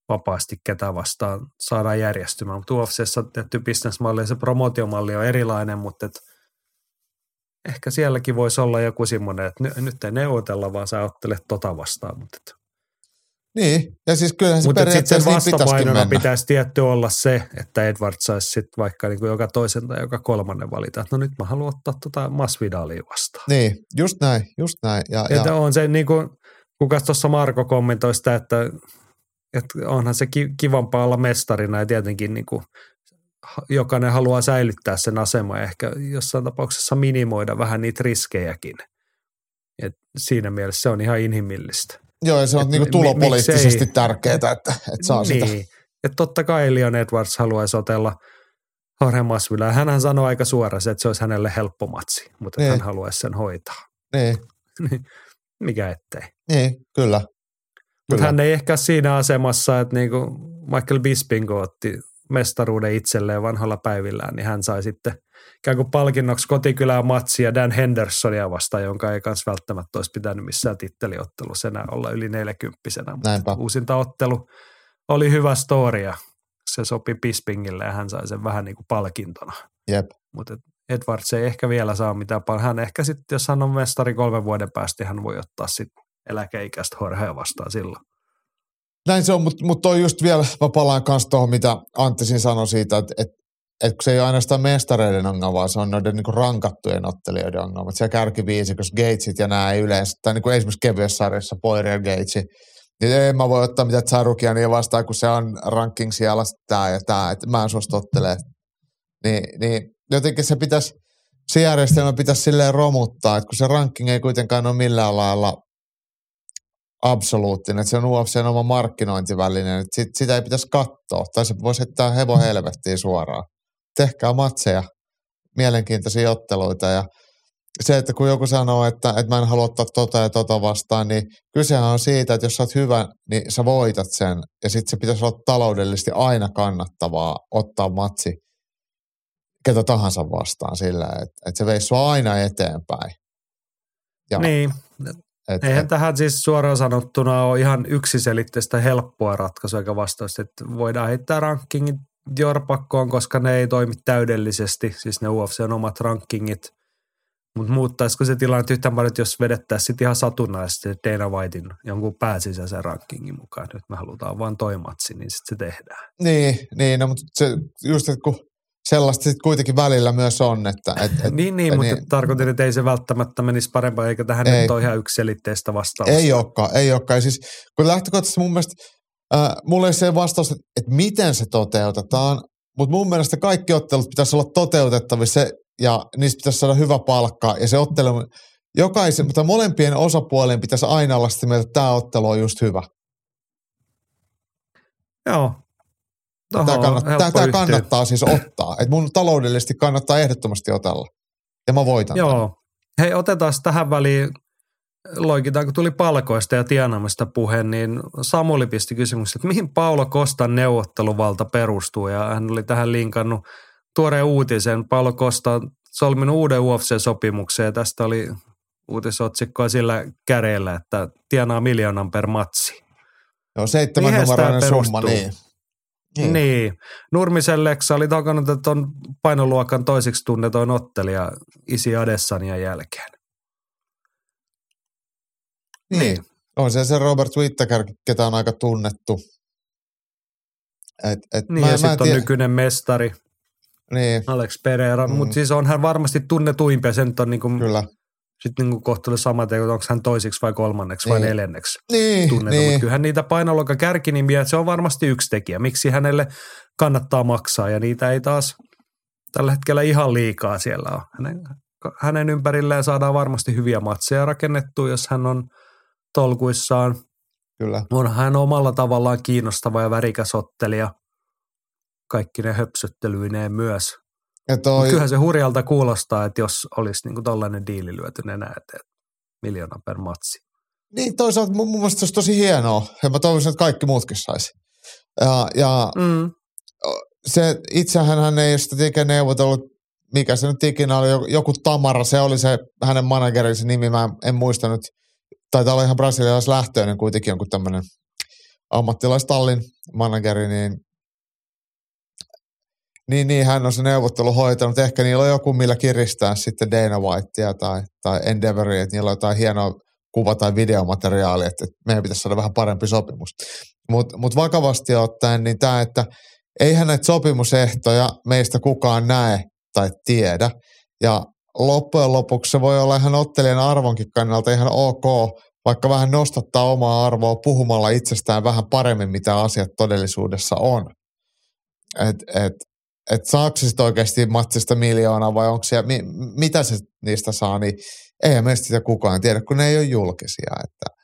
[0.08, 2.58] vapaasti ketä vastaan saadaan järjestymään.
[2.58, 6.08] Mutta UFCssä tehty bisnesmalli ja se promotiomalli on erilainen, mutta
[7.68, 11.76] ehkä sielläkin voisi olla joku semmoinen, että ny, nyt ei neuvotella, vaan sä ottelet tota
[11.76, 12.18] vastaan.
[12.18, 12.38] Mutta,
[13.56, 16.10] Niin, ja siis kyllähän se mutta sitten sen niin vastapainona mennä.
[16.10, 20.18] pitäisi tietty olla se, että Edward saisi sitten vaikka niin kuin joka toisen tai joka
[20.18, 23.44] kolmannen valita, että no nyt mä haluan ottaa tota Masvidalia vastaan.
[23.48, 25.02] Niin, just näin, just näin.
[25.10, 26.28] Ja, Ja, ja, on se niin kuin,
[26.82, 28.70] kukas tuossa Marko kommentoi sitä, että,
[29.56, 32.62] että onhan se ki- kivampaa olla mestarina ja tietenkin niin kuin,
[33.68, 38.76] jokainen haluaa säilyttää sen aseman ja ehkä jossain tapauksessa minimoida vähän niitä riskejäkin.
[39.82, 42.00] Et siinä mielessä se on ihan inhimillistä.
[42.22, 45.46] joo, ja se on et niinku tulopoliittisesti tärkeää, että, että saa sitä.
[45.46, 45.66] niin.
[46.02, 48.16] Ja totta kai Leon Edwards haluaisi otella
[49.00, 49.70] Jorge Masvidal.
[49.72, 52.70] Hänhän sanoi aika suoraan se, että se olisi hänelle helppo matsi, mutta Niin.
[52.70, 53.82] hän haluaisi sen hoitaa.
[54.12, 54.36] Niin,
[55.60, 56.30] Mikä ettei.
[56.50, 57.20] niin, kyllä.
[58.12, 60.26] Mutta hän ei ehkä siinä asemassa, että niinku
[60.74, 61.98] Michael Bisping otti
[62.30, 65.18] mestaruuden itselleen vanhalla päivillään, niin hän sai sitten
[65.58, 70.78] ikään kuin palkinnoksi kotikylää matsia Dan Hendersonia vastaan, jonka ei kanssa välttämättä olisi pitänyt missään
[70.78, 72.78] titteliottelussa enää olla yli 40
[73.10, 73.52] mutta Näinpä.
[73.52, 74.48] uusinta ottelu
[75.08, 76.14] oli hyvä story ja
[76.70, 79.52] se sopi Bispingille ja hän sai sen vähän niin kuin palkintona.
[79.90, 80.06] Jep.
[80.36, 80.56] Mutta
[80.88, 82.62] Edwards ei ehkä vielä saa mitään paljon.
[82.62, 86.96] Hän ehkä sitten, jos hän on mestari kolmen vuoden päästä, hän voi ottaa sitten eläkeikäistä
[87.00, 88.04] Jorgea vastaan silloin.
[89.06, 92.66] Näin se on, mutta mut toi just vielä, mä palaan kanssa tuohon, mitä Anttisin sanoi
[92.66, 93.28] siitä, että et,
[93.84, 97.90] et se ei ole ainoastaan mestareiden ongelma, vaan se on noiden niinku rankattujen ottelijoiden ongelma.
[97.90, 102.42] Et Siellä kärkiviisikossa Gatesit ja nämä ei yleensä, tai niinku esimerkiksi kevyessä sarjassa Poirier Gatesi,
[103.00, 106.90] niin ei mä voi ottaa mitään Tsarukia niin vastaan, kun se on ranking siellä tämä
[106.90, 108.36] ja tämä, että mä en suostu ottelee.
[109.24, 110.94] Niin, niin jotenkin se pitäisi,
[111.52, 115.54] se järjestelmä pitäisi silleen romuttaa, että kun se ranking ei kuitenkaan ole millään lailla
[117.10, 121.54] absoluuttinen, että se on UFCn oma markkinointiväline, että sit, sitä ei pitäisi katsoa, tai se
[121.62, 123.44] voisi heittää hevo helvettiin suoraan.
[123.96, 124.82] Tehkää matseja,
[125.56, 127.04] mielenkiintoisia otteluita ja
[127.82, 131.08] se, että kun joku sanoo, että, että mä en halua ottaa tota ja tota vastaan,
[131.08, 131.22] niin
[131.54, 134.38] kysehän on siitä, että jos sä oot hyvä, niin sä voitat sen.
[134.64, 138.32] Ja sitten se pitäisi olla taloudellisesti aina kannattavaa ottaa matsi
[139.64, 143.14] ketä tahansa vastaan sillä, että, että se veisi sua aina eteenpäin.
[144.30, 144.72] Ja, Niin,
[145.48, 150.64] et, eihän et, tähän siis suoraan sanottuna ole ihan yksiselitteistä helppoa ratkaisua eikä vastausta, että
[150.76, 151.96] voidaan heittää rankingit
[152.38, 156.76] jorpakkoon, koska ne ei toimi täydellisesti, siis ne UFCn omat rankingit.
[157.58, 162.14] Mutta muuttaisiko se tilanne yhtään paljon, että jos vedettäisiin sitten ihan satunnaisesti Dana Whitein jonkun
[162.18, 166.10] pääsisäisen rankingin mukaan, nyt me halutaan vaan toi matsi, niin sitten se tehdään.
[166.22, 168.38] niin, niin no, mutta se, just, että kun
[168.88, 172.08] sellaista sitten kuitenkin välillä myös on, että et, et, niin, niin, mutta niin.
[172.08, 174.60] tarkoitin, että ei se välttämättä menisi parempaa, eikä tähän Ei.
[174.60, 176.14] nyt ole ihan yksiselitteistä vastausta.
[176.14, 177.16] Ei olekaan, ei olekaan.
[177.16, 177.40] Ja siis,
[177.76, 178.74] kun lähtökohtaisesti mun mielestä,
[179.34, 182.40] äh, mulla ei se vastaus, että, että miten se toteutetaan,
[182.78, 185.46] mutta mun mielestä kaikki ottelut pitäisi olla toteutettavissa
[185.80, 187.56] ja niistä pitäisi saada hyvä palkka.
[187.60, 188.26] Ja se ottelu,
[188.76, 192.82] jokaisen, mutta molempien osapuolien pitäisi aina olla sitä mieltä, että tämä ottelu on just hyvä.
[195.26, 195.52] Joo.
[196.52, 198.76] Tämä, Tohon on kannattaa, tämä, tämä kannattaa siis ottaa.
[198.78, 201.06] Että mun taloudellisesti kannattaa ehdottomasti otella.
[201.66, 202.16] Ja mä voitan.
[202.16, 202.30] tämän.
[202.30, 202.54] Joo.
[203.00, 204.28] Hei, otetaan tähän väliin,
[205.16, 210.54] loikitaan kun tuli palkoista ja tienaamista puhe, niin Samuli pisti kysymyksen, että mihin Paulo Kostan
[210.54, 213.40] neuvotteluvalta perustuu, ja hän oli tähän linkannut
[213.94, 214.88] tuoreen uutisen.
[214.88, 215.60] Paulo Kosta
[215.92, 218.28] solminut uuden UFC-sopimuksen, ja tästä oli
[218.88, 222.84] uutisotsikkoa sillä käreellä, että tienaa miljoonan per matsi.
[223.56, 225.32] Joo, seitsemän numeroinen summa, niin.
[226.16, 226.32] Niin.
[226.32, 226.72] niin.
[227.12, 231.32] Nurmisen Leksa oli takana, että on painoluokan toiseksi tunnetoin ottelija
[231.68, 233.10] Isi Adesanian jälkeen.
[235.90, 236.00] Niin.
[236.00, 236.24] Niin.
[236.56, 239.20] On se se Robert Whittaker, ketä on aika tunnettu.
[241.04, 243.12] Et, et Niin, mä, ja sitten en on nykyinen mestari
[243.92, 245.14] Niin, Alex Pereira, Mm.
[245.14, 247.84] mutta siis on hän varmasti tunnetuimpia, se nyt on niinku, kyllä.
[248.40, 251.28] Sit niinku kohtelu sama, että onko hän toisiksi vai kolmanneksi vai Niin.
[251.28, 252.60] neljänneksi Niin, tunnettu, niin.
[252.60, 252.80] mutta niin.
[252.80, 256.26] kyllähän niitä painoluokan kärkinimiä, se on varmasti yksi tekijä, miksi hänelle
[256.78, 258.56] kannattaa maksaa, ja niitä ei taas
[259.32, 261.02] tällä hetkellä ihan liikaa siellä on.
[261.18, 261.40] Hänen,
[262.00, 265.48] hänen ympärilleen saadaan varmasti hyviä matseja rakennettua, jos hän on
[266.14, 266.94] tolkuissaan.
[267.58, 267.82] kyllä.
[267.92, 270.94] On hän omalla tavallaan kiinnostava ja värikäs ottelija,
[272.10, 273.94] kaikki ne höpsöttelyineen myös.
[274.48, 278.46] Ja Mut toi, kyllähän se hurjalta kuulostaa, että jos olisi niinku tollainen diili lyöty nenä
[278.46, 278.80] eteen,
[279.42, 280.38] miljoona per matsi.
[280.96, 282.86] niin toisaalta mun, mun mielestä se olisi tosi hienoa.
[283.02, 284.50] Ja mä toivoisin, että kaikki muutkin saisi.
[285.20, 286.30] Ja, ja Mm.
[287.26, 289.60] se, itsehän hän ei sitä ikinä neuvotellut,
[290.14, 294.34] mikä se nyt ikinä oli, joku- Tamara, se oli se hänen managerinsa nimi, mä en
[294.34, 294.80] muista nyt,
[295.50, 297.82] taitaa olla ihan brasilialaislähtöinen kuitenkin jonkun tämmöinen
[298.70, 299.60] ammattilaistallin
[299.94, 300.76] manageri, niin
[303.10, 304.78] Niin, niin, hän on se neuvottelu hoitanut.
[304.78, 309.12] Ehkä niillä on joku, millä kiristää sitten Dana Whitea tai, tai Endeavoria, että niillä on
[309.12, 309.72] jotain hienoa
[310.12, 313.30] kuva- tai videomateriaalia, että, meidän pitäisi saada vähän parempi sopimus.
[313.90, 316.04] Mutta mut vakavasti ottaen, niin tämä, että
[316.60, 320.50] eihän näitä sopimusehtoja meistä kukaan näe tai tiedä.
[321.02, 321.24] Ja
[321.58, 325.04] loppujen lopuksi se voi olla ihan ottelijan arvonkin kannalta ihan ok,
[325.64, 330.86] vaikka vähän nostattaa omaa arvoa puhumalla itsestään vähän paremmin, mitä asiat todellisuudessa on.
[331.98, 332.52] Et, et,
[333.10, 336.00] et saako se sitten oikeasti matsista miljoonaa vai onko siellä, mi,
[336.36, 337.74] mitä se niistä saa, niin
[338.22, 340.50] ei meistä sitä kukaan tiedä, kun ne ei ole julkisia.
[340.64, 341.02] Että,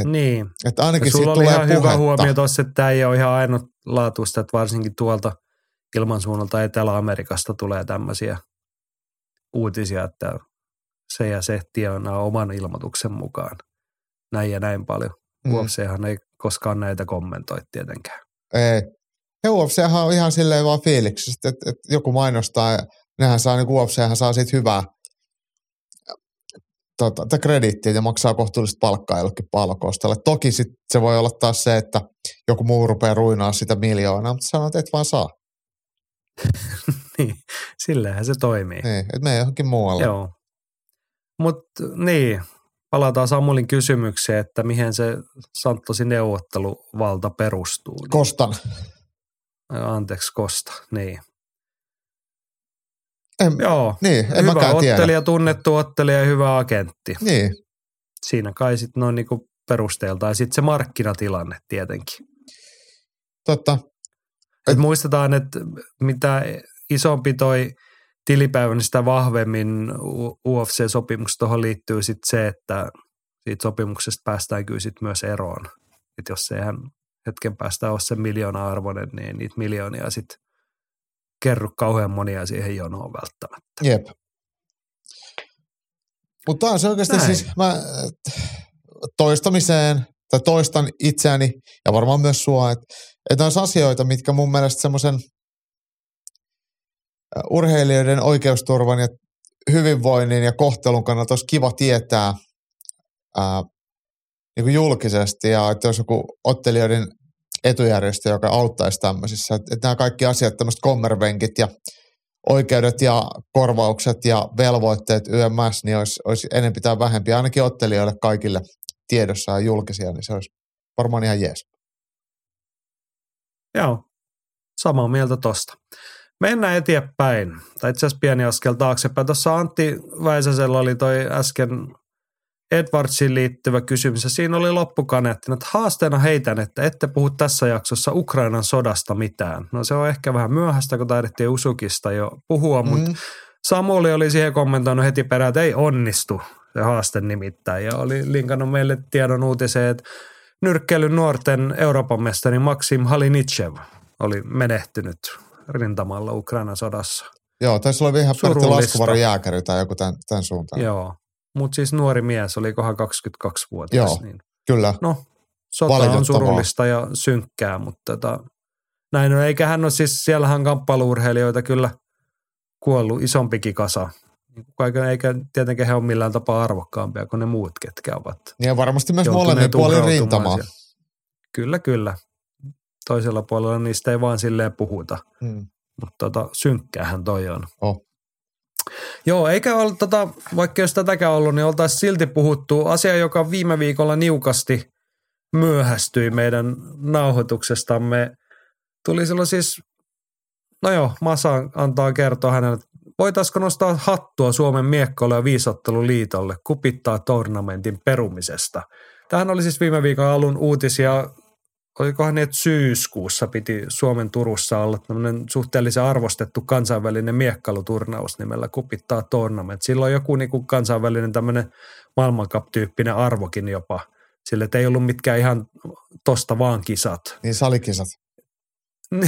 [0.00, 0.46] et, niin.
[0.64, 1.88] Että ainakin sulla oli tulee ihan puhetta.
[1.88, 5.32] hyvä huomio tuossa, että tämä ei ole ihan ainutlaatuista, että varsinkin tuolta
[5.96, 8.38] ilmansuunnalta Etelä-Amerikasta tulee tämmöisiä
[9.54, 10.38] uutisia, että
[11.16, 13.56] se ja se tienaa oman ilmoituksen mukaan
[14.32, 15.10] näin ja näin paljon.
[15.44, 15.54] Mm.
[15.54, 18.20] UFChan ei koskaan näitä kommentoi tietenkään.
[18.54, 18.97] Ei.
[19.44, 22.78] Ja UFChan on ihan silleen vaan fiiliksistä, että, että joku mainostaa ja
[23.18, 24.82] nehän saa, niin UFChan saa siitä hyvää
[26.98, 30.16] tota, tai krediittiä ja maksaa kohtuullista palkkaa jollekin palkostalle.
[30.24, 32.00] Toki sit se voi olla taas se, että
[32.48, 35.28] joku muu rupeaa ruinaa sitä miljoonaa, mutta sanot, että et vaan saa.
[37.18, 37.34] niin,
[37.78, 38.82] silleenhän se toimii.
[38.82, 40.02] Niin, että mene johonkin muualle.
[40.04, 40.28] Joo.
[41.38, 42.42] Mutta niin,
[42.90, 45.16] palataan Samulin kysymykseen, että mihin se
[45.62, 47.94] Santosin neuvotteluvalta perustuu.
[47.94, 48.54] Niin, Kostan.
[49.68, 51.18] Anteeksi, Kosta, niin.
[53.40, 54.94] En, Joo, niin, en hyvä mäkään tiedä.
[54.94, 57.14] ottelija, tunnettu ottelija ja hyvä agentti.
[57.20, 57.50] Niin,
[58.26, 60.26] Siinä kai sitten noin niinku perusteelta.
[60.26, 62.26] Ja sitten se markkinatilanne tietenkin.
[63.44, 63.78] totta.
[64.70, 65.60] Et muistetaan, että
[66.00, 66.42] mitä
[66.90, 67.70] isompi toi
[68.24, 72.88] tilipäivä, niin sitä vahvemmin U- UFC-sopimuksesta tuohon liittyy sit se, että
[73.44, 75.66] siitä sopimuksesta päästään kyllä sit myös eroon.
[76.18, 76.76] Et jos eihän
[77.28, 80.38] hetken päästä ole se miljoona arvoinen, niin niitä miljoonia sitten
[81.42, 83.84] kerry kauhean monia siihen jonoon välttämättä.
[83.84, 84.06] Jep.
[86.48, 87.36] Mutta on se oikeasti Näin.
[87.36, 87.76] siis, mä
[88.06, 88.34] et,
[89.16, 91.52] toistamiseen, tai toistan itseäni
[91.86, 92.84] ja varmaan myös sua, että
[93.30, 95.18] et olisi asioita, mitkä mun mielestä semmoisen
[97.50, 99.08] urheilijoiden oikeusturvan ja
[99.72, 102.34] hyvinvoinnin ja kohtelun kannalta olisi kiva tietää
[103.36, 103.62] ää,
[104.56, 107.06] niin kuin julkisesti ja että jos joku ottelijoiden
[107.64, 111.68] etujärjestö, joka auttaisi tämmöisissä, että, että nämä kaikki asiat, tämmöiset kommervenkit ja
[112.48, 113.22] oikeudet ja
[113.52, 118.60] korvaukset ja velvoitteet YMS, niin olisi, olisi enempi tai vähempi, ainakin ottelijoille kaikille
[119.08, 120.50] tiedossa ja julkisia, niin se olisi
[120.98, 121.64] varmaan ihan jees.
[123.74, 124.04] Joo,
[124.80, 125.74] samaa mieltä tosta.
[126.40, 129.26] Mennään eteenpäin, tai itse asiassa pieni askel taaksepäin.
[129.26, 131.70] Tuossa Antti Väisäsellä oli toi äsken
[132.72, 138.12] Edwardsiin liittyvä kysymys, ja siinä oli loppukaneettina, että haasteena heitän, että ette puhu tässä jaksossa
[138.12, 139.68] Ukrainan sodasta mitään.
[139.72, 142.88] No se on ehkä vähän myöhäistä, kun taidettiin Usukista jo puhua, mm.
[142.88, 143.10] mutta
[143.68, 146.40] Samuli oli siihen kommentoinut heti perään, että ei onnistu
[146.72, 150.04] se haaste nimittäin, ja oli linkannut meille tiedon uutiseen, että
[150.62, 153.74] nyrkkeilyn nuorten Euroopan mestari Maksim Halinitschev
[154.20, 155.18] oli menehtynyt
[155.68, 157.26] rintamalla Ukrainan sodassa.
[157.60, 158.66] Joo, taisi olla ihan Pertti.
[158.66, 160.82] Laskuvaron jääkäri tai joku tämän, tämän suuntaan.
[160.82, 161.14] Joo,
[161.58, 162.96] mutta siis nuori mies, olikohan
[163.46, 164.10] 22-vuotias.
[164.10, 164.18] Joo.
[164.22, 164.38] Niin.
[164.66, 164.94] Kyllä.
[165.00, 165.16] No,
[165.70, 168.38] sota on surullista ja synkkää, mutta tota,
[169.12, 169.42] näin on.
[169.42, 171.90] Eikä hän ole siis, siellähän kamppailuurheilijoita kyllä
[172.80, 174.08] kuollut isompikin kasa.
[174.78, 179.12] Kaiken, eikä tietenkään he ole millään tapaa arvokkaampia kuin ne muut, ketkä ovat Ja varmasti
[179.12, 180.54] myös molemmin puolin rintamaa.
[180.54, 180.70] siellä.
[181.52, 182.14] Kyllä, kyllä.
[183.08, 185.66] Toisella puolella niistä ei vaan silleen puhuta, Mm.
[186.00, 187.64] mutta tota, synkkäähän toi on.
[187.80, 188.07] Oh.
[189.26, 193.78] Joo, eikä ole, tota, vaikka jos tätäkään ollut, niin oltaisiin silti puhuttu asia, joka viime
[193.78, 194.90] viikolla niukasti
[195.52, 198.30] myöhästyi meidän nauhoituksestamme.
[199.04, 199.80] Tuli silloin siis,
[200.82, 202.78] no joo, Masa antaa kertoa hänelle,
[203.18, 208.82] voitaisiko nostaa hattua Suomen miekkoille ja viisotteluliitolle kupittaa tournamentin perumisesta.
[209.28, 211.30] Tähän oli siis viime viikon alun uutisia,
[211.98, 219.22] olikohan niin, että syyskuussa piti Suomen Turussa olla tämmöinen suhteellisen arvostettu kansainvälinen miekkailuturnaus nimellä Kupittaa
[219.22, 219.82] Tournament.
[219.82, 221.72] Sillä on joku niin kuin kansainvälinen tämmöinen
[222.16, 224.00] maailmankap-tyyppinen arvokin jopa.
[224.44, 225.66] Sillä ei ollut mitkään ihan
[226.24, 227.38] tosta vaan kisat.
[227.42, 228.08] Niin salikisat.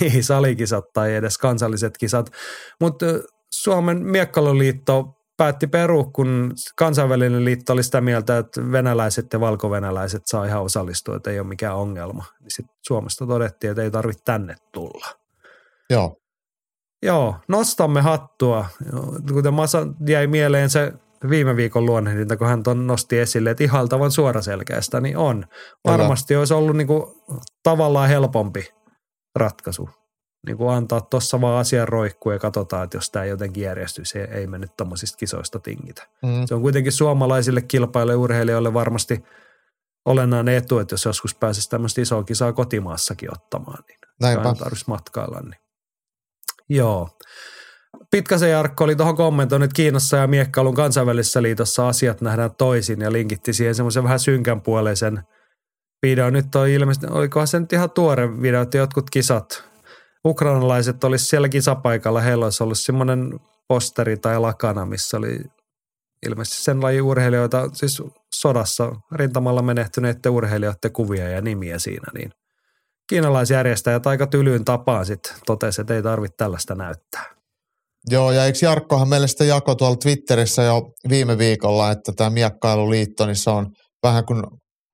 [0.00, 2.30] niin, salikisat tai edes kansalliset kisat.
[2.80, 3.06] Mutta
[3.52, 10.44] Suomen miekkailuliitto päätti perua, kun kansainvälinen liitto oli sitä mieltä, että venäläiset ja valkovenäläiset saa
[10.44, 12.24] ihan osallistua, että ei ole mikään ongelma.
[12.40, 15.06] Niin sitten Suomesta todettiin, että ei tarvitse tänne tulla.
[15.90, 16.16] Joo.
[17.02, 18.66] Joo, nostamme hattua.
[19.32, 20.92] Kuten Masa jäi mieleen se
[21.30, 25.44] viime viikon luonnehdinta, kun hän ton nosti esille, että ihaltavan suoraselkäistä, niin on.
[25.86, 27.24] Varmasti olisi ollut niinku
[27.62, 28.68] tavallaan helpompi
[29.36, 29.88] ratkaisu.
[30.46, 34.28] Niin kuin antaa tuossa vaan asian roikkuu ja katsotaan, että jos tämä jotenkin järjestyy, se
[34.32, 36.06] ei mennyt tuommoisista kisoista tingitä.
[36.22, 36.46] Mm.
[36.46, 39.24] Se on kuitenkin suomalaisille kilpailijoille urheilijoille varmasti
[40.04, 44.54] olennainen etu, että jos joskus pääsisi tämmöistä isoa kisaa kotimaassakin ottamaan, niin Näinpä.
[44.58, 45.40] tarvitsisi matkailla.
[45.40, 45.60] Niin.
[46.68, 47.08] Joo.
[48.10, 53.12] Pitkäsen Jarkko oli tuohon kommentoinut, että Kiinassa ja Miekkailun kansainvälisessä liitossa asiat nähdään toisin ja
[53.12, 55.22] linkitti siihen semmoisen vähän synkän puoleisen
[56.06, 56.30] video.
[56.30, 59.69] Nyt on ilmeisesti, olikohan se nyt ihan tuore video, että jotkut kisat,
[60.26, 65.38] ukrainalaiset olisi siellä kisapaikalla, heillä olisi ollut semmoinen posteri tai lakana, missä oli
[66.26, 68.02] ilmeisesti sen lajin urheilijoita, siis
[68.34, 72.30] sodassa rintamalla menehtyneiden urheilijoiden kuvia ja nimiä siinä, niin
[73.08, 77.24] kiinalaisjärjestäjät aika tylyyn tapaan sitten totesi, että ei tarvitse tällaista näyttää.
[78.10, 83.26] Joo, ja eikö Jarkkohan meille sitä jako tuolla Twitterissä jo viime viikolla, että tämä Miekkailuliitto,
[83.26, 83.66] niin se on
[84.02, 84.42] vähän kuin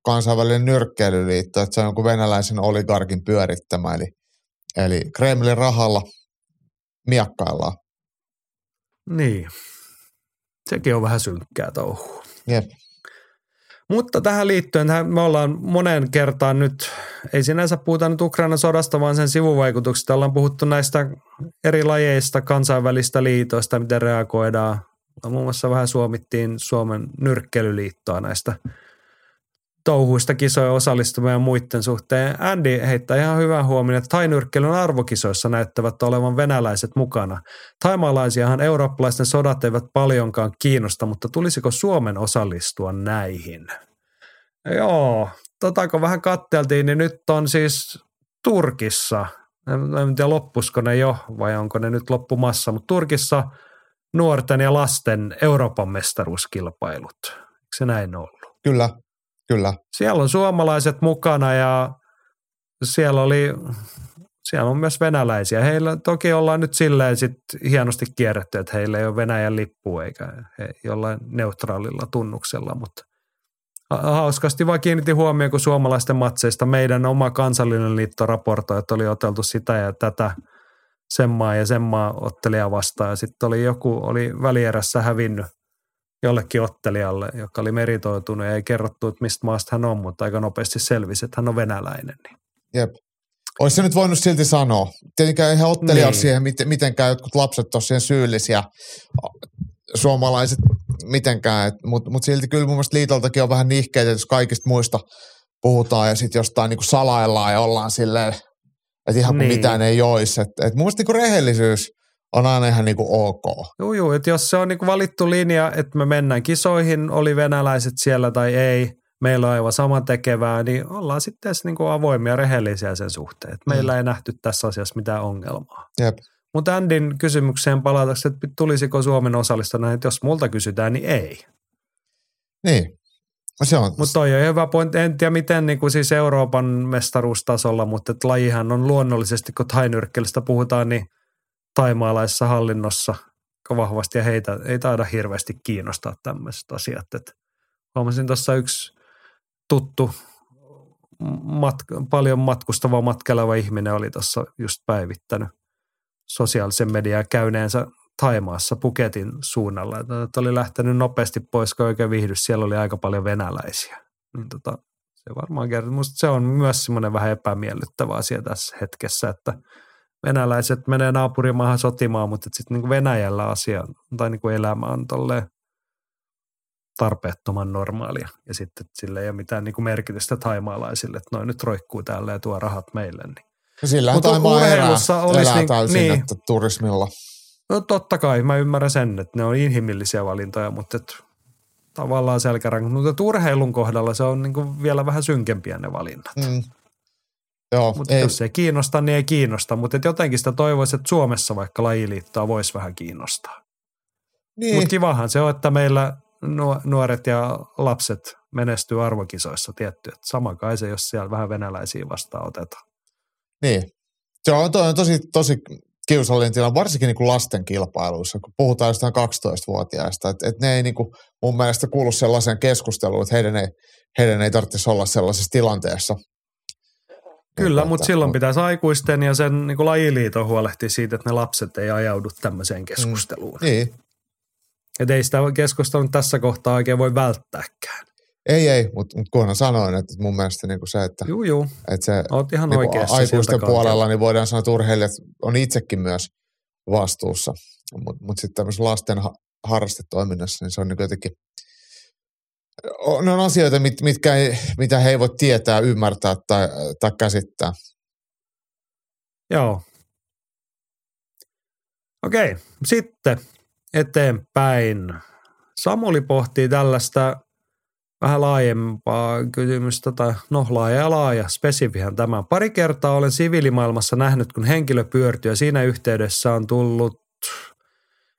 [0.05, 4.07] kansainvälinen nyrkkeilyliitto, että se on jonkun venäläisen oligarkin pyörittämä, eli,
[4.77, 6.03] eli Kremlin rahalla
[7.07, 7.77] miakkaillaan.
[9.11, 9.49] Niin.
[10.71, 12.23] Sekin on vähän synkkää touhua.
[12.49, 12.65] Jep.
[13.91, 16.91] Mutta tähän liittyen, tähän me ollaan monen kertaan nyt,
[17.33, 20.15] ei sinänsä puhuta nyt Ukrainan sodasta, vaan sen sivuvaikutuksista.
[20.15, 21.11] Ollaan puhuttu näistä
[21.65, 24.81] eri lajeista, kansainvälistä liitoista, miten reagoidaan.
[25.29, 28.57] Muun muassa vähän suomittiin Suomen nyrkkeilyliittoa näistä
[29.87, 32.43] touhuista kisojen osallistumia ja muiden suhteen.
[32.43, 37.41] Andy heittää ihan hyvän huomioon, että tainyrkkeilyn arvokisoissa näyttävät olevan venäläiset mukana.
[37.83, 43.67] Taimaalaisiahan eurooppalaisten sodat eivät paljonkaan kiinnosta, mutta tulisiko Suomen osallistua näihin?
[44.77, 45.29] Joo,
[45.61, 48.05] tota kun vähän katteltiin, niin nyt on siis
[48.45, 49.27] Turkissa,
[50.03, 53.45] en tiedä loppusko ne jo vai onko ne nyt loppumassa, mutta Turkissa
[54.15, 57.17] nuorten ja lasten Euroopan mestaruuskilpailut.
[57.25, 58.41] Eikö se näin ollut?
[58.65, 58.91] Kyllä,
[59.49, 59.75] kyllä.
[59.97, 61.95] Siellä on suomalaiset mukana ja
[62.85, 63.55] siellä oli,
[64.45, 65.61] siellä on myös venäläisiä.
[65.61, 67.37] Heillä toki ollaan nyt silleen sit
[67.71, 73.03] hienosti kierretty, että heillä ei ole Venäjän lippu eikä he jollain neutraalilla tunnuksella, mutta
[73.91, 79.43] hauskasti vaan kiinnitin huomioon, kun suomalaisten matseista meidän oma kansallinen liitto raportoi, että oli oteltu
[79.43, 80.31] sitä ja tätä
[81.09, 83.17] sen maa ja sen maa ottelija vastaan.
[83.17, 85.47] Sitten oli joku, oli välierässä hävinnyt
[86.23, 90.41] jollekin ottelijalle, joka oli meritoitunut ja ei kerrottu, että mistä maasta hän on, mutta aika
[90.41, 92.15] nopeasti selvisi, että hän on venäläinen.
[92.29, 92.37] Niin.
[92.75, 92.91] Jep.
[93.61, 94.91] Olisi se nyt voinut silti sanoa.
[95.17, 96.21] Tietenkään eihän ottelija Niin.
[96.21, 98.63] siihen miten- mitenkään, jotkut lapset on siihen syyllisiä,
[99.95, 100.59] suomalaiset
[101.05, 104.99] mitenkään, mutta mut silti kyllä mun mielestä liitoltakin on vähän nihkeitä, jos kaikista muista
[105.63, 108.29] puhutaan ja sitten jostain niinku salaillaan ja ollaan silleen,
[109.09, 109.57] että ihan kuin Niin.
[109.59, 110.41] mitään ei olisi.
[110.41, 111.89] Et, et mun mielestä niinku rehellisyys
[112.37, 113.67] on aina ihan niinku ok.
[113.79, 117.93] Joo, joo, että jos se on niin valittu linja, että me mennään kisoihin, oli venäläiset
[117.97, 122.37] siellä tai ei, meillä on aivan saman tekevää, niin ollaan sitten edes niin avoimia ja
[122.37, 123.55] rehellisiä sen suhteen.
[123.55, 123.97] Että meillä Mm.
[123.97, 125.89] ei nähty tässä asiassa mitään ongelmaa.
[126.01, 126.19] Jep.
[126.55, 131.39] Mutta Andin kysymykseen palatakseni, että tulisiko Suomen osallistua näin, että jos multa kysytään, niin ei.
[132.65, 132.99] Niin.
[133.65, 133.93] Se on.
[133.99, 134.99] Mutta toi on hyvä pointti.
[134.99, 140.41] En tiedä miten niin kuin siis Euroopan mestaruustasolla, mutta et lajihan on luonnollisesti, kun tainyrkkeilystä
[140.41, 141.07] puhutaan, niin
[141.77, 143.15] taimaalaisessa hallinnossa
[143.77, 147.15] vahvasti ja heitä ei taida hirveästi kiinnostaa tämmöiset asiat.
[147.15, 147.37] Et
[147.95, 148.95] huomasin tuossa yksi
[149.69, 150.11] tuttu
[151.43, 155.49] mat- paljon matkustava matkaileva ihminen oli tuossa just päivittänyt
[156.29, 157.87] sosiaalisen median käyneensä
[158.21, 160.01] Taimaassa Puketin suunnalla.
[160.25, 162.45] Että oli lähtenyt nopeasti pois, kun oikein vihdys.
[162.45, 163.97] Siellä oli aika paljon venäläisiä.
[164.37, 164.79] Niin tota,
[165.15, 165.93] se varmaan kertoo.
[165.93, 169.55] Musta se on myös semmoinen vähän epämiellyttävä asia tässä hetkessä, että
[170.27, 173.85] venäläiset menee naapurimaahan sotimaan, mutta sitten niin Venäjällä asia
[174.17, 175.51] tai niin kuin elämä on tolleen
[176.97, 178.29] tarpeettoman normaalia.
[178.49, 182.33] Ja sitten sillä ei ole mitään niin kuin merkitystä taimaalaisille, että noin nyt roikkuu täällä
[182.33, 183.23] ja tuo rahat meille.
[183.27, 183.47] Niin.
[183.85, 186.21] Sillähän Mutta Taimaa elää, olisi elää niin- täysin, niin.
[186.21, 187.09] että turismilla.
[187.71, 191.25] No totta kai, mä ymmärrän sen, että ne on inhimillisiä valintoja, mutta et,
[191.95, 192.89] tavallaan selkäranka.
[192.89, 196.37] Mutta urheilun kohdalla se on niinku vielä vähän synkempiä ne valinnat.
[196.37, 196.63] Mm.
[197.73, 199.77] Joo, Mutta ei, jos ei kiinnosta, niin ei kiinnosta.
[199.77, 203.61] Mutta jotenkin sitä toivoisi, että Suomessa vaikka lajiliittoa voisi vähän kiinnostaa.
[204.57, 210.11] niin, Mutta kivahan se on, että meillä nuo- nuoret ja lapset menestyy arvokisoissa tietty.
[210.11, 212.83] Et sama kai se, jos siellä vähän venäläisiä vastaan otetaan.
[213.63, 213.83] niin.
[214.43, 215.57] Se on, on tosi, tosi
[216.09, 220.83] kiusallinen tilanne, varsinkin niin kuin lasten kilpailuissa, kun puhutaan jostain 12-vuotiaista, että et ne ei
[220.83, 221.09] niin kuin
[221.43, 223.69] mun mielestä kuulu sellaiseen keskusteluun, että heidän ei,
[224.19, 226.15] heidän ei tarvitsisi olla sellaisessa tilanteessa.
[227.57, 231.91] Kyllä, mutta silloin pitäisi aikuisten ja sen niin lajiliiton huolehtia siitä, että ne lapset ei
[231.91, 233.59] ajaudu tämmöiseen keskusteluun.
[233.63, 233.95] Niin,
[235.01, 238.07] Että ei sitä keskustelua tässä kohtaa oikein voi välttääkään.
[238.49, 241.67] Ei, ei, mutta mut kunhan sanoin, että mun mielestä niinku se, että, Juu, juu.
[241.89, 245.11] että se Oot ihan niinku aikuisten puolella, niin voidaan sanoa, että urheilijat
[245.43, 246.27] on itsekin myös
[246.91, 247.53] vastuussa.
[248.05, 249.35] Mutta mut sitten tämmöisessä lasten ha-
[249.67, 251.33] harrastetoiminnassa, niin se on niinku jotenkin,
[253.23, 256.69] ne on asioita, mit, mitkä ei, mitä he ei voi tietää, ymmärtää tai,
[257.01, 257.73] tai käsittää.
[259.51, 259.83] Joo.
[262.27, 263.41] Okei, sitten
[263.95, 265.15] eteenpäin.
[265.81, 267.37] Samuli pohtii tällaista
[268.21, 272.43] vähän laajempaa kysymystä, tai no laaja ja laaja, spesifihän tämä.
[272.43, 277.21] Pari kertaa olen siviilimaailmassa nähnyt, kun henkilö pyörtyy ja siinä yhteydessä on tullut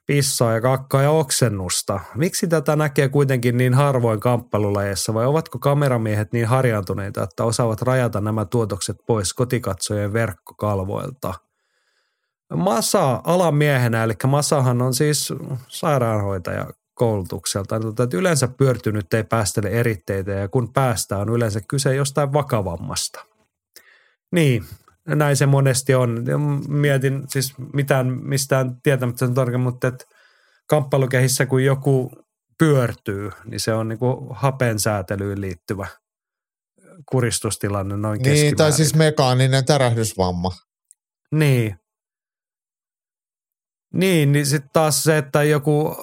[0.07, 1.99] pissaa ja kakkaa ja oksennusta.
[2.15, 8.21] Miksi tätä näkee kuitenkin niin harvoin kamppailulajeissa vai ovatko kameramiehet niin harjaantuneita, että osaavat rajata
[8.21, 11.33] nämä tuotokset pois kotikatsojen verkkokalvoilta?
[12.55, 15.33] Masa alan miehenä, eli Masahan on siis
[15.67, 17.79] sairaanhoitaja koulutukselta.
[17.79, 23.25] Tota, että yleensä pyörtynyt ei päästele eritteitä ja kun päästään on yleensä kyse jostain vakavammasta.
[24.31, 24.65] Niin,
[25.07, 26.23] näin se monesti on.
[26.67, 30.05] Mietin siis mitään, mistään tietämättä sen tarkemmin, mutta että
[30.67, 32.11] kamppailukehissä kun joku
[32.59, 35.87] pyörtyy, niin se on niin kuin hapensäätelyyn liittyvä
[37.05, 40.51] kuristustilanne noin Niin, tai siis mekaaninen tärähdysvamma.
[41.31, 41.75] Niin.
[43.93, 45.95] Niin, niin sitten taas se, että joku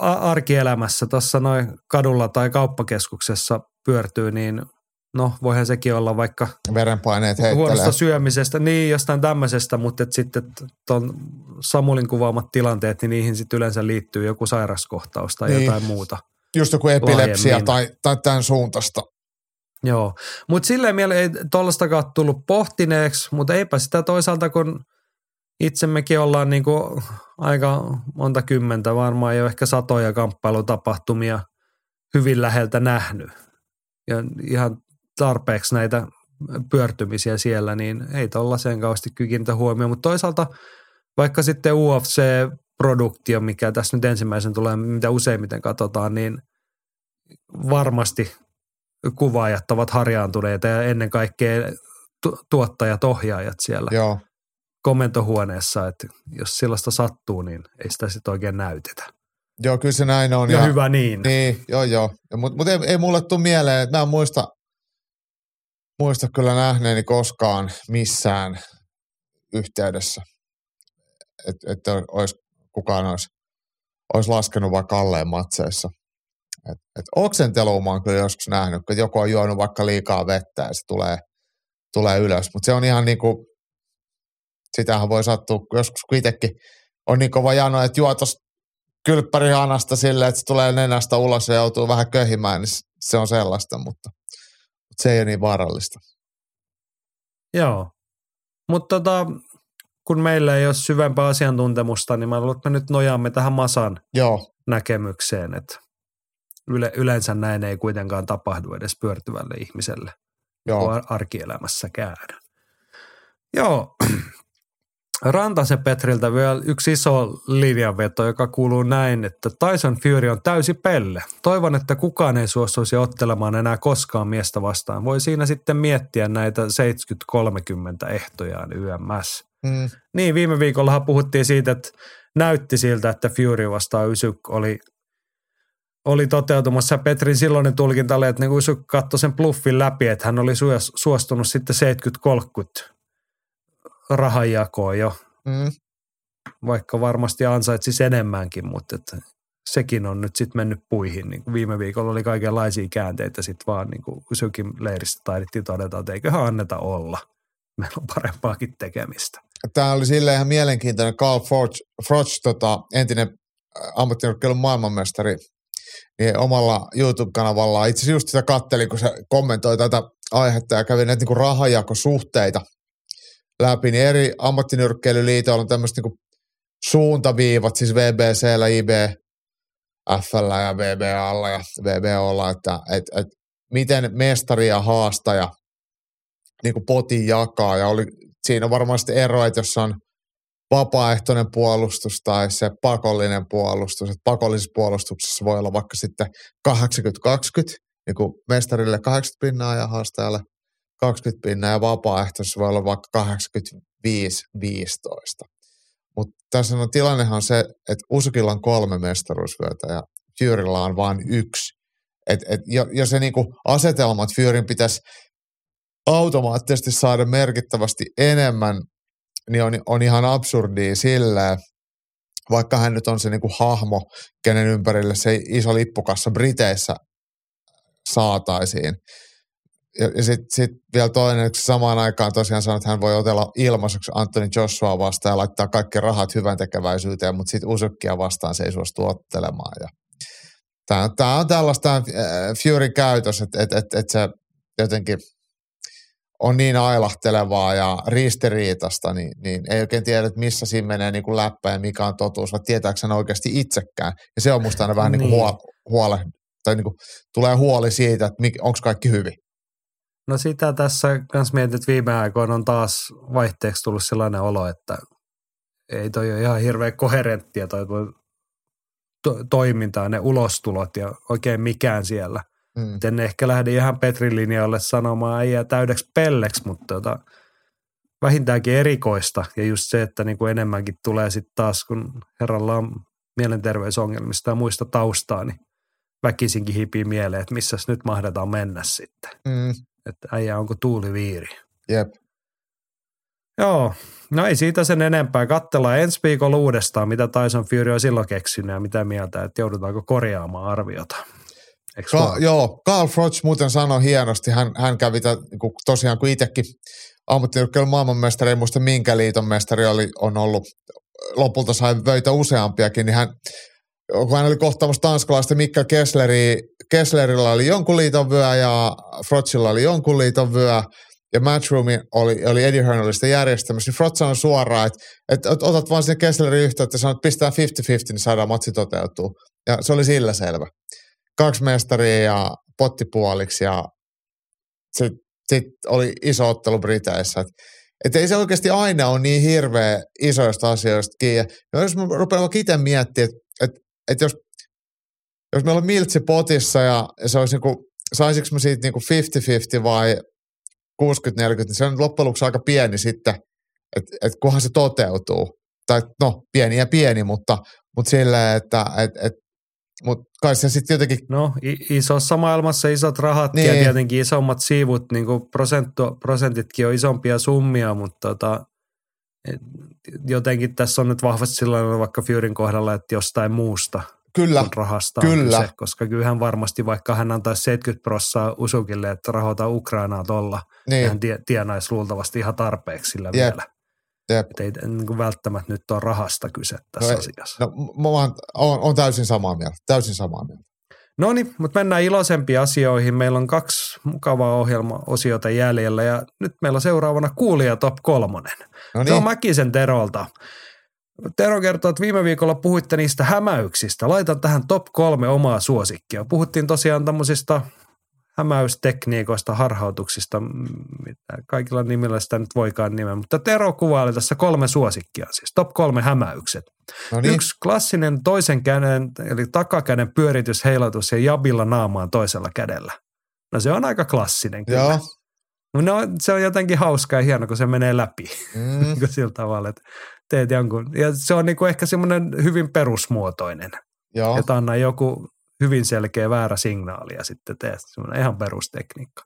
[0.00, 4.62] arkielämässä tuossa noin kadulla tai kauppakeskuksessa pyörtyy, niin
[5.16, 7.54] no voihan sekin olla vaikka Verenpaineet heittelee.
[7.54, 10.42] huonosta syömisestä, niin jostain tämmöisestä, mutta et sitten
[10.86, 11.14] tuon
[11.60, 15.64] Samulin kuvaamat tilanteet, niin niihin sitten yleensä liittyy joku sairaskohtaus tai Niin.
[15.64, 16.18] jotain muuta.
[16.56, 17.64] Just joku epilepsia Laajemmin.
[17.66, 19.02] tai, tai tämän suuntaista.
[19.84, 20.14] Joo,
[20.48, 24.84] mutta silleen mieleen ei tuollaistakaan tullut pohtineeksi, mutta eipä sitä toisaalta, kun
[25.60, 27.02] itsemmekin ollaan niinku
[27.38, 27.84] aika
[28.14, 31.40] monta kymmentä, varmaan jo ehkä satoja kamppailutapahtumia
[32.14, 33.30] hyvin läheltä nähnyt.
[34.08, 34.16] Ja
[34.50, 34.76] ihan
[35.16, 36.06] tarpeeksi näitä
[36.70, 39.90] pyörtymisiä siellä, niin ei tollaiseen kauheasti kykintä huomioon.
[39.90, 40.46] Mutta toisaalta
[41.16, 46.38] vaikka sitten UFC-produktio, mikä tässä nyt ensimmäisen tulee, mitä useimmiten katsotaan, niin
[47.70, 48.32] varmasti
[49.18, 51.72] kuvaajat ovat harjaantuneita ja ennen kaikkea
[52.22, 54.18] tu- tuottajat, ohjaajat siellä Joo.
[54.82, 59.04] komentohuoneessa, että jos sellaista sattuu, niin ei sitä sitten oikein näytetä.
[59.62, 60.50] Joo, kyllä se näin on.
[60.50, 61.22] Ja, hyvä niin.
[61.22, 62.10] Niin, joo joo.
[62.36, 64.48] Mutta mut ei, ei mulle tule mieleen, että mä en muista,
[65.98, 68.60] muista kyllä nähneeni koskaan missään
[69.52, 70.22] yhteydessä,
[71.48, 71.78] että et
[72.12, 72.34] olis,
[72.72, 73.26] kukaan olisi
[74.14, 75.88] olis laskenut vaikka alleen matseissa.
[76.72, 80.62] Et, et oksentelua mä oon kyllä joskus nähnyt, kun joku on juonut vaikka liikaa vettä
[80.62, 81.16] ja se tulee,
[81.92, 82.50] tulee ylös.
[82.54, 83.36] Mutta se on ihan niin kuin,
[84.76, 86.50] sitähän voi sattua joskus, kun itsekin
[87.06, 88.46] on niin kova jano, että juo tosta
[89.04, 92.68] kylppäri hanasta silleen, että se tulee nenästä ulos ja joutuu vähän köhimään, niin
[93.00, 94.10] se on sellaista, mutta
[94.96, 96.00] se ei ole niin vaarallista.
[97.54, 97.90] Joo.
[98.68, 99.26] Mutta tota,
[100.04, 104.00] kun meillä ei ole syvempää asiantuntemusta, niin mä luulen, että me nyt nojaamme tähän Masan
[104.14, 105.78] Joo, näkemykseen, että
[106.68, 110.12] yle, yleensä näin ei kuitenkaan tapahdu edes pyörtyvälle ihmiselle
[110.66, 110.90] joo.
[110.90, 112.16] ar- arkielämässäkään.
[113.56, 113.96] Joo.
[115.22, 121.22] Rantasen Petriltä vielä yksi iso linjanveto, joka kuuluu näin, että Tyson Fury on täysi pelle.
[121.42, 125.04] Toivon, että kukaan ei suostuisi ottelemaan enää koskaan miestä vastaan.
[125.04, 126.62] Voi siinä sitten miettiä näitä
[128.06, 129.44] 70-30 ehtojaan YMS.
[129.62, 131.88] Mm, Niin, viime viikollahan puhuttiin siitä, että
[132.34, 134.78] näytti siltä, että Fury vastaan Ysyk oli,
[136.04, 136.98] oli toteutumassa.
[136.98, 140.92] Petrin silloinen tulkinta oli, että niin Ysyk katsoi sen bluffin läpi, että hän oli suos-
[140.94, 142.95] suostunut sitten 70-30
[144.10, 145.72] rahanjakoon jo, mm,
[146.66, 149.16] vaikka varmasti ansaitsisi enemmänkin, mutta että
[149.70, 151.30] sekin on nyt sitten mennyt puihin.
[151.30, 156.12] Niin viime viikolla oli kaikenlaisia käänteitä sitten vaan niin kuin Ysykin leiristä taidettiin todeta, että
[156.12, 157.18] eiköhän anneta olla.
[157.80, 159.40] Meillä on parempaakin tekemistä.
[159.74, 161.16] Tämä oli silleen ihan mielenkiintoinen.
[161.16, 165.36] Carl Froch, Froch tota, entinen äh, ammattinurkkeilun maailmanmestari,
[166.18, 170.02] niin omalla YouTube-kanavallaan itse asiassa just sitä kattelin, kun se kommentoi tätä
[170.32, 172.60] aihetta ja kävi näitä niin rahajakosuhteita
[173.62, 176.18] läpi, niin eri ammattinyrkkeilyliitoilla on tämmöiset niin
[176.86, 183.26] suuntaviivat, siis VBCllä, IBFllä ja VBAlla ja VBOlla, että et, et,
[183.72, 185.48] miten mestari ja haastaja
[186.62, 187.76] niin potin jakaa.
[187.76, 188.04] Ja oli,
[188.46, 189.94] siinä on varmasti ero, että jos on
[190.70, 196.26] vapaaehtoinen puolustus tai se pakollinen puolustus, että pakollisessa puolustuksessa voi olla vaikka sitten
[196.68, 196.72] 80-20,
[198.06, 200.40] niin kuin mestarille 80 pinnaa ja haastajalle
[201.00, 203.38] 20 pinnaa ja vapaaehtoisessa voi olla vaikka 85-15.
[206.16, 210.02] Mutta tässä on tilannehan se, että Usukilla on kolme mestaruusvyötä ja
[210.38, 211.76] Furylla on vain yksi.
[212.26, 215.00] Et, et, jo- jos se niinku asetelmat Furyn pitäisi
[216.06, 218.76] automaattisesti saada merkittävästi enemmän,
[219.50, 221.58] niin on, on ihan absurdia silleen,
[222.50, 224.00] vaikka hän nyt on se niinku hahmo,
[224.44, 226.96] kenen ympärille se iso lippukassa Briteissä
[228.12, 228.94] saataisiin.
[230.00, 233.50] Ja, ja sitten sit vielä toinen, se samaan aikaan tosiaan sanoo, että hän voi otella
[233.56, 238.64] ilmaiseksi Anthony Joshua vastaan ja laittaa kaikki rahat hyvän tekeväisyyteen, mutta sitten Usukkia vastaan se
[238.64, 239.72] ei suostu ottelemaan.
[239.80, 239.88] Ja
[240.86, 242.02] tämä, tämä on tällaista äh,
[242.62, 244.28] Fury käytös, että et, et, et se
[244.78, 245.18] jotenkin
[246.42, 251.22] on niin ailahtelevaa ja ristiriitasta, niin, niin ei oikein tiedä, että missä siinä menee niin
[251.22, 254.12] kuin läppä ja mikä on totuus, vai tietääkö hän oikeasti itsekään.
[254.36, 255.40] Ja se on musta aina vähän niin kuin Niin.
[255.40, 255.58] huo,
[255.90, 256.24] huole,
[256.64, 256.94] tai niin kuin,
[257.34, 259.32] tulee huoli siitä, että onko kaikki hyvin.
[260.28, 264.98] No sitä tässä kans mietin, että viime aikoina on taas vaihteeksi tullut sellainen olo, että
[265.92, 268.12] ei toi ole ihan hirveän koherenttia toi, toi
[269.22, 272.44] to, toimintaa, ne ulostulot ja oikein mikään siellä.
[272.78, 272.98] Mm.
[273.04, 277.18] En ehkä lähde ihan Petrin linjalle sanomaan äijää täydeksi pelleksi, mutta tota,
[278.22, 279.44] vähintäänkin erikoista.
[279.56, 282.92] Ja just se, että niin kuin enemmänkin tulee sitten taas, kun herralla on
[283.36, 285.60] mielenterveysongelmista ja muista taustaa, niin
[286.22, 289.30] väkisinkin hipii mieleen, että missäs nyt mahdetaan mennä sitten.
[289.48, 289.74] Mm.
[290.06, 291.46] Että äijä onko tuuliviiri.
[291.88, 292.08] Jep.
[293.58, 293.94] Joo,
[294.30, 295.46] no ei siitä sen enempää.
[295.46, 300.02] Katsellaan ensi viikolla uudestaan, mitä Tyson Fury on silloin keksinyt ja mitä mieltä, että joudutaanko
[300.02, 301.16] korjaamaan arviota.
[302.10, 306.64] Ka- joo, Carl Froch muuten sanoi hienosti, hän, hän kävi tä, niin tosiaan kun itsekin
[307.26, 310.64] ammattinyrkkeilyn maailmanmestari, en muista minkä liiton mestari oli, on ollut,
[311.36, 313.28] lopulta sai vöitä useampiakin, niin hän,
[314.12, 316.58] kun hän oli kohtaamassa tanskalaista Mikkel Kessleri,
[316.90, 318.96] Kesslerillä oli jonkun liiton vyö ja
[319.28, 320.82] Frochilla oli jonkun liiton vyö,
[321.32, 324.98] ja Matchroomi oli, oli Eddie Hearn järjestämässä, niin Frotz sanoi suoraan, että,
[325.32, 327.52] että ot- otat vaan sinne Kesslerin yhteyttä ja sanot, että pistää 50-50,
[327.88, 329.34] niin saadaan matsi toteutuu.
[329.66, 330.66] Ja se oli sillä selvä
[331.38, 333.84] kaksi mestaria ja pottipuoliksi ja
[334.96, 335.18] sitten
[335.48, 337.40] sit oli iso ottelu Briteissä.
[337.40, 337.46] Et,
[338.04, 341.54] et ei se oikeasti aina ole niin hirveä isoista asioista kiinni.
[341.72, 343.36] Ja jos mä rupean itse miettimään, että
[344.08, 344.36] et, et jos,
[345.56, 347.84] jos meillä on miltsi potissa ja se olisi niinku,
[348.14, 349.00] saisinko mä siitä niinku
[349.80, 350.16] 50-50 vai
[351.02, 351.06] 60-40,
[351.56, 353.34] niin se on loppujen lopuksi aika pieni sitten,
[353.96, 355.58] että et kunhan se toteutuu.
[355.86, 357.58] Tai no, pieni ja pieni, mutta,
[357.96, 359.32] mutta silleen, että et, et,
[360.04, 361.52] mut kai se sitten jotenkin No
[361.90, 363.66] isossa maailmassa isot rahat niin.
[363.66, 368.64] ja tietenkin isommat siivut, niin kuin prosentto, prosentitkin on isompia summia, mutta tota,
[370.26, 374.02] jotenkin tässä on nyt vahvasti sellainen vaikka Furyn kohdalla, että jostain muusta
[374.34, 375.56] Kyllä, kuin rahasta kyllä.
[375.56, 380.62] on kyse, koska kyllähän varmasti vaikka hän antaisi 70 prossaa Usukille, että rahoita Ukrainaa tuolla,
[380.90, 381.08] niin.
[381.08, 383.34] hän tie, tienaisi luultavasti ihan tarpeeksi sillä Jep.
[383.34, 383.62] vielä.
[384.30, 384.46] jep.
[384.50, 387.64] Et ei niin kuin välttämättä nyt ole rahasta kyse tässä No asiassa.
[387.64, 387.72] No,
[388.02, 390.64] mä vaan, on, on täysin samaa mieltä, täysin samaa mieltä.
[391.18, 393.14] No niin, mutta mennään iloisempiin asioihin.
[393.14, 398.58] Meillä on kaksi mukavaa ohjelmaosiota jäljellä ja nyt meillä on seuraavana kuulija top kolmonen.
[398.94, 400.26] No Se on niin, Mäkisen Terolta.
[401.36, 404.08] Tero kertoo, että viime viikolla puhuitte niistä hämäyksistä.
[404.08, 406.24] Laitan tähän top kolme omaa suosikkia.
[406.24, 407.60] Puhuttiin tosiaan tämmöisistä
[408.38, 410.40] hämäystekniikoista, harhautuksista,
[411.06, 413.14] mitä kaikilla nimillä sitä nyt voikaan nimeä.
[413.14, 416.64] Mutta Tero kuvaili tässä kolme suosikkia, siis top kolme hämäykset.
[417.12, 417.22] no Niin.
[417.22, 422.92] niin, Yksi klassinen toisen käden, eli takakäden pyöritys, heilatus ja jabilla naamaan toisella kädellä.
[423.52, 424.80] No se on aika klassinen kyllä.
[424.80, 424.98] joo.
[425.82, 428.60] No, se on jotenkin hauska ja hieno, kun se menee läpi Mm,
[429.00, 429.82] niin sillä tavalla, että
[430.30, 430.90] teet jonkun.
[430.94, 433.70] Ja se on niin kuin ehkä semmoinen hyvin perusmuotoinen,
[434.14, 435.28] joo, että anna joku
[435.64, 439.22] hyvin selkeä väärä signaali ja sitten teet semmoinen ihan perustekniikka.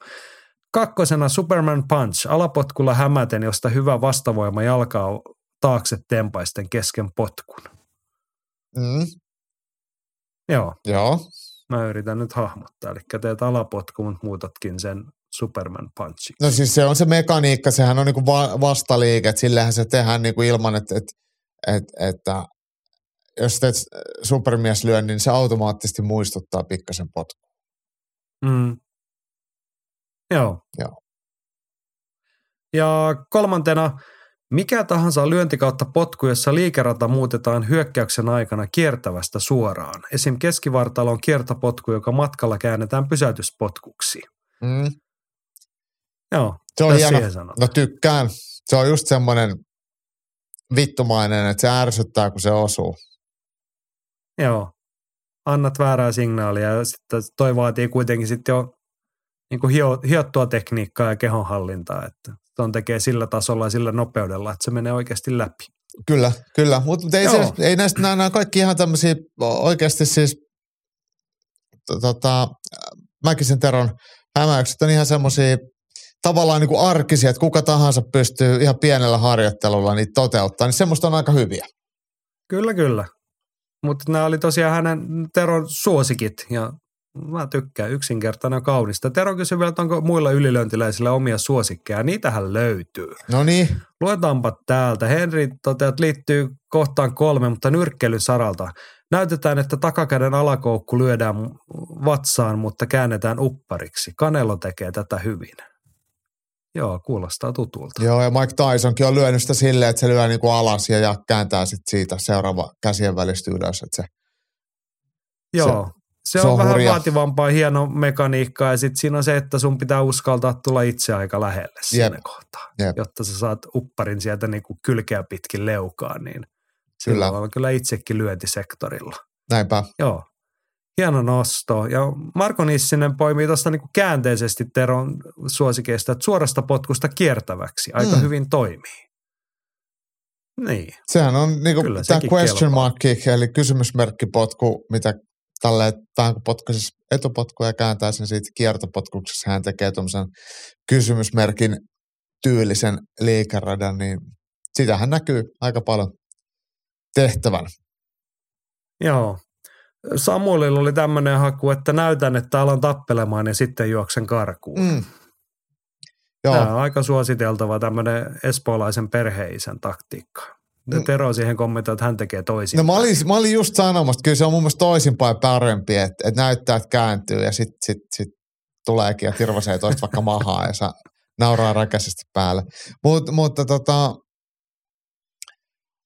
[0.72, 5.20] Kakkosena Superman Punch, alapotkulla hämäten, josta hyvä vastavoima jalkaa
[5.60, 7.64] taakse tempaisten kesken potkun.
[8.76, 9.06] mm,
[10.48, 11.18] Joo, joo,
[11.68, 12.90] mä yritän nyt hahmottaa.
[12.90, 15.04] Eli teet alapotku, mutta muutatkin sen
[15.34, 16.34] Superman Punchiksi.
[16.42, 20.22] No siis se on se mekaniikka, sehän on niinku va- vastaliike, että sillähän se tehdään
[20.22, 21.12] niinku ilman, että, että,
[21.66, 22.44] että, että
[23.40, 23.74] jos teet
[24.22, 27.48] supermies lyön, niin se automaattisesti muistuttaa pikkasen potku.
[28.44, 28.76] Mm.
[30.30, 30.58] Joo.
[30.78, 30.96] Joo.
[32.76, 33.98] Ja kolmantena,
[34.50, 40.02] mikä tahansa lyönti kautta potku, jossa liikerata muutetaan hyökkäyksen aikana kiertävästä suoraan.
[40.12, 40.38] Esim.
[40.38, 44.20] keskivartalo on kiertopotku, joka matkalla käännetään pysäytyspotkuksi.
[44.62, 44.92] Mm.
[46.32, 47.54] Joo, Se on hieno.
[47.60, 48.28] No tykkään.
[48.64, 49.56] Se on just semmoinen
[50.76, 52.96] vittumainen, että se ärsyttää, kun se osuu.
[54.40, 54.70] Joo.
[55.46, 58.72] Annat väärää signaalia ja sitten toi vaatii kuitenkin sitten jo
[59.50, 64.50] niin kuin hio, hiottua tekniikkaa ja kehonhallintaa, että on tekee sillä tasolla ja sillä nopeudella,
[64.50, 65.64] että se menee oikeasti läpi.
[66.06, 66.82] Kyllä, kyllä.
[66.84, 70.36] Mutta ei, se, ei näistä nämä, kaikki ihan tämmöisiä oikeasti siis
[71.86, 72.48] to- tota,
[73.24, 73.90] Mäkisen Teron
[74.38, 75.56] hämäykset on ihan semmoisia
[76.22, 81.06] tavallaan niin kuin arkisia, että kuka tahansa pystyy ihan pienellä harjoittelulla niitä toteuttaa, niin semmoista
[81.06, 81.66] on aika hyviä.
[82.48, 83.04] Kyllä, kyllä.
[83.86, 86.72] Mutta nämä oli tosiaan hänen Teron suosikit ja
[87.28, 89.10] mä tykkään yksinkertainen kaunista.
[89.10, 92.02] Tero kysyi vielä, että onko muilla ylilöintiläisillä omia suosikkeja.
[92.02, 93.14] Niitähän löytyy.
[93.32, 93.68] No niin.
[94.00, 95.06] Luetaanpa täältä.
[95.06, 98.68] Henri toteat liittyy kohtaan kolme, mutta nyrkkelyn saralta.
[99.10, 101.36] Näytetään, että takakäden alakoukku lyödään
[102.04, 104.12] vatsaan, mutta käännetään uppariksi.
[104.16, 105.54] Kanelo tekee tätä hyvin.
[106.74, 108.04] Joo, kuulostaa tutulta.
[108.04, 111.14] Joo, ja Mike Tysonkin on lyönyt sitä silleen, että se lyö niinku alas ja, ja
[111.28, 113.82] kääntää sitten siitä seuraava käsien välistä ylös.
[113.82, 114.04] Että se,
[115.54, 116.90] Joo, se, se, se on, on vähän hurja.
[116.90, 121.40] vaativampaa, hieno mekaniikka ja sitten siinä on se, että sun pitää uskaltaa tulla itse aika
[121.40, 122.22] lähelle siinä Jep.
[122.22, 122.96] kohtaa, Jep.
[122.96, 126.42] jotta sä saat upparin sieltä niinku kylkeä pitkin leukaan, niin
[127.04, 127.30] kyllä.
[127.30, 129.16] on kyllä itsekin lyöntisektorilla.
[129.50, 129.84] Näinpä.
[129.98, 130.24] Joo,
[130.98, 131.86] hieno nosto.
[131.86, 132.00] Ja
[132.34, 138.22] Marko Nissinen poimii tuosta niinku käänteisesti Teron suosikeista, että suorasta potkusta kiertäväksi aika mm.
[138.22, 139.10] hyvin toimii.
[140.66, 140.94] Niin.
[141.06, 145.14] Sehän on niinku tämä question mark kick, eli kysymysmerkkipotku, mitä
[145.60, 150.26] tälle kun potkaisi etupotku ja kääntää sen siitä kiertopotkuksessa, hän tekee tuommoisen
[150.88, 151.76] kysymysmerkin
[152.42, 154.18] tyylisen liikeradan, niin
[154.72, 156.12] sitähän näkyy aika paljon
[157.14, 157.66] tehtävän.
[159.04, 159.38] Joo,
[160.16, 164.80] Samuelilla oli tämmöinen haku, että näytän, että alan tappelemaan ja sitten juoksen karkuun.
[164.80, 165.04] Mm.
[166.44, 166.54] Joo.
[166.54, 170.42] Tämä on aika suositeltava tämmöinen espoolaisen perheisen taktiikka.
[170.86, 171.04] Mm.
[171.04, 172.78] Tero siihen kommentoi, että hän tekee toisin.
[172.78, 175.96] No mä olin, mä olin just sanomassa, että kyllä se on mun mielestä toisinpäin parempi,
[175.96, 178.28] että, että näyttää, että kääntyy ja sitten sit, sit
[178.86, 180.92] tuleekin ja tirvasee toista vaikka mahaa ja saa
[181.38, 182.62] nauraa räkäisesti päälle.
[183.04, 184.14] Mut, mutta tota,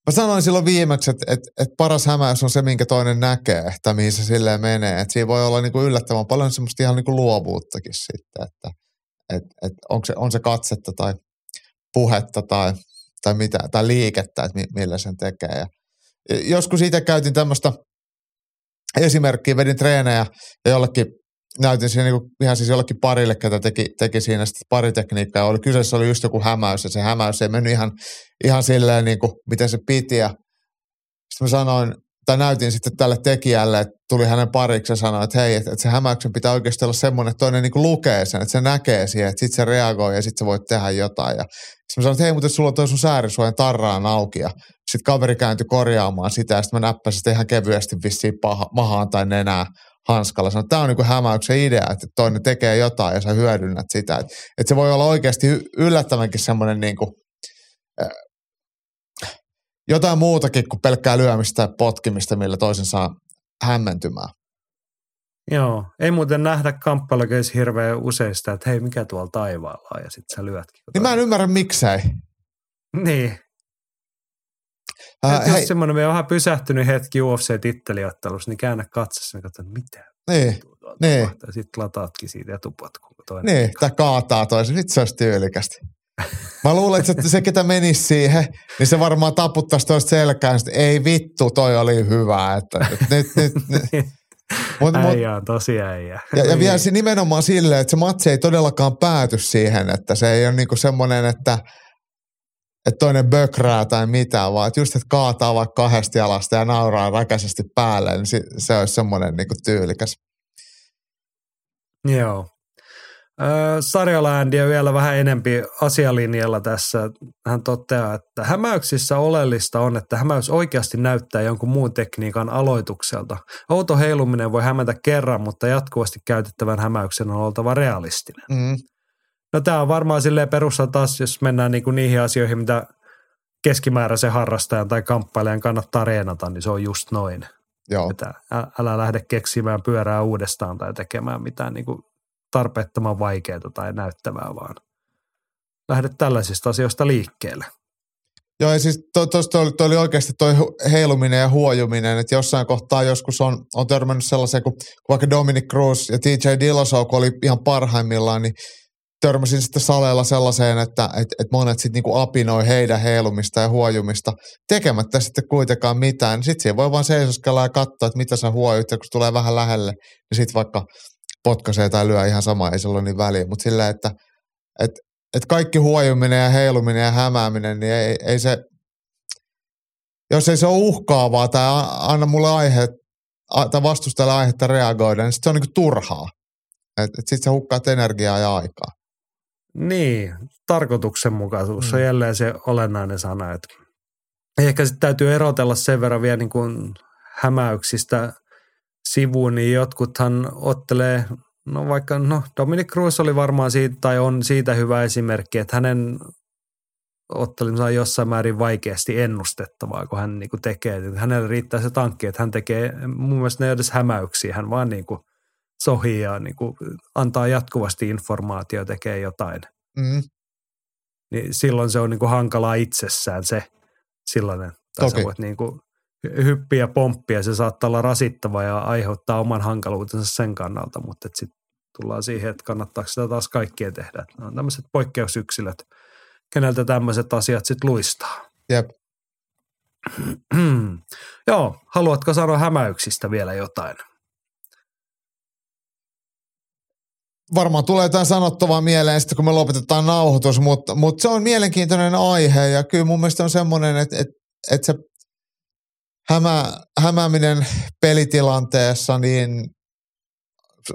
[0.06, 3.94] Mä sanoin silloin viimeksi, että, että, että paras hämäys on se, minkä toinen näkee, tai
[3.94, 5.00] mihin se silleen menee.
[5.00, 8.70] Että siinä voi olla niin kuin yllättävän paljon semmoista ihan niin kuin luovuuttakin sitten, että,
[9.32, 11.14] että, että onko se, on se katsetta tai
[11.92, 12.72] puhetta tai,
[13.22, 15.56] tai, mitä, tai liikettä, että millä sen tekee.
[15.58, 15.66] Ja
[16.44, 17.72] joskus itse käytin tämmöistä
[19.00, 20.26] esimerkkiä, vedin treenejä
[20.64, 21.06] ja jollekin
[21.58, 25.44] näytin siinä niin ihan siis jollekin parille, ketä teki, teki siinä sitten paritekniikkaa.
[25.44, 27.92] Oli, kyseessä oli just joku hämäys ja se hämäys ei mennyt ihan,
[28.44, 30.16] ihan silleen niin kuin, miten se piti.
[30.16, 31.94] Ja sitten mä sanoin,
[32.26, 35.82] tai näytin sitten tälle tekijälle, että tuli hänen pariksi ja sanoi, että hei, että, että
[35.82, 39.06] se hämäyksen pitää oikeasti olla semmoinen, että toinen niin kuin lukee sen, että se näkee
[39.06, 41.36] siihen, että sitten se reagoi ja sitten se voit tehdä jotain.
[41.36, 44.50] Ja sitten mä sanoin, että hei, mutta sulla on toi sun säärisuojan tarraan auki ja
[44.90, 49.10] sitten kaveri kääntyi korjaamaan sitä ja sitten mä näppäsin sitä ihan kevyesti vissiin paha, mahaan
[49.10, 49.66] tai nenää
[50.08, 50.50] hanskalla.
[50.50, 54.16] Sanoin, tämä on niin hämäyksen idea, että toinen tekee jotain ja sä hyödynnät sitä.
[54.16, 55.46] Että, että se voi olla oikeasti
[55.78, 57.10] yllättävänkin semmoinen niin kuin,
[59.88, 63.14] jotain muutakin kuin pelkkää lyömistä ja potkimista, millä toisen saa
[63.64, 64.28] hämmentymään.
[65.50, 70.36] Joo, ei muuten nähdä kamppailukeissa hirveän useista, että hei, mikä tuolla taivaalla on, ja sitten
[70.36, 70.82] sä lyötkin.
[70.94, 71.98] Niin mä en ymmärrä miksei.
[73.04, 73.38] Niin,
[75.26, 80.04] Äh, jos semmoinen me on vähän pysähtynyt hetki UFC-titteliottelussa, niin käännä katsossa ja katso, mitä.
[80.30, 80.60] Niin,
[81.02, 81.20] niin.
[81.20, 83.14] Ja sitten lataatkin siitä etupotkuun.
[83.42, 84.76] Niin, tai kaataa toisen.
[84.76, 85.78] Nyt se olisi tyylikästi.
[86.64, 88.46] Mä luulen, että se, ketä menisi siihen,
[88.78, 92.54] niin se varmaan taputtaisi toista selkään, että ei vittu, toi oli hyvä.
[92.54, 94.04] Että, että nyt, nyt, nyt.
[94.80, 96.20] Mut, äijä on tosi äijä.
[96.36, 100.46] Ja, ja vielä nimenomaan silleen, että se matsi ei todellakaan pääty siihen, että se ei
[100.46, 101.58] ole niinku semmoinen, että–
[102.86, 107.10] että toinen bökrää tai mitään, vaan että just, että kaataa vaikka kahdesta jalasta ja nauraa
[107.10, 110.16] räkäisesti päälle, niin se, se olisi semmoinen niin tyylikäs.
[112.08, 112.46] Joo.
[113.80, 117.10] Sarjaläändi on vielä vähän enempi asialinjalla tässä.
[117.48, 123.36] Hän toteaa, että hämäyksissä oleellista on, että hämäys oikeasti näyttää jonkun muun tekniikan aloitukselta.
[123.68, 128.44] Outo heiluminen voi hämätä kerran, mutta jatkuvasti käytettävän hämäyksen on oltava realistinen.
[128.50, 128.76] Mm.
[129.54, 132.86] No tämä on varmaan silleen perussa taas, jos mennään niinku niihin asioihin, mitä
[133.62, 137.46] keskimääräisen harrastajan tai kamppailijan kannattaa reenata, niin se on just noin.
[137.90, 138.10] Joo.
[138.10, 138.34] Että
[138.78, 142.00] älä lähde keksimään pyörää uudestaan tai tekemään mitään niinku
[142.50, 144.74] tarpeettoman vaikeaa tai näyttävää, vaan
[145.88, 147.64] lähde tällaisista asioista liikkeelle.
[148.60, 150.54] Joo, ja siis tuosta to, to oli oikeasti toi
[150.90, 154.76] heiluminen ja huojuminen, että jossain kohtaa joskus on, on törmännyt sellaiseen, kun
[155.08, 158.54] vaikka Dominic Cruz ja TJ Dillashaw, kun oli ihan parhaimmillaan, niin
[159.20, 164.32] törmäsin sitten saleella sellaiseen, että et, et monet sitten niinku apinoi heidän heilumista ja huojumista
[164.68, 166.42] tekemättä sitten kuitenkaan mitään.
[166.42, 169.56] Sitten siihen voi vaan seisoskella ja katsoa, että mitä sä huojut, ja kun tulee vähän
[169.56, 169.92] lähelle,
[170.30, 170.84] niin sitten vaikka
[171.44, 173.46] potkaisee tai lyö ihan sama, ei sillä ole niin väliä.
[173.46, 174.10] Mutta silleen, että
[174.80, 174.90] et,
[175.36, 178.58] et kaikki huojuminen ja heiluminen ja hämääminen, niin ei, ei se,
[180.30, 182.88] jos ei se ole uhkaavaa tai anna mulle aihe,
[183.70, 186.28] tai vastustajalle aihetta reagoida, niin sitten se on niinku turhaa.
[187.02, 188.88] Että et sit sä hukkaat energiaa ja aikaa.
[189.74, 190.34] Niin,
[190.66, 191.96] tarkoituksenmukaisuus Mm.
[191.96, 193.52] on jälleen se olennainen sana.
[193.52, 193.68] Että
[194.58, 196.94] ehkä sitten täytyy erotella sen verran vielä niin kuin
[197.32, 198.32] hämäyksistä
[199.08, 201.24] sivuun, niin jotkuthan ottelee,
[201.66, 206.18] no vaikka, no Dominic Cruz oli varmaan siitä, tai on siitä hyvä esimerkki, että hänen
[207.34, 210.96] ottelinsa on jossain määrin vaikeasti ennustettavaa, kun hän niin kuin tekee.
[210.96, 214.88] Että Hänelle riittää se tankki, että hän tekee, mun mielestä ne edes hämäyksiä, hän vaan
[214.88, 215.20] niin kuin
[215.84, 216.76] sohii ja niin kuin
[217.14, 219.60] antaa jatkuvasti informaatiota, tekee jotain
[219.96, 220.22] Mm.
[221.32, 223.62] niin silloin se on niin kuin hankalaa itsessään se
[224.26, 224.72] sellainen.
[224.96, 225.24] Tai sä Toki.
[225.24, 225.80] voit niin kuin
[226.44, 231.58] hyppiä pomppia, se saattaa olla rasittava ja aiheuttaa oman hankaluutensa sen kannalta, mutta sitten
[232.00, 234.22] tullaan siihen, että kannattaako sitä taas kaikkien tehdä.
[234.22, 235.82] Että Ne on tämmöiset poikkeusyksilöt,
[236.54, 238.44] keneltä tämmöiset asiat sitten luistaa.
[238.68, 238.90] Jep.
[241.46, 243.96] Joo, haluatko sanoa hämäyksistä vielä jotain?
[247.54, 252.14] Varmaan tulee jotain sanottavaa mieleen sitten, kun me lopetetaan nauhoitus, mutta, mutta se on mielenkiintoinen
[252.14, 254.32] aihe ja kyllä mun mielestä on semmoinen, että, että,
[254.70, 254.94] että se
[256.30, 257.66] hämä, hämääminen
[258.00, 259.64] pelitilanteessa niin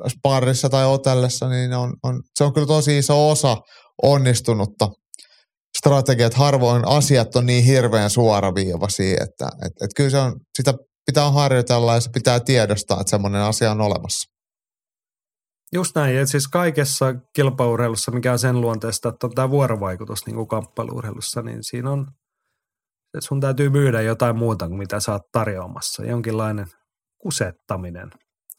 [0.07, 3.57] sparrissa tai otellessa, niin on, on, se on kyllä tosi iso osa
[4.03, 4.89] onnistunutta
[5.77, 10.73] strategiaa, että harvoin asiat on niin hirveän suoraviivaisia, että, että, että kyllä se on, sitä
[11.05, 14.28] pitää harjoitella ja se pitää tiedostaa, että semmoinen asia on olemassa.
[15.73, 20.35] Just näin, että siis kaikessa kilpaurheilussa, mikä on sen luonteesta, että on tämä vuorovaikutus niin
[20.35, 22.01] kuin kamppailuurheilussa, niin siinä on,
[23.17, 26.05] että sun täytyy myydä jotain muuta kuin mitä sä oot tarjoamassa.
[26.05, 26.67] Jonkinlainen
[27.17, 28.09] kusettaminen.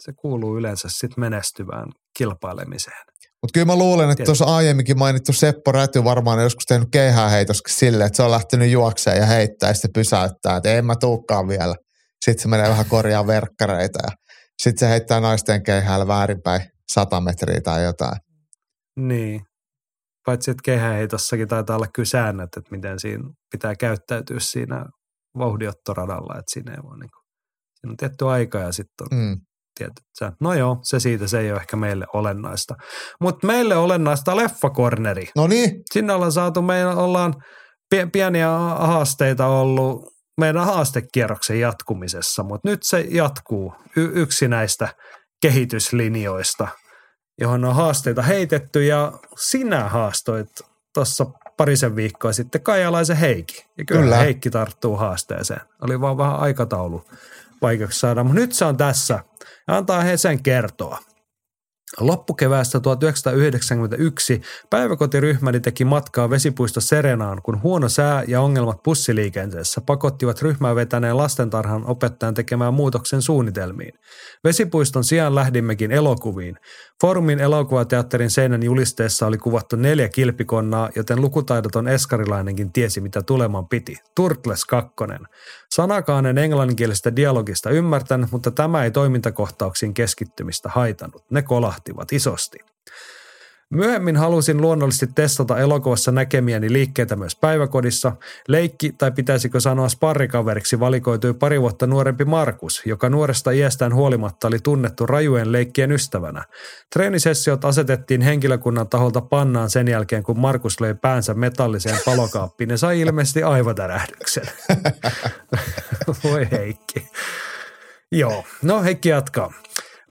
[0.00, 1.88] Se kuuluu yleensä sitten menestyvään
[2.18, 3.06] kilpailemiseen.
[3.42, 7.74] Mutta kyllä mä luulen, että tuossa aiemminkin mainittu Seppo Räty varmaan on joskus tehnyt keihääheitoskin
[7.74, 11.48] silleen, että se on lähtenyt juokseen ja heittää ja sitten pysäyttää, että en mä tuukkaan
[11.48, 11.74] vielä.
[12.24, 14.10] Sitten se menee vähän korjaa verkkareita ja
[14.62, 16.62] sitten se heittää naisten keihäällä väärinpäin
[16.92, 18.20] 100 metriä tai jotain.
[18.96, 19.40] Niin.
[20.26, 24.84] Paitsi, että kehäheitossakin taitaa olla kyllä säännöt, että miten siinä pitää käyttäytyä siinä
[25.38, 27.22] vauhdiottoradalla, että siinä ei voi niin kuin,
[27.80, 29.36] siinä on tietty aika ja sitten on Mm.
[29.78, 30.40] tietyt säännöt.
[30.40, 32.74] No joo, se siitä, se ei ole ehkä meille olennaista.
[33.20, 35.28] Mutta meille olennaista leffakorneri.
[35.36, 37.34] No niin, Sinne ollaan saatu, me ollaan
[37.94, 38.48] pie- pieniä
[38.78, 40.08] haasteita ollut
[40.40, 44.94] meidän haastekierroksen jatkumisessa, mutta nyt se jatkuu y- yksi näistä
[45.42, 46.68] kehityslinjoista,
[47.40, 50.48] johon on haasteita heitetty ja sinä haastoit
[50.94, 51.26] tuossa
[51.56, 53.56] parisen viikkoa sitten Kaijalaisen Heikki.
[53.56, 54.02] Ja kyllä, Kyllä.
[54.02, 54.16] kyllä.
[54.16, 55.60] Heikki tarttuu haasteeseen.
[55.82, 57.04] Oli vaan vähän aikataulu
[57.62, 59.24] vaikeaksi saada, mutta nyt se on tässä
[59.68, 60.98] ja antaa he sen kertoa.
[61.98, 64.40] Loppukeväästä 1991
[64.70, 71.86] päiväkotiryhmäni teki matkaa vesipuisto Serenaan, kun huono sää ja ongelmat bussiliikenteessä pakottivat ryhmää vetäneen lastentarhan
[71.86, 73.92] opettajan tekemään muutoksen suunnitelmiin.
[74.44, 76.56] Vesipuiston sijaan lähdimmekin elokuviin.
[77.00, 83.96] Forumin elokuvateatterin seinän julisteessa oli kuvattu neljä kilpikonnaa, joten lukutaidoton eskarilainenkin tiesi, mitä tuleman piti.
[84.16, 84.90] Turtles 2.
[85.74, 91.24] Sanakaan en englanninkielisestä dialogista ymmärtänyt, mutta tämä ei toimintakohtauksiin keskittymistä haitannut.
[91.30, 92.58] Ne kolahtivat isosti.
[93.74, 98.12] Myöhemmin halusin luonnollisesti testata elokuvassa näkemiäni liikkeitä myös päiväkodissa.
[98.48, 104.58] Leikki, tai pitäisikö sanoa sparrikaveriksi, valikoitui pari vuotta nuorempi Markus, joka nuoresta iästään huolimatta oli
[104.58, 106.44] tunnettu rajujen leikkien ystävänä.
[106.92, 113.00] Treenisessiot asetettiin henkilökunnan taholta pannaan sen jälkeen, kun Markus löi päänsä metalliseen palokaappiin ja sai
[113.00, 114.44] ilmeisesti aivotärähdyksen.
[116.24, 117.08] Voi Heikki.
[118.12, 119.52] Joo, no Heikki jatkaa.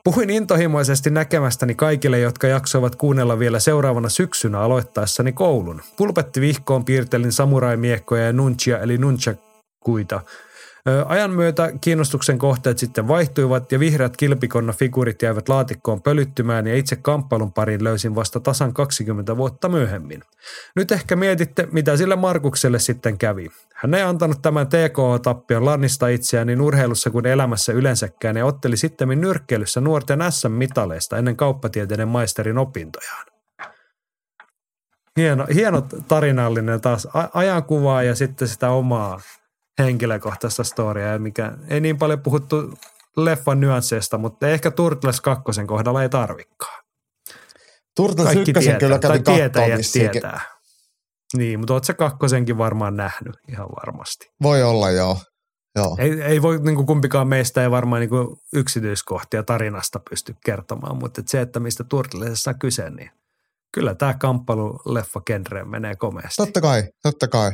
[0.03, 5.81] Puhuin intohimoisesti näkemästäni kaikille, jotka jaksoivat kuunnella vielä seuraavana syksynä aloittaessani koulun.
[5.97, 10.21] Pulpetti vihkoon piirtelin samuraimiekkoja ja nunchia eli nunchakuita.
[11.05, 16.95] Ajan myötä kiinnostuksen kohteet sitten vaihtuivat ja vihreät kilpikonna figuurit jäivät laatikkoon pölyttymään ja itse
[16.95, 20.23] kamppailun pariin löysin vasta tasan 20 vuotta myöhemmin.
[20.75, 23.49] Nyt ehkä mietitte, mitä sille Markukselle sitten kävi.
[23.75, 29.09] Hän ei antanut tämän TKO-tappion lannista itseään niin urheilussa kuin elämässä yleensäkään ja otteli sitten
[29.09, 33.25] nyrkkeilyssä nuorten SM-mitaleista ennen kauppatieteiden maisterin opintojaan.
[35.17, 39.21] Hieno, hieno tarinallinen taas ajankuvaa ja sitten sitä omaa
[39.79, 42.73] henkilökohtaista storiaa, mikä ei niin paljon puhuttu
[43.17, 46.83] leffan nyansseista, mutta ehkä Turtles 2 kohdalla ei tarvikaan.
[47.95, 50.11] Turtles Kaikki ykkösen tietää, kyllä tietäjät vissiinkin.
[50.11, 50.41] tietää.
[51.37, 54.27] Niin, mutta oot sä kakkosenkin varmaan nähnyt ihan varmasti.
[54.43, 55.17] Voi olla, joo.
[55.75, 55.95] joo.
[55.99, 60.97] Ei, ei voi niin kuin kumpikaan meistä ei varmaan niin kuin yksityiskohtia tarinasta pysty kertomaan,
[60.97, 63.11] mutta et se, että mistä Turtlesissa on kyse, niin
[63.73, 66.43] kyllä tämä kamppailu leffa genreen menee komeasti.
[66.45, 67.51] Totta kai, totta kai.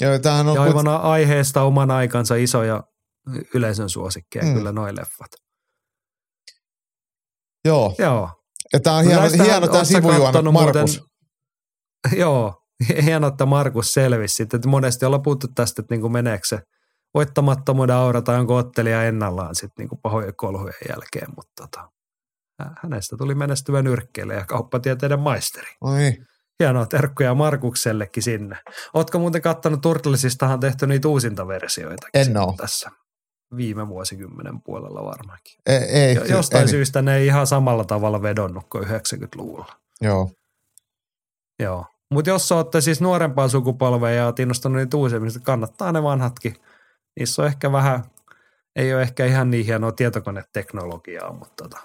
[0.00, 2.82] Joo, tämähän on Ja kut- aivan aiheesta oman aikansa isoja
[3.54, 4.54] yleisön suosikkeja Mm.
[4.54, 5.30] kyllä noi leffat.
[7.64, 8.30] Joo, Joo,
[8.72, 11.00] Ja tämä on No hieno, hieno tämä kattonut Markus.
[11.00, 12.54] Muuten, joo,
[13.04, 14.58] hienoa, että Markus selvisi sitten.
[14.58, 16.58] Että monesti ollaan puhuttu tästä, että niin kuin meneekö se
[17.14, 21.26] voittamattomuuden aura tai onko ottelija ennallaan sitten niin kuin pahojen kolhujen jälkeen.
[21.36, 21.88] Mutta tota,
[22.62, 25.68] hä- hänestä tuli menestyvä nyrkkeilijä ja kauppatieteiden maisteri.
[25.84, 26.26] No niin.
[26.62, 28.56] Hienoa, terkkuja Markuksellekin sinne.
[28.94, 32.54] Ootko muuten kattanut Turtlesistahan tehty niitä uusintaversioita En oo.
[32.56, 32.90] tässä
[33.56, 35.54] viime vuosikymmenen puolella varmaankin.
[35.66, 39.76] Ei, ei, Jo- Jostain ei, syystä ne ei ihan samalla tavalla vedonnut kuin 90-luvulla.
[40.00, 40.30] Joo.
[41.62, 41.86] Joo.
[42.10, 46.56] Mutta jos olette siis nuorempaa sukupolvea ja oot innostunut niitä uusimmista, kannattaa ne vanhatkin.
[47.18, 48.04] Niissä on ehkä vähän,
[48.76, 51.76] ei ole ehkä ihan niin hienoa tietokoneteknologiaa, mutta tota,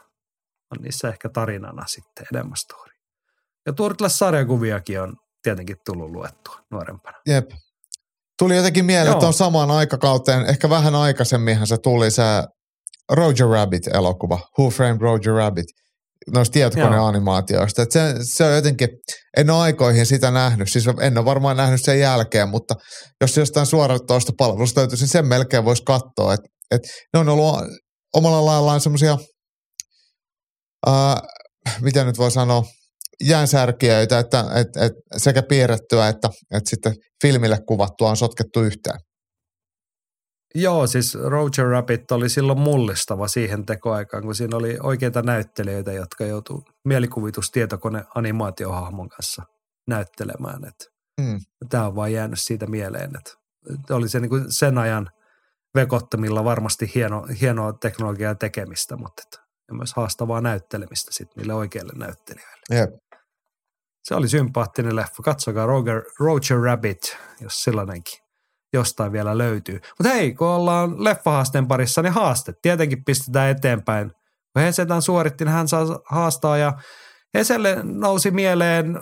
[0.72, 2.89] on niissä ehkä tarinana sitten enemmän story.
[3.65, 5.14] Ja Turtles-sarjakuviakin on
[5.44, 7.18] tietenkin tullut luettua nuorempana.
[7.27, 7.49] Jep.
[8.40, 9.14] Tuli jotenkin mieleen, Joo.
[9.14, 12.23] että on samaan aikakauteen, ehkä vähän aikaisemminhan se tuli se
[13.11, 15.65] Roger Rabbit-elokuva, Who Framed Roger Rabbit,
[16.34, 17.81] noista tietokoneanimaatioista.
[17.81, 18.90] Et se, se on jotenkin,
[19.38, 22.76] en ole aikoihin sitä nähnyt, siis en ole varmaan nähnyt sen jälkeen, mutta
[23.22, 26.34] jos jostain suoratoista palvelusta löytyisi, niin sen melkein voisi katsoa.
[26.34, 26.40] Et,
[26.72, 26.81] et
[27.14, 27.56] ne on ollut
[28.15, 29.18] omalla laillaan semmoisia,
[31.81, 32.64] mitä nyt voi sanoa,
[33.24, 39.00] jäänsärkijöitä, että et, et sekä piirrettyä että, että sitten filmille kuvattua on sotkettu yhteen.
[40.56, 46.26] Joo, siis Roger Rabbit oli silloin mullistava siihen tekoaikaan, kun siinä oli oikeita näyttelijöitä, jotka
[46.26, 49.44] joutuu mielikuvitustietokone-animaatiohahmon kanssa
[49.88, 50.66] näyttelemään.
[50.66, 50.90] Et
[51.22, 51.40] Hmm.
[51.70, 53.32] Tämä on vaan jäänyt siitä mieleen, että
[53.74, 55.10] että oli se niin kuin sen ajan
[55.76, 61.94] vekottamilla varmasti hieno, hienoa teknologiaa tekemistä, mutta että, ja myös haastavaa näyttelemistä sitten niille oikeille
[61.96, 62.80] näyttelijöille.
[62.80, 62.90] Jep.
[64.10, 65.23] Se oli sympaattinen leffa.
[65.23, 68.19] Katsokaa Roger, Roger Rabbit, jos sellainenkin
[68.73, 69.80] jostain vielä löytyy.
[69.99, 74.11] Mutta hei, kun ollaan leffahaasteen parissa, niin haaste tietenkin pistetään eteenpäin.
[74.53, 76.73] Kun Hesetän suoritti, niin hän saa haastaa ja
[77.34, 79.02] Heselle nousi mieleen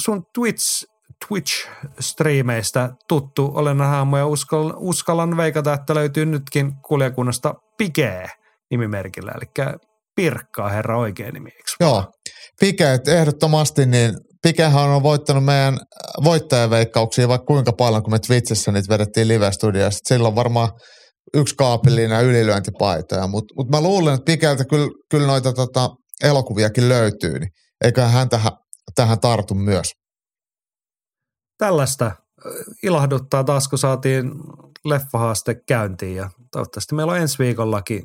[0.00, 0.86] sun Twitch,
[1.26, 8.26] Twitch-striimeistä tuttu olennahaamo ja uskallan, uskallan veikata, että löytyy nytkin kuljakunnasta Pikee
[8.70, 9.76] nimimerkillä, eli
[10.14, 11.70] Pirkkaa herra oikein nimi, eikö?
[11.80, 12.12] Joo,
[12.60, 15.78] Pike, et ehdottomasti, niin Pikehän on voittanut meidän
[16.24, 20.00] voittajaveikkauksia vaikka kuinka paljon, kun me Twitchissä niitä vedettiin live-studiossa.
[20.08, 20.68] Silloin varmaan
[21.34, 25.90] yksi kaapillinen ylilyöntipaitoja, mutta mut mä luulen, että Pikeltä kyllä, kyllä noita tota,
[26.22, 27.50] elokuviakin löytyy, niin
[27.84, 28.52] eiköhän hän tähän,
[28.94, 29.92] tähän tartu myös.
[31.58, 32.12] tällaista
[32.46, 34.30] ö, ilahduttaa taas, kun saatiin
[34.84, 38.02] leffahaaste käyntiin ja toivottavasti meillä on ensi viikollakin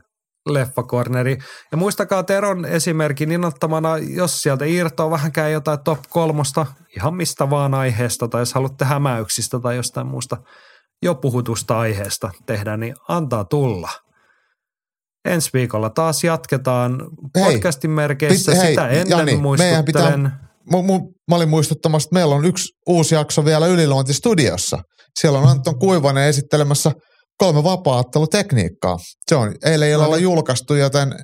[0.49, 1.37] leffakorneri.
[1.71, 7.73] Ja muistakaa Teron esimerkin innoittamana, jos sieltä irtoaa vähänkään jotain top kolmosta, ihan mistä vaan
[7.73, 10.37] aiheesta, tai jos haluatte hämäyksistä tai jostain muusta
[11.03, 13.89] jo puhutusta aiheesta tehdä, niin antaa tulla.
[15.25, 17.07] Ensi viikolla taas jatketaan
[17.37, 18.51] Hei, podcastin merkeissä.
[18.51, 20.31] pit- hei, Sitä ennen Jani, meidän pitää- muistuttelen.
[20.71, 20.99] Mu, mu,
[21.29, 24.77] mä olin muistuttamassa, että meillä on yksi uusi jakso vielä Yliluontistudiossa.
[25.19, 26.91] Siellä on Anton Kuivanen esittelemässä
[27.39, 28.97] kolme vapaa-ottelutekniikkaa.
[29.27, 31.15] Se on eilen illalla julkaistu, joten,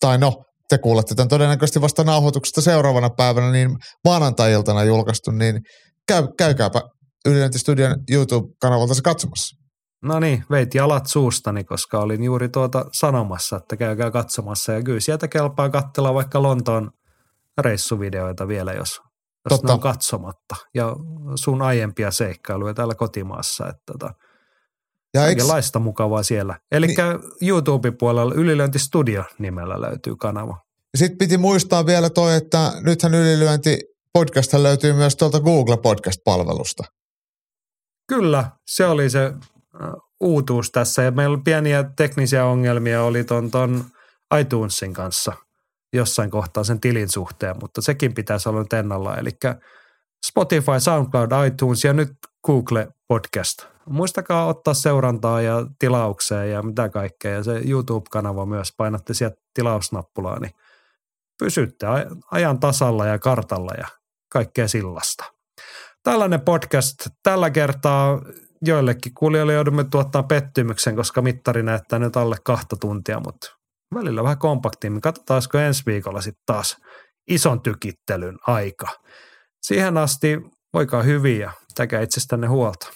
[0.00, 0.32] tai no,
[0.68, 5.60] te kuulette tämän todennäköisesti vasta nauhoituksesta seuraavana päivänä, niin maanantai-iltana julkaistu, niin
[6.08, 6.80] käy, käykääpä
[7.26, 9.56] Yliluontistudion YouTube-kanavalta se katsomassa.
[10.02, 14.72] No niin, veit jalat suustani, koska olin juuri tuota sanomassa, että käykää katsomassa.
[14.72, 16.90] Ja kyllä sieltä kelpaa katsella vaikka Lontoon
[17.58, 19.00] reissuvideoita vielä, jos, jos
[19.48, 19.66] Totta.
[19.66, 20.56] ne on katsomatta.
[20.74, 20.96] Ja
[21.34, 23.68] sun aiempia seikkailuja täällä kotimaassa.
[23.68, 24.10] Että tota,
[25.20, 26.58] Ja kaikenlaista mukavaa siellä.
[26.72, 26.96] Eli niin.
[27.42, 30.58] YouTube-puolella Ylilöintistudio nimellä löytyy kanava.
[30.96, 33.78] sitten piti muistaa vielä toi, että nythän ylilyönti
[34.12, 36.84] podcast löytyy myös tuolta Google Podcast-palvelusta.
[38.08, 39.90] Kyllä, se oli se äh,
[40.20, 41.02] uutuus tässä.
[41.02, 43.84] Ja meillä oli pieniä teknisiä ongelmia oli ton, ton
[44.40, 45.32] iTunesin kanssa
[45.92, 49.18] jossain kohtaa sen tilin suhteen, mutta sekin pitäisi olla nyt ennallaan.
[49.18, 49.30] Eli
[50.26, 52.12] Spotify, SoundCloud, iTunes ja nyt
[52.46, 53.75] Google Podcast.
[53.88, 57.32] Muistakaa ottaa seurantaa ja tilaukseen ja mitä kaikkea.
[57.32, 60.52] Ja se YouTube-kanava myös, painatte sieltä tilausnappulaa, niin
[61.38, 63.86] pysytte aj- ajan tasalla ja kartalla ja
[64.32, 65.24] kaikkea sillasta.
[66.02, 68.22] Tällainen podcast tällä kertaa
[68.62, 73.56] joillekin kuulijoille joudumme tuottaa pettymyksen, koska mittari näyttää nyt alle kahta tuntia, mutta
[73.94, 75.00] välillä vähän kompaktimmin.
[75.00, 76.76] Katsotaanko ensi viikolla sitten taas
[77.28, 78.86] ison tykittelyn aika.
[79.62, 80.40] Siihen asti
[80.74, 82.86] voikaa hyvin ja pitäkää itsestänne huolta.